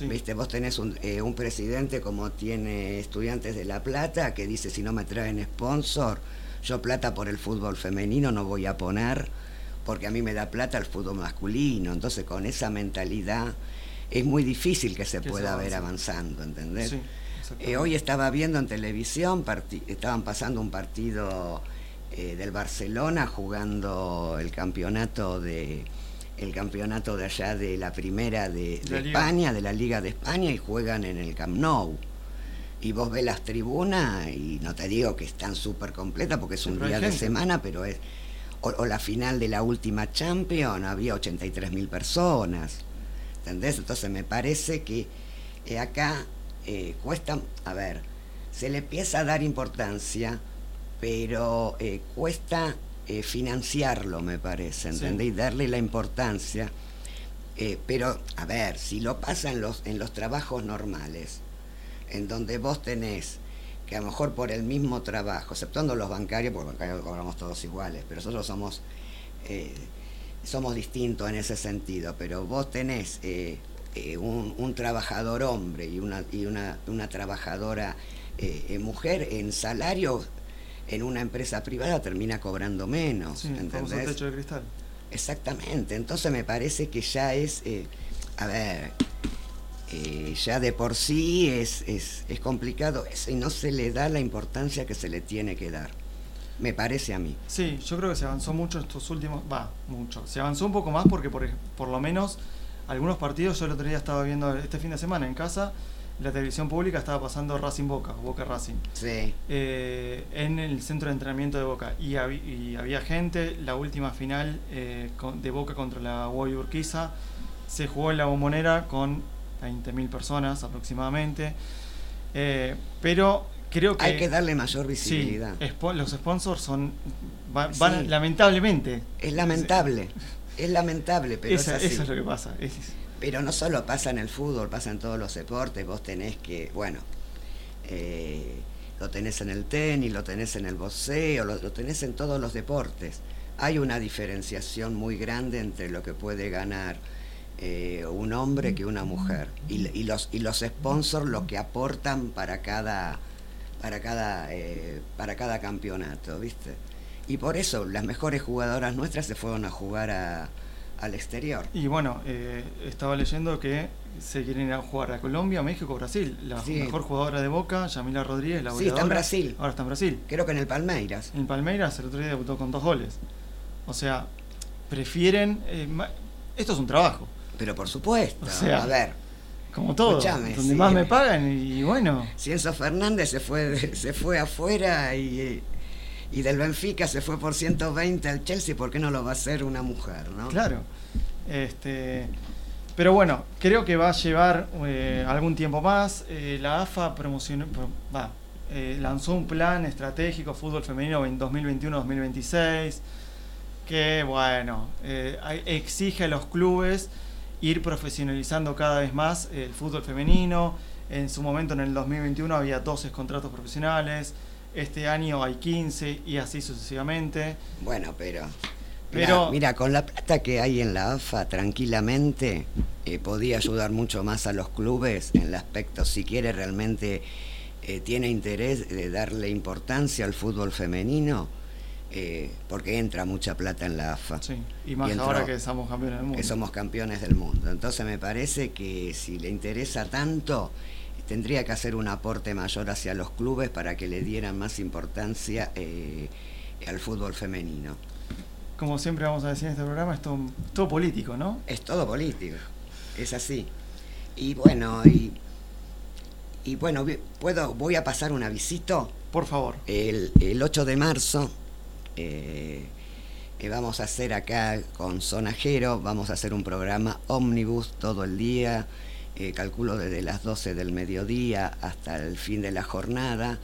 ¿Viste? 0.00 0.34
Vos 0.34 0.48
tenés 0.48 0.78
un, 0.78 0.98
eh, 1.02 1.20
un, 1.20 1.34
presidente 1.34 2.00
como 2.00 2.30
tiene 2.30 3.00
Estudiantes 3.00 3.54
de 3.54 3.64
La 3.64 3.82
Plata 3.82 4.32
que 4.32 4.46
dice 4.46 4.70
si 4.70 4.82
no 4.82 4.92
me 4.92 5.04
traen 5.04 5.42
sponsor, 5.44 6.20
yo 6.62 6.80
plata 6.80 7.12
por 7.12 7.28
el 7.28 7.36
fútbol 7.36 7.76
femenino 7.76 8.32
no 8.32 8.44
voy 8.44 8.66
a 8.66 8.78
poner 8.78 9.28
porque 9.90 10.06
a 10.06 10.12
mí 10.12 10.22
me 10.22 10.32
da 10.34 10.52
plata 10.52 10.78
el 10.78 10.86
fútbol 10.86 11.16
masculino. 11.16 11.92
Entonces 11.92 12.22
con 12.22 12.46
esa 12.46 12.70
mentalidad 12.70 13.56
es 14.08 14.24
muy 14.24 14.44
difícil 14.44 14.94
que 14.94 15.04
se 15.04 15.20
pueda 15.20 15.56
ver 15.56 15.74
avanzando, 15.74 16.44
¿entendés? 16.44 16.94
Eh, 17.58 17.76
hoy 17.76 17.96
estaba 17.96 18.30
viendo 18.30 18.60
en 18.60 18.68
televisión, 18.68 19.44
estaban 19.88 20.22
pasando 20.22 20.60
un 20.60 20.70
partido 20.70 21.60
eh, 22.12 22.36
del 22.36 22.52
Barcelona 22.52 23.26
jugando 23.26 24.38
el 24.38 24.52
campeonato 24.52 25.40
de 25.40 25.84
el 26.38 26.54
campeonato 26.54 27.16
de 27.16 27.24
allá 27.24 27.56
de 27.56 27.76
la 27.76 27.92
primera 27.92 28.48
de, 28.48 28.74
España, 28.74 29.52
de 29.52 29.60
la 29.60 29.72
Liga 29.72 30.00
de 30.00 30.10
España, 30.10 30.52
y 30.52 30.56
juegan 30.56 31.02
en 31.02 31.18
el 31.18 31.34
Camp 31.34 31.56
Nou. 31.56 31.98
Y 32.80 32.92
vos 32.92 33.10
ves 33.10 33.24
las 33.24 33.42
tribunas, 33.42 34.28
y 34.28 34.60
no 34.62 34.72
te 34.72 34.86
digo 34.86 35.16
que 35.16 35.24
están 35.24 35.56
súper 35.56 35.92
completas 35.92 36.38
porque 36.38 36.54
es 36.54 36.64
un 36.64 36.78
día 36.78 37.00
de 37.00 37.10
semana, 37.10 37.60
pero 37.60 37.84
es. 37.84 37.98
O, 38.62 38.84
la 38.84 38.98
final 38.98 39.38
de 39.40 39.48
la 39.48 39.62
última 39.62 40.12
Champions, 40.12 40.84
había 40.84 41.14
83 41.14 41.72
mil 41.72 41.88
personas. 41.88 42.80
¿Entendés? 43.38 43.78
Entonces 43.78 44.10
me 44.10 44.24
parece 44.24 44.82
que 44.82 45.06
eh, 45.66 45.78
acá 45.78 46.26
eh, 46.66 46.94
cuesta. 47.02 47.38
A 47.64 47.72
ver, 47.72 48.02
se 48.52 48.68
le 48.68 48.78
empieza 48.78 49.20
a 49.20 49.24
dar 49.24 49.42
importancia 49.42 50.40
pero 51.00 51.76
eh, 51.78 52.02
cuesta 52.14 52.76
financiarlo, 53.24 54.20
me 54.20 54.38
parece, 54.38 54.90
¿entendés? 54.90 55.28
Y 55.28 55.30
darle 55.32 55.66
la 55.66 55.78
importancia. 55.78 56.70
Pero, 57.86 58.20
a 58.36 58.44
ver, 58.44 58.78
si 58.78 59.00
lo 59.00 59.18
pasa 59.18 59.50
en 59.50 59.60
los, 59.60 59.82
en 59.84 59.98
los 59.98 60.12
trabajos 60.12 60.62
normales, 60.62 61.40
en 62.10 62.28
donde 62.28 62.58
vos 62.58 62.82
tenés 62.82 63.38
que 63.90 63.96
a 63.96 64.00
lo 64.00 64.06
mejor 64.06 64.32
por 64.32 64.50
el 64.50 64.62
mismo 64.62 65.02
trabajo, 65.02 65.52
exceptuando 65.52 65.94
los 65.94 66.08
bancarios, 66.08 66.54
porque 66.54 66.70
los 66.70 66.78
bancarios 66.78 67.04
cobramos 67.04 67.36
todos 67.36 67.62
iguales, 67.64 68.04
pero 68.08 68.20
nosotros 68.20 68.46
somos, 68.46 68.80
somos 70.44 70.74
distintos 70.74 71.28
en 71.28 71.34
ese 71.34 71.56
sentido, 71.56 72.14
pero 72.16 72.46
vos 72.46 72.70
tenés 72.70 73.20
un, 74.18 74.54
un, 74.56 74.74
trabajador 74.74 75.42
hombre 75.42 75.86
y 75.86 75.98
una, 75.98 76.24
y 76.30 76.46
una, 76.46 76.78
una 76.86 77.08
trabajadora 77.08 77.96
mujer 78.78 79.28
en 79.32 79.52
salario 79.52 80.24
en 80.90 81.02
una 81.02 81.20
empresa 81.20 81.62
privada 81.62 82.00
termina 82.00 82.40
cobrando 82.40 82.86
menos. 82.86 83.40
Sí, 83.40 83.48
¿entendés? 83.48 84.06
techo 84.06 84.26
de 84.26 84.32
cristal. 84.32 84.62
Exactamente, 85.10 85.94
entonces 85.96 86.30
me 86.30 86.44
parece 86.44 86.88
que 86.88 87.00
ya 87.00 87.34
es, 87.34 87.62
eh, 87.64 87.86
a 88.36 88.46
ver, 88.46 88.92
eh, 89.92 90.34
ya 90.34 90.60
de 90.60 90.72
por 90.72 90.94
sí 90.94 91.48
es, 91.48 91.82
es, 91.88 92.24
es 92.28 92.40
complicado 92.40 93.06
eso 93.06 93.30
y 93.30 93.34
no 93.34 93.50
se 93.50 93.72
le 93.72 93.92
da 93.92 94.08
la 94.08 94.20
importancia 94.20 94.86
que 94.86 94.94
se 94.94 95.08
le 95.08 95.20
tiene 95.20 95.56
que 95.56 95.70
dar. 95.70 95.90
Me 96.58 96.74
parece 96.74 97.14
a 97.14 97.18
mí. 97.18 97.36
Sí, 97.46 97.78
yo 97.84 97.96
creo 97.96 98.10
que 98.10 98.16
se 98.16 98.26
avanzó 98.26 98.52
mucho 98.52 98.78
estos 98.78 99.08
últimos, 99.10 99.42
va, 99.50 99.70
mucho. 99.88 100.26
Se 100.26 100.40
avanzó 100.40 100.66
un 100.66 100.72
poco 100.72 100.90
más 100.90 101.06
porque 101.08 101.30
por, 101.30 101.48
por 101.76 101.88
lo 101.88 102.00
menos 102.00 102.38
algunos 102.86 103.16
partidos, 103.16 103.58
yo 103.58 103.66
el 103.66 103.72
otro 103.72 103.86
día 103.86 103.96
estaba 103.96 104.22
viendo 104.22 104.54
este 104.56 104.78
fin 104.78 104.90
de 104.90 104.98
semana 104.98 105.26
en 105.26 105.34
casa, 105.34 105.72
la 106.20 106.32
televisión 106.32 106.68
pública 106.68 106.98
estaba 106.98 107.20
pasando 107.20 107.56
Racing 107.56 107.88
Boca, 107.88 108.12
Boca 108.12 108.44
Racing. 108.44 108.74
Sí. 108.92 109.34
Eh, 109.48 110.24
en 110.32 110.58
el 110.58 110.82
centro 110.82 111.08
de 111.08 111.14
entrenamiento 111.14 111.56
de 111.56 111.64
Boca. 111.64 111.94
Y, 111.98 112.16
había 112.16 113.00
gente, 113.00 113.56
la 113.64 113.74
última 113.74 114.10
final 114.10 114.60
eh, 114.70 115.10
de 115.40 115.50
Boca 115.50 115.74
contra 115.74 116.00
la 116.00 116.26
Guay 116.26 116.54
Urquiza 116.54 117.12
se 117.68 117.86
jugó 117.86 118.10
en 118.10 118.18
la 118.18 118.26
bombonera 118.26 118.86
con 118.86 119.22
20.000 119.62 120.08
personas 120.08 120.62
aproximadamente. 120.62 121.54
Eh, 122.34 122.74
pero 123.00 123.46
creo 123.70 123.96
que. 123.96 124.04
Hay 124.04 124.16
que 124.16 124.28
darle 124.28 124.54
mayor 124.54 124.86
visibilidad. 124.86 125.54
Sí, 125.58 125.72
los 125.94 126.10
sponsors 126.10 126.60
son. 126.60 126.92
Van, 127.52 128.08
lamentablemente. 128.08 129.02
Es 129.18 129.32
lamentable. 129.32 130.08
Es 130.56 130.70
lamentable, 130.70 131.38
pero 131.38 131.54
es 131.54 131.68
así. 131.68 131.86
Eso 131.86 132.02
es 132.02 132.08
lo 132.08 132.14
que 132.14 132.22
pasa. 132.22 132.54
Es, 132.60 132.72
pero 133.20 133.42
no 133.42 133.52
solo 133.52 133.84
pasa 133.84 134.10
en 134.10 134.18
el 134.18 134.28
fútbol, 134.28 134.68
pasa 134.70 134.90
en 134.90 134.98
todos 134.98 135.18
los 135.18 135.34
deportes. 135.34 135.86
Vos 135.86 136.02
tenés 136.02 136.36
que, 136.36 136.70
bueno, 136.74 137.00
eh, 137.84 138.60
lo 138.98 139.10
tenés 139.10 139.42
en 139.42 139.50
el 139.50 139.66
tenis, 139.66 140.12
lo 140.12 140.24
tenés 140.24 140.56
en 140.56 140.64
el 140.64 140.74
boxeo, 140.74 141.44
lo, 141.44 141.58
tenés 141.70 142.02
en 142.02 142.14
todos 142.14 142.40
los 142.40 142.54
deportes. 142.54 143.20
Hay 143.58 143.78
una 143.78 143.98
diferenciación 143.98 144.94
muy 144.94 145.18
grande 145.18 145.60
entre 145.60 145.90
lo 145.90 146.02
que 146.02 146.14
puede 146.14 146.48
ganar 146.48 146.96
eh, 147.60 148.06
un 148.06 148.32
hombre 148.32 148.74
que 148.74 148.86
una 148.86 149.04
mujer. 149.04 149.48
Y, 149.68 150.04
los, 150.04 150.28
y 150.32 150.38
los 150.38 150.60
sponsors 150.60 151.28
lo 151.28 151.46
que 151.46 151.58
aportan 151.58 152.28
para 152.28 152.62
cada, 152.62 153.18
para 153.82 154.00
cada, 154.00 154.52
eh, 154.52 155.00
para 155.16 155.36
cada 155.36 155.60
campeonato, 155.60 156.38
¿viste? 156.40 156.74
Y 157.28 157.36
por 157.36 157.56
eso 157.56 157.84
las 157.84 158.04
mejores 158.04 158.42
jugadoras 158.42 158.96
nuestras 158.96 159.26
se 159.26 159.34
fueron 159.34 159.64
a 159.64 159.70
jugar 159.70 160.10
a, 160.10 160.48
al 161.00 161.14
exterior. 161.14 161.66
Y 161.72 161.86
bueno, 161.86 162.22
eh, 162.26 162.64
estaba 162.86 163.14
leyendo 163.14 163.60
que 163.60 163.88
se 164.18 164.42
quieren 164.42 164.66
ir 164.66 164.72
a 164.72 164.82
jugar 164.82 165.12
a 165.12 165.20
Colombia, 165.20 165.62
México, 165.62 165.94
Brasil. 165.94 166.36
La 166.44 166.62
mejor 166.62 167.02
jugadora 167.02 167.40
de 167.40 167.48
Boca, 167.48 167.86
Yamila 167.86 168.24
Rodríguez, 168.24 168.62
la 168.62 168.72
Sí, 168.72 168.88
está 168.88 169.02
en 169.02 169.08
Brasil. 169.08 169.54
Ahora 169.58 169.70
está 169.70 169.82
en 169.82 169.88
Brasil. 169.88 170.20
Creo 170.26 170.44
que 170.44 170.52
en 170.52 170.58
el 170.58 170.66
Palmeiras. 170.66 171.32
En 171.34 171.46
Palmeiras 171.46 171.98
el 171.98 172.06
otro 172.06 172.18
día 172.18 172.28
debutó 172.28 172.56
con 172.56 172.70
dos 172.70 172.82
goles. 172.82 173.18
O 173.86 173.94
sea, 173.94 174.26
prefieren... 174.88 175.62
Eh, 175.66 175.88
esto 176.56 176.72
es 176.72 176.78
un 176.78 176.86
trabajo. 176.86 177.26
Pero 177.60 177.76
por 177.76 177.88
supuesto. 177.88 178.46
O 178.46 178.48
sea, 178.48 178.82
a 178.82 178.86
ver. 178.86 179.12
Como 179.72 179.94
todo, 179.94 180.20
donde 180.20 180.74
más 180.74 180.92
me 180.92 181.04
pagan 181.04 181.48
y 181.48 181.84
bueno. 181.84 182.26
Si 182.34 182.50
Enzo 182.50 182.72
Fernández 182.72 183.30
se 183.30 183.38
fue, 183.38 183.76
se 183.94 184.12
fue 184.12 184.36
afuera 184.36 185.14
y 185.14 185.62
y 186.32 186.42
del 186.42 186.58
Benfica 186.58 187.06
se 187.06 187.20
fue 187.20 187.38
por 187.38 187.54
120 187.54 188.28
al 188.28 188.44
Chelsea, 188.44 188.76
¿por 188.76 188.90
qué 188.90 188.98
no 188.98 189.10
lo 189.10 189.24
va 189.24 189.30
a 189.30 189.32
hacer 189.32 189.64
una 189.64 189.82
mujer? 189.82 190.30
¿no? 190.30 190.48
Claro. 190.48 190.82
Este, 191.48 192.28
pero 192.96 193.12
bueno, 193.12 193.44
creo 193.58 193.84
que 193.84 193.96
va 193.96 194.10
a 194.10 194.12
llevar 194.12 194.68
eh, 194.86 195.24
algún 195.26 195.56
tiempo 195.56 195.80
más. 195.80 196.24
Eh, 196.28 196.58
la 196.60 196.82
AFA 196.82 197.14
promocionó, 197.14 197.66
va, 198.14 198.30
eh, 198.70 198.98
lanzó 199.00 199.34
un 199.34 199.46
plan 199.46 199.84
estratégico 199.86 200.54
fútbol 200.54 200.84
femenino 200.84 201.26
en 201.26 201.38
2021-2026 201.38 203.00
que, 203.88 204.22
bueno, 204.24 204.86
exige 205.66 206.24
a 206.24 206.28
los 206.28 206.46
clubes 206.46 207.10
ir 207.60 207.82
profesionalizando 207.82 208.74
cada 208.74 209.00
vez 209.00 209.14
más 209.14 209.48
el 209.52 209.72
fútbol 209.72 210.02
femenino. 210.02 210.76
En 211.10 211.28
su 211.28 211.42
momento, 211.42 211.74
en 211.74 211.80
el 211.80 211.92
2021, 211.92 212.54
había 212.54 212.80
12 212.80 213.10
contratos 213.10 213.50
profesionales 213.50 214.34
este 214.74 215.08
año 215.08 215.42
hay 215.42 215.54
15 215.54 216.20
y 216.26 216.36
así 216.36 216.60
sucesivamente. 216.60 217.56
Bueno, 217.80 218.14
pero... 218.16 218.46
Pero, 219.12 219.50
mira, 219.50 219.74
con 219.74 219.92
la 219.92 220.06
plata 220.06 220.38
que 220.38 220.60
hay 220.60 220.80
en 220.80 220.94
la 220.94 221.14
AFA, 221.14 221.48
tranquilamente 221.48 222.66
eh, 223.04 223.18
podía 223.18 223.56
ayudar 223.56 223.90
mucho 223.90 224.22
más 224.22 224.46
a 224.46 224.52
los 224.52 224.68
clubes 224.68 225.32
en 225.34 225.42
el 225.42 225.54
aspecto, 225.56 226.04
si 226.04 226.22
quiere 226.22 226.52
realmente, 226.52 227.20
eh, 227.82 227.98
tiene 227.98 228.28
interés 228.28 228.88
de 228.88 229.10
darle 229.10 229.48
importancia 229.48 230.24
al 230.24 230.32
fútbol 230.32 230.70
femenino, 230.70 231.48
eh, 232.12 232.50
porque 232.68 232.98
entra 232.98 233.24
mucha 233.24 233.56
plata 233.56 233.86
en 233.86 233.96
la 233.96 234.14
AFA. 234.14 234.42
Sí, 234.42 234.60
y 234.86 234.96
más 234.96 235.16
ahora 235.16 235.44
que 235.44 235.58
somos 235.60 235.88
campeones 235.88 236.18
del 236.18 236.26
mundo. 236.26 236.36
Que 236.36 236.42
somos 236.42 236.70
campeones 236.70 237.20
del 237.20 237.34
mundo. 237.34 237.70
Entonces 237.70 238.04
me 238.04 238.18
parece 238.18 238.72
que 238.72 239.14
si 239.14 239.38
le 239.38 239.48
interesa 239.48 240.04
tanto, 240.06 240.72
tendría 241.28 241.64
que 241.64 241.70
hacer 241.70 241.94
un 241.94 242.08
aporte 242.08 242.54
mayor 242.54 242.90
hacia 242.90 243.14
los 243.14 243.30
clubes 243.30 243.70
para 243.70 243.96
que 243.96 244.08
le 244.08 244.22
dieran 244.22 244.58
más 244.58 244.80
importancia 244.80 245.70
eh, 245.76 246.28
al 246.88 246.98
fútbol 246.98 247.34
femenino. 247.34 247.96
Como 248.76 248.98
siempre 248.98 249.26
vamos 249.26 249.44
a 249.44 249.50
decir 249.50 249.66
en 249.66 249.72
este 249.72 249.84
programa, 249.84 250.14
es 250.14 250.20
todo, 250.22 250.88
político, 250.88 251.36
¿no? 251.36 251.60
Es 251.66 251.82
todo 251.82 252.06
político, 252.06 252.56
es 253.16 253.32
así. 253.32 253.66
Y 254.34 254.54
bueno, 254.54 255.02
y, 255.04 255.32
y 256.64 256.76
bueno, 256.76 257.06
puedo, 257.38 257.74
voy 257.74 257.94
a 257.94 258.02
pasar 258.02 258.32
una 258.32 258.48
visita. 258.48 259.06
Por 259.30 259.46
favor. 259.46 259.76
El, 259.86 260.60
8 260.60 260.84
de 260.84 260.96
marzo 260.96 261.50
eh, 262.16 262.84
eh, 263.58 263.68
vamos 263.68 264.00
a 264.00 264.04
hacer 264.04 264.32
acá 264.32 264.80
con 264.96 265.20
Sonajero, 265.20 266.00
vamos 266.00 266.30
a 266.30 266.34
hacer 266.34 266.54
un 266.54 266.64
programa 266.64 267.20
ómnibus 267.26 267.92
todo 267.98 268.24
el 268.24 268.38
día 268.38 268.86
eh, 269.40 269.52
calculo 269.52 269.96
desde 269.96 270.20
las 270.20 270.42
12 270.42 270.74
del 270.74 270.92
mediodía 270.92 271.72
hasta 271.80 272.16
el 272.16 272.36
fin 272.36 272.60
de 272.60 272.72
la 272.72 272.82
jornada, 272.82 273.58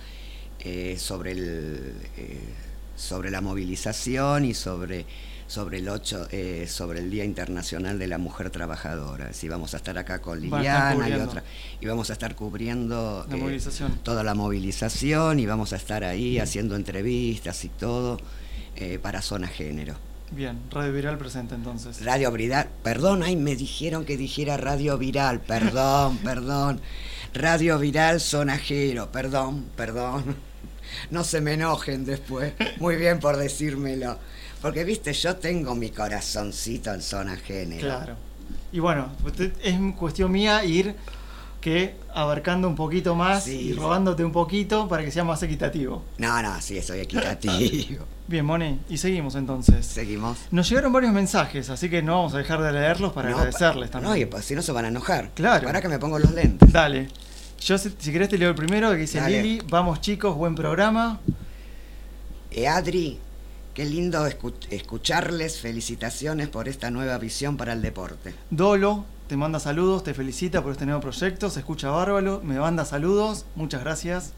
eh, 0.61 0.97
sobre, 0.99 1.33
el, 1.33 1.93
eh, 2.17 2.41
sobre 2.97 3.31
la 3.31 3.43
movilización 3.43 4.47
y 4.47 4.55
sobre 4.55 5.05
sobre 5.47 5.79
el 5.79 5.89
8, 5.89 6.29
eh, 6.33 6.67
sobre 6.69 7.01
el 7.01 7.11
Día 7.11 7.25
Internacional 7.25 7.99
de 7.99 8.09
la 8.09 8.19
Mujer 8.19 8.51
Trabajadora. 8.51 9.33
Si 9.33 9.49
vamos 9.49 9.75
a 9.75 9.77
estar 9.77 9.97
acá 9.99 10.21
con 10.21 10.41
Liliana 10.41 11.09
y 11.09 11.13
otra, 11.15 11.45
y 11.81 11.87
vamos 11.87 12.11
a 12.11 12.15
estar 12.15 12.35
cubriendo 12.35 13.25
La 13.29 13.37
eh, 13.37 13.41
movilización. 13.41 13.99
toda 14.03 14.23
la 14.25 14.35
movilización 14.35 15.39
y 15.39 15.47
vamos 15.47 15.73
a 15.73 15.77
estar 15.77 16.05
ahí 16.05 16.39
haciendo 16.39 16.75
entrevistas 16.77 17.65
y 17.65 17.69
todo 17.69 18.19
eh, 18.77 18.99
para 19.01 19.23
Zona 19.23 19.47
Género. 19.49 19.95
Bien, 20.33 20.59
Radio 20.73 20.93
Viral 20.93 21.19
presente 21.19 21.55
entonces. 21.55 22.05
Radio 22.05 22.33
Viral, 22.33 22.69
perdón, 22.83 23.23
ay, 23.23 23.37
me 23.37 23.55
dijeron 23.55 24.05
que 24.05 24.17
dijera 24.17 24.57
Radio 24.57 24.99
Viral, 24.99 25.41
perdón, 25.41 26.19
perdón. 26.25 26.81
Radio 27.33 27.79
Viral 27.79 28.21
Sonajero, 28.21 29.13
perdón, 29.13 29.67
perdón. 29.77 30.37
No 31.11 31.23
se 31.23 31.41
me 31.41 31.53
enojen 31.55 32.05
después. 32.05 32.55
Muy 32.79 32.97
bien 32.97 33.21
por 33.21 33.37
decírmelo. 33.37 34.19
Porque, 34.67 34.83
viste, 34.83 35.13
yo 35.13 35.37
tengo 35.37 35.77
mi 35.77 35.91
corazoncito 35.91 36.93
en 36.93 37.01
Zona 37.01 37.37
Género. 37.37 37.87
Claro. 37.87 38.17
Y 38.73 38.81
bueno, 38.81 39.11
es 39.63 39.77
cuestión 39.97 40.33
mía 40.33 40.65
ir 40.65 40.97
que 41.61 41.95
abarcando 42.13 42.67
un 42.67 42.75
poquito 42.75 43.15
más 43.15 43.45
Sí, 43.45 43.69
y 43.69 43.73
robándote 43.75 44.25
un 44.25 44.33
poquito 44.33 44.89
para 44.89 45.05
que 45.05 45.13
sea 45.13 45.23
más 45.23 45.41
equitativo. 45.45 46.03
No, 46.19 46.43
no, 46.43 46.61
sí, 46.61 46.83
soy 46.83 46.99
equitativo. 46.99 48.05
Bien, 48.27 48.45
Moni, 48.45 48.81
y 48.89 48.99
seguimos 48.99 49.37
entonces. 49.37 49.87
Seguimos. 49.87 50.37
Nos 50.51 50.69
llegaron 50.69 50.93
varios 50.93 51.13
mensajes, 51.13 51.71
así 51.71 51.89
que 51.89 52.03
no 52.03 52.17
vamos 52.17 52.35
a 52.35 52.39
dejar 52.39 52.61
de 52.61 52.73
leerlos 52.73 53.13
para 53.13 53.31
No, 53.31 53.37
agradecerles 53.37 53.93
también. 53.93 54.11
No, 54.11 54.17
y 54.17 54.27
pues, 54.27 54.47
si 54.47 54.57
no 54.57 54.63
se 54.63 54.73
van 54.73 54.87
a 54.87 54.89
enojar. 54.89 55.31
Claro. 55.37 55.65
Para 55.65 55.81
que 55.81 55.89
me 55.89 56.01
pongo 56.01 56.19
los 56.19 56.33
lentes. 56.33 56.73
Dale. 56.73 57.07
Yo, 57.61 57.79
si, 57.79 57.95
si 57.97 58.11
querés, 58.11 58.31
te 58.31 58.37
leo 58.37 58.49
el 58.49 58.57
primero 58.57 58.91
que 58.91 58.97
dice 58.97 59.21
Dale. 59.21 59.45
Lili. 59.45 59.63
Vamos, 59.71 60.01
chicos, 60.01 60.35
buen 60.35 60.57
programa. 60.57 61.21
Eh, 62.51 62.67
Adri, 62.67 63.21
qué 63.77 63.85
lindo 63.85 64.27
escu- 64.27 64.55
escucharles. 64.71 65.61
Felicitaciones 65.61 66.49
por 66.49 66.67
esta 66.67 66.91
nueva 66.91 67.19
visión 67.19 67.57
para 67.59 67.75
el 67.75 67.83
deporte. 67.83 68.35
Dolo 68.51 69.05
te 69.29 69.37
manda 69.37 69.61
saludos, 69.61 70.03
te 70.03 70.15
felicita 70.15 70.63
por 70.63 70.73
este 70.73 70.87
nuevo 70.87 71.01
proyecto. 71.03 71.51
Se 71.51 71.61
escucha 71.61 71.91
bárbaro, 71.91 72.41
me 72.43 72.59
manda 72.59 72.85
saludos. 72.87 73.45
Muchas 73.55 73.83
gracias. 73.85 74.33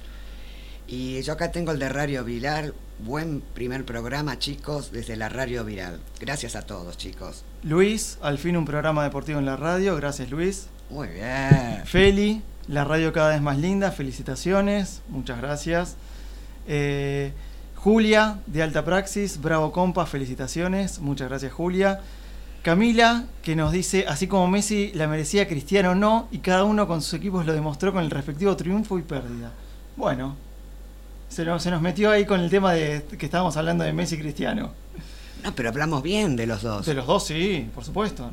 Y 0.89 1.23
yo 1.23 1.35
acá 1.35 1.53
tengo 1.53 1.71
el 1.71 1.79
de 1.79 1.89
Radio 1.89 2.25
Viral. 2.25 2.75
Buen 2.99 3.41
primer 3.55 3.85
programa, 3.85 4.41
chicos, 4.41 4.91
desde 4.91 5.15
la 5.17 5.29
Radio 5.29 5.65
Viral. 5.65 6.01
Gracias 6.19 6.57
a 6.57 6.63
todos, 6.63 6.97
chicos. 6.99 7.45
Luis, 7.63 8.19
al 8.23 8.39
fin 8.39 8.57
un 8.57 8.65
programa 8.65 9.05
deportivo 9.05 9.39
en 9.39 9.47
la 9.47 9.57
radio. 9.57 9.95
Gracias, 9.95 10.31
Luis. 10.31 10.67
Muy 10.91 11.07
bien. 11.09 11.83
Feli, 11.85 12.43
la 12.67 12.83
radio 12.85 13.13
cada 13.13 13.29
vez 13.31 13.41
más 13.43 13.59
linda. 13.59 13.93
Felicitaciones. 13.93 15.03
Muchas 15.09 15.39
gracias. 15.41 15.95
Eh, 16.67 17.33
Julia, 17.79 18.41
de 18.47 18.63
Alta 18.63 18.85
Praxis. 18.85 19.41
Bravo, 19.41 19.71
compa. 19.71 20.05
Felicitaciones. 20.05 20.99
Muchas 20.99 21.29
gracias, 21.29 21.53
Julia. 21.53 22.01
Camila, 22.63 23.25
que 23.41 23.55
nos 23.55 23.71
dice, 23.71 24.05
así 24.09 24.27
como 24.27 24.49
Messi 24.49 24.91
la 24.95 25.07
merecía, 25.07 25.47
Cristiano 25.47 25.95
no, 25.95 26.27
y 26.33 26.39
cada 26.39 26.65
uno 26.65 26.89
con 26.89 27.01
sus 27.03 27.15
equipos 27.15 27.47
lo 27.47 27.53
demostró 27.53 27.93
con 27.93 28.03
el 28.03 28.11
respectivo 28.11 28.57
triunfo 28.57 28.99
y 28.99 29.03
pérdida. 29.03 29.53
Bueno, 29.97 30.35
se 31.29 31.45
nos, 31.45 31.63
se 31.63 31.71
nos 31.71 31.81
metió 31.81 32.11
ahí 32.11 32.27
con 32.27 32.41
el 32.41 32.51
tema 32.51 32.73
de 32.73 33.05
que 33.17 33.27
estábamos 33.27 33.57
hablando 33.57 33.85
de 33.85 33.93
Messi 33.93 34.17
y 34.17 34.19
Cristiano. 34.19 34.73
No, 35.45 35.55
pero 35.55 35.69
hablamos 35.69 36.03
bien 36.03 36.35
de 36.35 36.49
los 36.49 36.63
dos. 36.63 36.85
De 36.85 36.95
los 36.95 37.07
dos, 37.07 37.27
sí, 37.27 37.71
por 37.73 37.85
supuesto. 37.85 38.33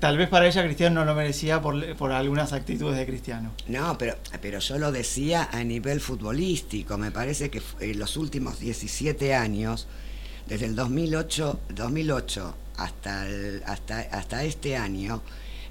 Tal 0.00 0.16
vez 0.18 0.28
para 0.28 0.46
ella 0.46 0.62
Cristiano 0.64 1.00
no 1.00 1.04
lo 1.06 1.14
merecía 1.14 1.60
por, 1.60 1.94
por 1.96 2.12
algunas 2.12 2.52
actitudes 2.52 2.96
de 2.98 3.06
Cristiano. 3.06 3.52
No, 3.68 3.96
pero, 3.98 4.16
pero 4.42 4.58
yo 4.58 4.78
lo 4.78 4.92
decía 4.92 5.48
a 5.52 5.62
nivel 5.64 6.00
futbolístico. 6.00 6.98
Me 6.98 7.10
parece 7.10 7.50
que 7.50 7.62
en 7.80 7.98
los 7.98 8.16
últimos 8.16 8.60
17 8.60 9.34
años, 9.34 9.86
desde 10.46 10.66
el 10.66 10.74
2008, 10.76 11.60
2008 11.70 12.54
hasta, 12.76 13.26
el- 13.26 13.62
hasta, 13.66 14.00
hasta 14.00 14.44
este 14.44 14.76
año, 14.76 15.22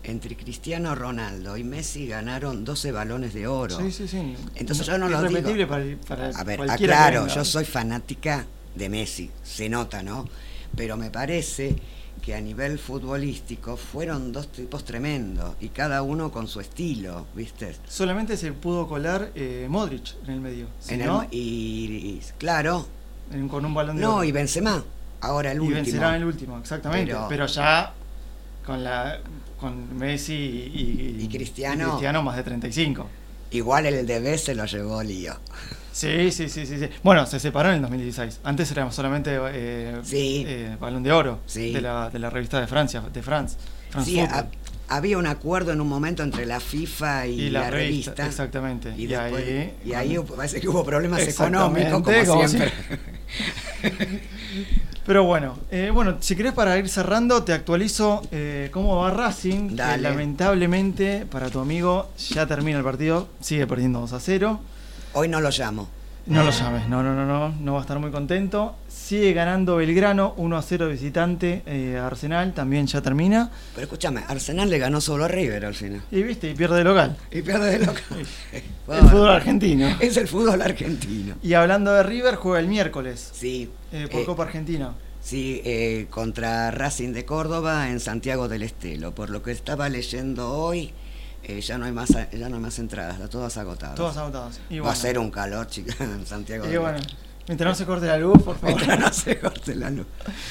entre 0.04 0.36
Cristiano 0.36 0.96
Ronaldo 0.96 1.56
y 1.58 1.64
Messi 1.64 2.08
ganaron 2.08 2.66
12 2.66 2.92
balones 2.92 3.34
de 3.34 3.48
oro. 3.48 3.78
Sí, 3.80 3.92
sí, 3.92 4.08
sí. 4.08 4.36
Entonces 4.56 4.86
yo 4.86 4.98
no 4.98 5.08
lo 5.08 5.22
digo. 5.24 5.68
para, 5.68 5.86
para 6.08 6.28
A 6.30 6.44
ver, 6.44 6.60
aclaro, 6.70 7.28
yo 7.28 7.46
soy 7.46 7.66
fanática 7.66 8.46
de 8.76 8.90
Messi, 8.90 9.30
se 9.44 9.70
nota, 9.70 10.02
¿no? 10.04 10.28
Pero 10.76 10.98
me 10.98 11.10
parece 11.12 11.76
que 12.22 12.34
a 12.36 12.40
nivel 12.42 12.80
futbolístico 12.80 13.76
fueron 13.76 14.32
dos 14.32 14.50
tipos 14.52 14.86
tremendos 14.86 15.56
y 15.60 15.70
cada 15.70 16.02
uno 16.04 16.32
con 16.32 16.48
su 16.48 16.60
estilo, 16.62 17.26
¿viste? 17.36 17.76
Solamente 17.88 18.38
se 18.38 18.54
pudo 18.54 18.88
colar 18.88 19.32
eh, 19.36 19.68
Modric 19.70 20.16
en 20.26 20.34
el 20.34 20.40
medio. 20.42 20.68
Si 20.80 20.94
En 20.94 21.02
el- 21.02 21.08
no, 21.08 21.26
y, 21.32 21.38
y- 21.38 22.22
claro, 22.38 22.88
en- 23.32 23.50
con 23.50 23.66
un 23.66 23.74
balón 23.74 23.98
de 23.98 24.02
no, 24.04 24.16
oro. 24.18 24.24
y 24.24 24.32
Benzema, 24.32 24.84
ahora 25.22 25.52
el 25.52 25.58
Y 25.58 25.62
último. 25.62 25.76
vencerá 25.76 26.10
en 26.10 26.16
el 26.22 26.26
último, 26.26 26.58
exactamente. 26.60 27.12
Pero- 27.12 27.26
Pero, 27.28 27.46
ya 27.48 27.94
con 28.66 28.84
la 28.84 29.20
con 29.60 29.98
Messi 29.98 30.34
y, 30.34 31.18
Y 31.24 31.28
Cristiano. 31.30 31.90
Cristiano 31.92 32.22
más 32.24 32.36
de 32.38 32.44
35. 32.44 33.08
Igual 33.52 33.86
el 33.86 34.06
de 34.08 34.20
B 34.20 34.38
se 34.38 34.56
lo 34.56 34.66
llevó 34.66 35.02
Lío. 35.04 35.36
Sí, 35.94 36.32
sí, 36.32 36.50
sí, 36.50 36.66
sí, 36.66 36.80
sí. 36.80 36.90
Bueno, 37.04 37.26
se 37.28 37.40
separó 37.40 37.70
en 37.70 37.76
el 37.76 37.82
2016. 37.84 38.40
Antes 38.44 38.70
éramos 38.72 38.96
solamente 38.96 39.38
eh, 39.40 40.00
Sí. 40.04 40.44
eh, 40.48 40.76
balón 40.80 41.04
de 41.04 41.12
oro 41.12 41.40
Sí. 41.46 41.72
de, 41.72 41.82
la, 41.82 42.10
de 42.10 42.18
la 42.20 42.30
revista 42.32 42.60
de 42.60 42.66
Francia, 42.68 43.02
de 43.14 43.22
France. 43.22 43.56
France 43.92 44.10
Sí, 44.12 44.20
había 44.90 45.18
un 45.20 45.28
acuerdo 45.28 45.72
en 45.72 45.80
un 45.82 45.88
momento 45.88 46.24
entre 46.24 46.46
la 46.48 46.60
FIFA 46.60 47.28
y, 47.28 47.42
y 47.44 47.50
la, 47.52 47.62
la, 47.62 47.70
revista, 47.70 48.12
revista. 48.12 48.26
exactamente. 48.26 48.94
Y, 48.98 49.06
después- 49.06 49.46
ahí, 49.48 49.74
y 49.86 49.94
ahí 49.94 50.18
parece 50.36 50.60
que 50.60 50.68
hubo 50.68 50.84
problemas 50.84 51.22
económicos, 51.28 52.02
como, 52.02 52.26
como 52.26 52.48
siempre. 52.48 52.72
Pero 55.06 55.26
bueno, 55.26 55.58
eh, 55.70 55.90
bueno, 55.94 56.18
si 56.22 56.36
querés 56.36 56.54
para 56.54 56.78
ir 56.78 56.88
cerrando, 56.88 57.44
te 57.44 57.52
actualizo 57.52 58.22
eh, 58.32 58.70
cómo 58.72 58.96
va 58.98 59.12
Racing. 59.12 59.70
que 59.76 59.98
lamentablemente, 59.98 61.26
para 61.30 61.50
tu 61.50 61.60
amigo, 61.60 62.10
ya 62.30 62.48
termina 62.48 62.78
el 62.78 62.84
partido, 62.86 63.28
sigue 63.42 63.68
perdiendo 63.68 64.00
2 64.00 64.14
a 64.14 64.20
0. 64.22 64.60
Hoy 65.14 65.28
no 65.28 65.42
lo 65.42 65.50
llamo. 65.50 65.90
No 66.26 66.42
lo 66.42 66.52
llames, 66.52 66.88
no, 66.88 67.04
no, 67.04 67.14
no, 67.14 67.26
no, 67.26 67.50
no 67.50 67.74
va 67.74 67.80
a 67.80 67.82
estar 67.82 68.00
muy 68.00 68.10
contento. 68.10 68.78
Sigue 68.88 69.34
ganando 69.34 69.76
Belgrano, 69.76 70.34
1 70.38 70.58
a 70.58 70.62
0 70.62 70.88
visitante 70.88 71.64
eh, 71.66 71.98
a 72.00 72.08
Arsenal, 72.08 72.54
también 72.54 72.88
ya 72.88 73.02
termina. 73.02 73.52
Pero 73.76 73.84
escúchame, 73.84 74.22
Arsenal 74.30 74.70
le 74.70 74.78
ganó 74.80 75.02
solo 75.02 75.26
a 75.26 75.28
River 75.28 75.66
al 75.66 75.74
final. 75.76 76.02
Y 76.12 76.24
viste, 76.24 76.50
y 76.52 76.54
pierde 76.54 76.78
de 76.78 76.86
local. 76.86 77.18
Y 77.30 77.42
pierde 77.42 77.78
de 77.78 77.86
local. 77.86 78.26
El 78.88 79.10
fútbol 79.10 79.30
argentino. 79.32 79.98
Es 80.00 80.16
el 80.16 80.30
fútbol 80.30 80.62
argentino. 80.62 81.36
Y 81.44 81.54
hablando 81.56 81.92
de 81.94 82.04
River, 82.04 82.36
juega 82.36 82.60
el 82.60 82.68
miércoles 82.70 83.30
Sí. 83.34 83.70
eh, 83.92 84.08
por 84.10 84.22
eh, 84.22 84.26
Copa 84.26 84.44
Argentina. 84.44 84.94
Sí, 85.22 85.62
eh, 85.66 86.08
contra 86.10 86.72
Racing 86.72 87.12
de 87.12 87.26
Córdoba 87.26 87.90
en 87.90 88.00
Santiago 88.00 88.48
del 88.48 88.64
Estelo. 88.64 89.14
Por 89.14 89.30
lo 89.30 89.44
que 89.44 89.52
estaba 89.52 89.90
leyendo 89.90 90.52
hoy, 90.54 90.94
eh, 91.44 91.62
ya 91.62 91.78
no 91.78 91.86
hay 91.86 91.92
más 91.92 92.10
ya 92.10 92.50
no 92.50 92.56
hay 92.56 92.62
más 92.62 92.80
entradas, 92.80 93.14
están 93.16 93.30
todas 93.30 93.58
agotadas. 93.58 93.96
Todas 93.96 94.18
agotadas. 94.18 94.60
Y 94.70 94.80
Va 94.80 94.92
a 94.92 94.96
ser 94.96 95.20
un 95.20 95.30
calor, 95.32 95.68
chica, 95.68 95.94
en 96.04 96.26
Santiago 96.26 96.66
y 96.72 96.78
bueno, 96.78 97.00
mientras 97.48 97.70
no 97.72 97.76
se 97.76 97.86
corte 97.86 98.06
la 98.08 98.18
luz, 98.18 98.42
por 98.42 98.58
favor. 98.58 98.76
Mientras 98.76 99.00
no 99.00 99.12
se 99.14 99.40
corte 99.40 99.76
la 99.76 99.90
luz. 99.90 100.08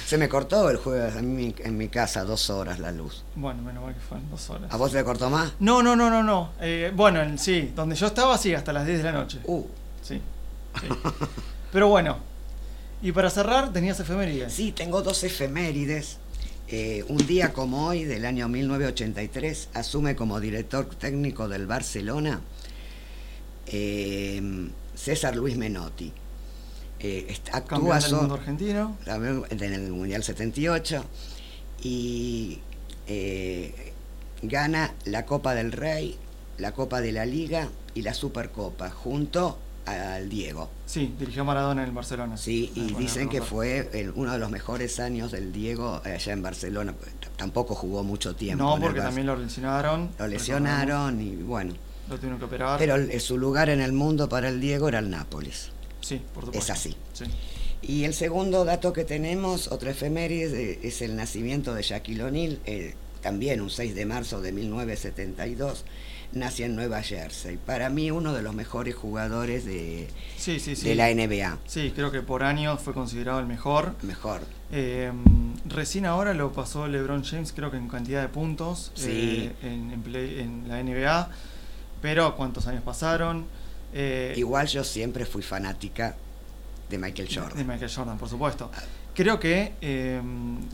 Se 0.06 0.18
me 0.18 0.28
cortó 0.28 0.68
el 0.70 0.76
jueves 0.76 1.14
en 1.16 1.76
mi 1.78 1.88
casa 1.88 2.24
dos 2.24 2.50
horas 2.50 2.78
la 2.78 2.92
luz. 2.92 3.24
Bueno, 3.34 3.62
menos 3.62 3.82
mal 3.84 3.94
que 3.94 4.00
fueron 4.00 4.28
dos 4.30 4.50
horas. 4.50 4.70
¿A 4.72 4.76
vos 4.76 4.92
te 4.92 5.02
cortó 5.04 5.30
más? 5.30 5.52
No, 5.60 5.82
no, 5.82 5.96
no, 5.96 6.10
no, 6.10 6.22
no. 6.22 6.50
Eh, 6.60 6.92
bueno, 6.94 7.22
en- 7.22 7.38
sí, 7.38 7.72
donde 7.74 7.96
yo 7.96 8.06
estaba, 8.06 8.36
sí, 8.38 8.54
hasta 8.54 8.72
las 8.72 8.84
10 8.86 8.98
de 8.98 9.04
la 9.04 9.12
noche. 9.12 9.38
Uh, 9.44 9.64
Sí. 10.02 10.20
sí. 10.80 10.88
Pero 11.72 11.88
bueno, 11.88 12.18
y 13.00 13.12
para 13.12 13.30
cerrar, 13.30 13.72
tenías 13.72 13.98
efemérides. 13.98 14.52
sí, 14.52 14.72
tengo 14.72 15.00
dos 15.02 15.24
efemérides. 15.24 16.18
Eh, 16.68 17.04
un 17.08 17.18
día 17.26 17.52
como 17.52 17.88
hoy, 17.88 18.04
del 18.04 18.24
año 18.24 18.48
1983, 18.48 19.68
asume 19.74 20.16
como 20.16 20.40
director 20.40 20.86
técnico 20.86 21.48
del 21.48 21.66
Barcelona 21.66 22.40
eh, 23.66 24.70
César 24.94 25.36
Luis 25.36 25.56
Menotti. 25.56 26.12
Eh, 27.00 27.36
actúa 27.52 27.98
del 27.98 28.14
mundo 28.14 28.34
argentino. 28.34 28.96
en 29.06 29.62
el 29.62 29.90
Mundial 29.90 30.22
78 30.22 31.04
y 31.82 32.60
gana 34.42 34.94
la 35.04 35.26
Copa 35.26 35.54
del 35.54 35.72
Rey, 35.72 36.16
la 36.58 36.72
Copa 36.72 37.00
de 37.00 37.12
la 37.12 37.26
Liga 37.26 37.68
y 37.94 38.02
la 38.02 38.14
Supercopa 38.14 38.90
junto 38.90 39.58
al 39.86 40.28
Diego. 40.28 40.70
Sí, 40.86 41.14
dirigió 41.18 41.44
Maradona 41.44 41.82
en 41.82 41.88
el 41.88 41.94
Barcelona. 41.94 42.36
Sí, 42.36 42.70
Ah, 42.70 42.78
y 42.78 42.80
bueno, 42.84 42.98
dicen 42.98 43.28
que 43.28 43.42
fue 43.42 43.88
el- 43.92 44.12
uno 44.14 44.32
de 44.32 44.38
los 44.38 44.50
mejores 44.50 45.00
años 45.00 45.32
del 45.32 45.52
Diego 45.52 46.00
allá 46.04 46.32
en 46.32 46.42
Barcelona. 46.42 46.94
Tampoco 47.36 47.74
jugó 47.74 48.04
mucho 48.04 48.34
tiempo. 48.36 48.62
No, 48.64 48.80
porque 48.80 49.00
también 49.00 49.26
lo 49.26 49.36
lesionaron. 49.36 50.10
lo 50.18 50.26
lesionaron 50.28 51.20
y 51.20 51.36
bueno. 51.36 51.74
Lo 52.08 52.16
tuvieron 52.16 52.38
que 52.38 52.44
operar. 52.44 52.78
Pero 52.78 52.96
el- 52.96 53.20
su 53.20 53.38
lugar 53.38 53.70
en 53.70 53.80
el 53.80 53.92
mundo 53.92 54.28
para 54.28 54.48
el 54.48 54.60
Diego 54.60 54.88
era 54.88 54.98
el 54.98 55.10
Nápoles. 55.10 55.70
sí, 56.00 56.20
por 56.34 56.44
supuesto. 56.46 56.72
Es 56.72 56.78
así. 56.78 56.96
Sí. 57.12 57.24
Y 57.82 58.04
el 58.04 58.14
segundo 58.14 58.64
dato 58.64 58.92
que 58.92 59.04
tenemos, 59.04 59.66
otra 59.68 59.90
efeméride, 59.90 60.72
eh, 60.74 60.78
es 60.82 61.02
el 61.02 61.16
nacimiento 61.16 61.74
de 61.74 61.82
Shaquille 61.82 62.22
O'Neal, 62.24 62.58
el 62.64 62.94
también 63.22 63.60
un 63.60 63.70
6 63.70 63.94
de 63.94 64.04
marzo 64.06 64.40
de 64.40 64.50
1972, 64.52 65.84
nace 66.32 66.64
en 66.64 66.74
Nueva 66.76 67.02
Jersey. 67.02 67.56
Para 67.56 67.88
mí 67.90 68.10
uno 68.10 68.32
de 68.32 68.42
los 68.42 68.54
mejores 68.54 68.94
jugadores 68.94 69.64
de, 69.64 70.08
Sí, 70.36 70.58
sí, 70.60 70.76
sí. 70.76 70.88
de 70.88 70.94
la 70.94 71.08
NBA. 71.10 71.58
Sí, 71.66 71.92
creo 71.94 72.10
que 72.10 72.20
por 72.22 72.42
años 72.42 72.80
fue 72.80 72.94
considerado 72.94 73.38
el 73.40 73.46
mejor. 73.46 73.94
Mejor. 74.02 74.42
Eh, 74.72 75.12
recién 75.68 76.06
ahora 76.06 76.32
lo 76.34 76.52
pasó 76.52 76.88
LeBron 76.88 77.22
James, 77.24 77.52
creo 77.52 77.70
que 77.70 77.76
en 77.76 77.88
cantidad 77.88 78.22
de 78.22 78.28
puntos 78.28 78.90
Sí. 78.94 79.10
eh, 79.10 79.52
en, 79.62 79.90
en 79.90 80.02
play- 80.02 80.40
en 80.40 80.64
la 80.68 80.80
NBA. 80.82 81.28
Pero 82.00 82.34
cuántos 82.36 82.66
años 82.66 82.82
pasaron. 82.82 83.44
Eh, 83.94 84.32
Igual 84.36 84.66
yo 84.68 84.82
siempre 84.84 85.26
fui 85.26 85.42
fanática 85.42 86.16
de 86.88 86.98
Michael 86.98 87.28
De 87.28 87.34
Jordan. 87.34 87.66
Michael 87.66 87.90
Jordan, 87.94 88.18
por 88.18 88.28
supuesto. 88.28 88.70
Creo 89.14 89.38
que 89.38 89.72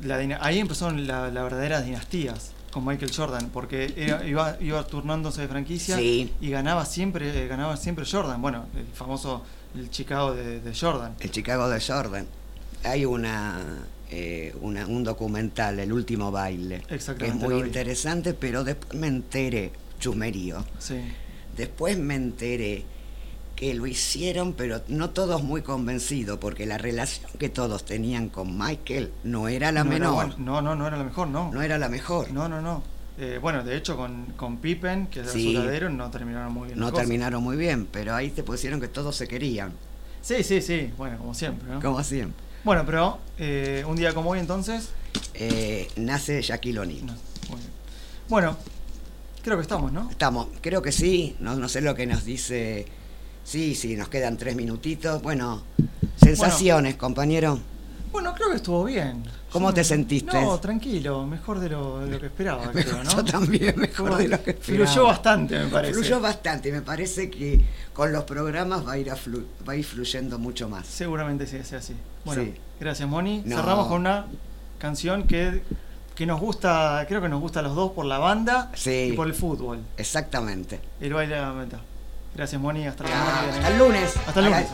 la 0.04 0.16
dina- 0.18 0.38
ahí 0.40 0.60
empezaron 0.60 1.06
la, 1.08 1.28
la 1.30 1.42
verdadera 1.42 1.82
dinastías 1.82 2.52
con 2.70 2.84
Michael 2.84 3.10
Jordan, 3.14 3.50
porque 3.52 3.92
era- 3.96 4.26
iba, 4.26 4.56
iba 4.60 4.86
turnándose 4.86 5.42
de 5.42 5.48
franquicia 5.48 5.96
Sí. 5.96 6.32
y 6.40 6.50
ganaba 6.50 6.84
siempre, 6.84 7.44
eh, 7.44 7.48
ganaba 7.48 7.76
siempre 7.76 8.04
Jordan. 8.10 8.40
Bueno, 8.42 8.66
el 8.76 8.86
famoso 8.94 9.42
el 9.74 9.90
Chicago 9.90 10.34
de, 10.34 10.60
de 10.60 10.74
Jordan. 10.74 11.14
El 11.20 11.30
Chicago 11.30 11.68
de 11.68 11.80
Jordan. 11.80 12.26
Hay 12.84 13.04
una, 13.04 13.86
eh, 14.10 14.54
una- 14.60 14.86
un 14.86 15.04
documental, 15.04 15.78
El 15.80 15.92
último 15.92 16.30
baile, 16.30 16.82
que 16.88 17.26
es 17.26 17.34
muy 17.34 17.54
interesante, 17.60 18.34
pero 18.34 18.64
después 18.64 18.98
me 18.98 19.08
enteré, 19.08 19.72
chusmerío, 19.98 20.64
Sí. 20.78 20.96
después 21.56 21.98
me 21.98 22.14
enteré 22.14 22.84
que 23.58 23.74
lo 23.74 23.88
hicieron, 23.88 24.52
pero 24.52 24.82
no 24.86 25.10
todos 25.10 25.42
muy 25.42 25.62
convencidos, 25.62 26.38
porque 26.38 26.64
la 26.64 26.78
relación 26.78 27.28
que 27.40 27.48
todos 27.48 27.84
tenían 27.84 28.28
con 28.28 28.56
Michael 28.56 29.10
no 29.24 29.48
era 29.48 29.72
la 29.72 29.82
no 29.82 29.90
menor, 29.90 30.38
no, 30.38 30.62
no, 30.62 30.76
no 30.76 30.86
era 30.86 30.96
la 30.96 31.02
mejor, 31.02 31.26
no. 31.26 31.50
no 31.52 31.60
era 31.60 31.76
la 31.76 31.88
mejor. 31.88 32.30
No, 32.30 32.48
no, 32.48 32.62
no. 32.62 32.84
Eh, 33.18 33.40
bueno, 33.42 33.64
de 33.64 33.76
hecho 33.76 33.96
con, 33.96 34.26
con 34.36 34.58
Pippen, 34.58 35.08
que 35.08 35.20
era 35.20 35.28
Sí. 35.32 35.54
su 35.56 35.58
ladero, 35.58 35.90
no 35.90 36.08
terminaron 36.08 36.52
muy 36.52 36.68
bien. 36.68 36.78
No 36.78 36.92
terminaron 36.92 37.42
muy 37.42 37.56
bien, 37.56 37.88
pero 37.90 38.14
ahí 38.14 38.30
te 38.30 38.44
pusieron 38.44 38.80
que 38.80 38.86
todos 38.86 39.16
se 39.16 39.26
querían, 39.26 39.72
Sí, 40.22 40.44
sí, 40.44 40.62
sí. 40.62 40.92
Bueno, 40.96 41.18
como 41.18 41.34
siempre, 41.34 41.68
¿no? 41.68 41.80
como 41.80 42.04
siempre. 42.04 42.40
Bueno, 42.62 42.84
pero 42.86 43.18
eh, 43.38 43.84
un 43.88 43.96
día 43.96 44.14
como 44.14 44.30
hoy 44.30 44.38
entonces. 44.38 44.90
Eh, 45.34 45.88
nace 45.96 46.42
Shaquille 46.42 46.78
O'Neal. 46.78 47.06
no. 47.06 47.14
Bueno, 48.28 48.56
creo 49.42 49.56
que 49.56 49.62
estamos, 49.62 49.90
¿no? 49.90 50.08
Estamos, 50.10 50.46
creo 50.60 50.80
que 50.80 50.92
sí, 50.92 51.34
no, 51.40 51.56
no 51.56 51.68
sé 51.68 51.80
lo 51.80 51.96
que 51.96 52.06
nos 52.06 52.24
dice. 52.24 52.86
Sí, 53.48 53.74
sí, 53.74 53.96
nos 53.96 54.08
quedan 54.10 54.36
tres 54.36 54.54
minutitos. 54.56 55.22
Bueno, 55.22 55.62
sensaciones, 56.16 56.96
compañero. 56.96 57.58
Bueno, 58.12 58.34
creo 58.34 58.50
que 58.50 58.56
estuvo 58.56 58.84
bien. 58.84 59.22
¿Cómo 59.50 59.72
te 59.72 59.82
sentiste? 59.84 60.38
No, 60.38 60.58
tranquilo, 60.60 61.24
mejor 61.26 61.58
de 61.58 61.70
lo, 61.70 62.00
de 62.00 62.10
lo 62.10 62.20
que 62.20 62.26
esperaba, 62.26 62.70
creo, 62.72 63.02
¿no? 63.02 63.10
Yo 63.10 63.24
también, 63.24 63.74
mejor 63.78 64.16
de 64.18 64.28
lo 64.28 64.42
que 64.42 64.50
esperaba. 64.50 64.86
Fluyó 64.86 65.06
bastante, 65.06 65.58
me 65.58 65.66
parece. 65.68 65.94
Fluyó 65.94 66.20
bastante, 66.20 66.72
me 66.72 66.82
parece 66.82 67.30
que 67.30 67.64
con 67.94 68.12
los 68.12 68.24
programas 68.24 68.86
va 68.86 68.92
a 68.92 68.98
ir, 68.98 69.10
a 69.10 69.16
flu- 69.16 69.46
va 69.66 69.72
a 69.72 69.76
ir 69.76 69.84
fluyendo 69.86 70.38
mucho 70.38 70.68
más. 70.68 70.86
Seguramente 70.86 71.46
sí, 71.46 71.56
sea 71.64 71.78
así. 71.78 71.94
Bueno, 72.26 72.42
Sí. 72.44 72.54
gracias, 72.78 73.08
Moni. 73.08 73.42
No. 73.46 73.56
Cerramos 73.56 73.86
con 73.86 74.00
una 74.02 74.26
canción 74.78 75.22
que, 75.26 75.62
que 76.14 76.26
nos 76.26 76.38
gusta, 76.38 77.02
creo 77.08 77.22
que 77.22 77.30
nos 77.30 77.40
gusta 77.40 77.60
a 77.60 77.62
los 77.62 77.74
dos 77.74 77.92
por 77.92 78.04
la 78.04 78.18
banda 78.18 78.70
Sí. 78.74 79.10
y 79.10 79.12
por 79.12 79.26
el 79.26 79.32
fútbol. 79.34 79.80
Exactamente. 79.96 80.80
El 81.00 81.14
baile 81.14 81.36
de 81.36 81.40
la 81.40 81.52
meta. 81.54 81.80
Gracias, 82.38 82.62
Moni. 82.62 82.86
Hasta, 82.86 83.02
la 83.02 83.40
hasta 83.50 83.68
el 83.68 83.78
lunes. 83.78 84.14
Hasta 84.28 84.38
el 84.38 84.46
lunes. 84.46 84.68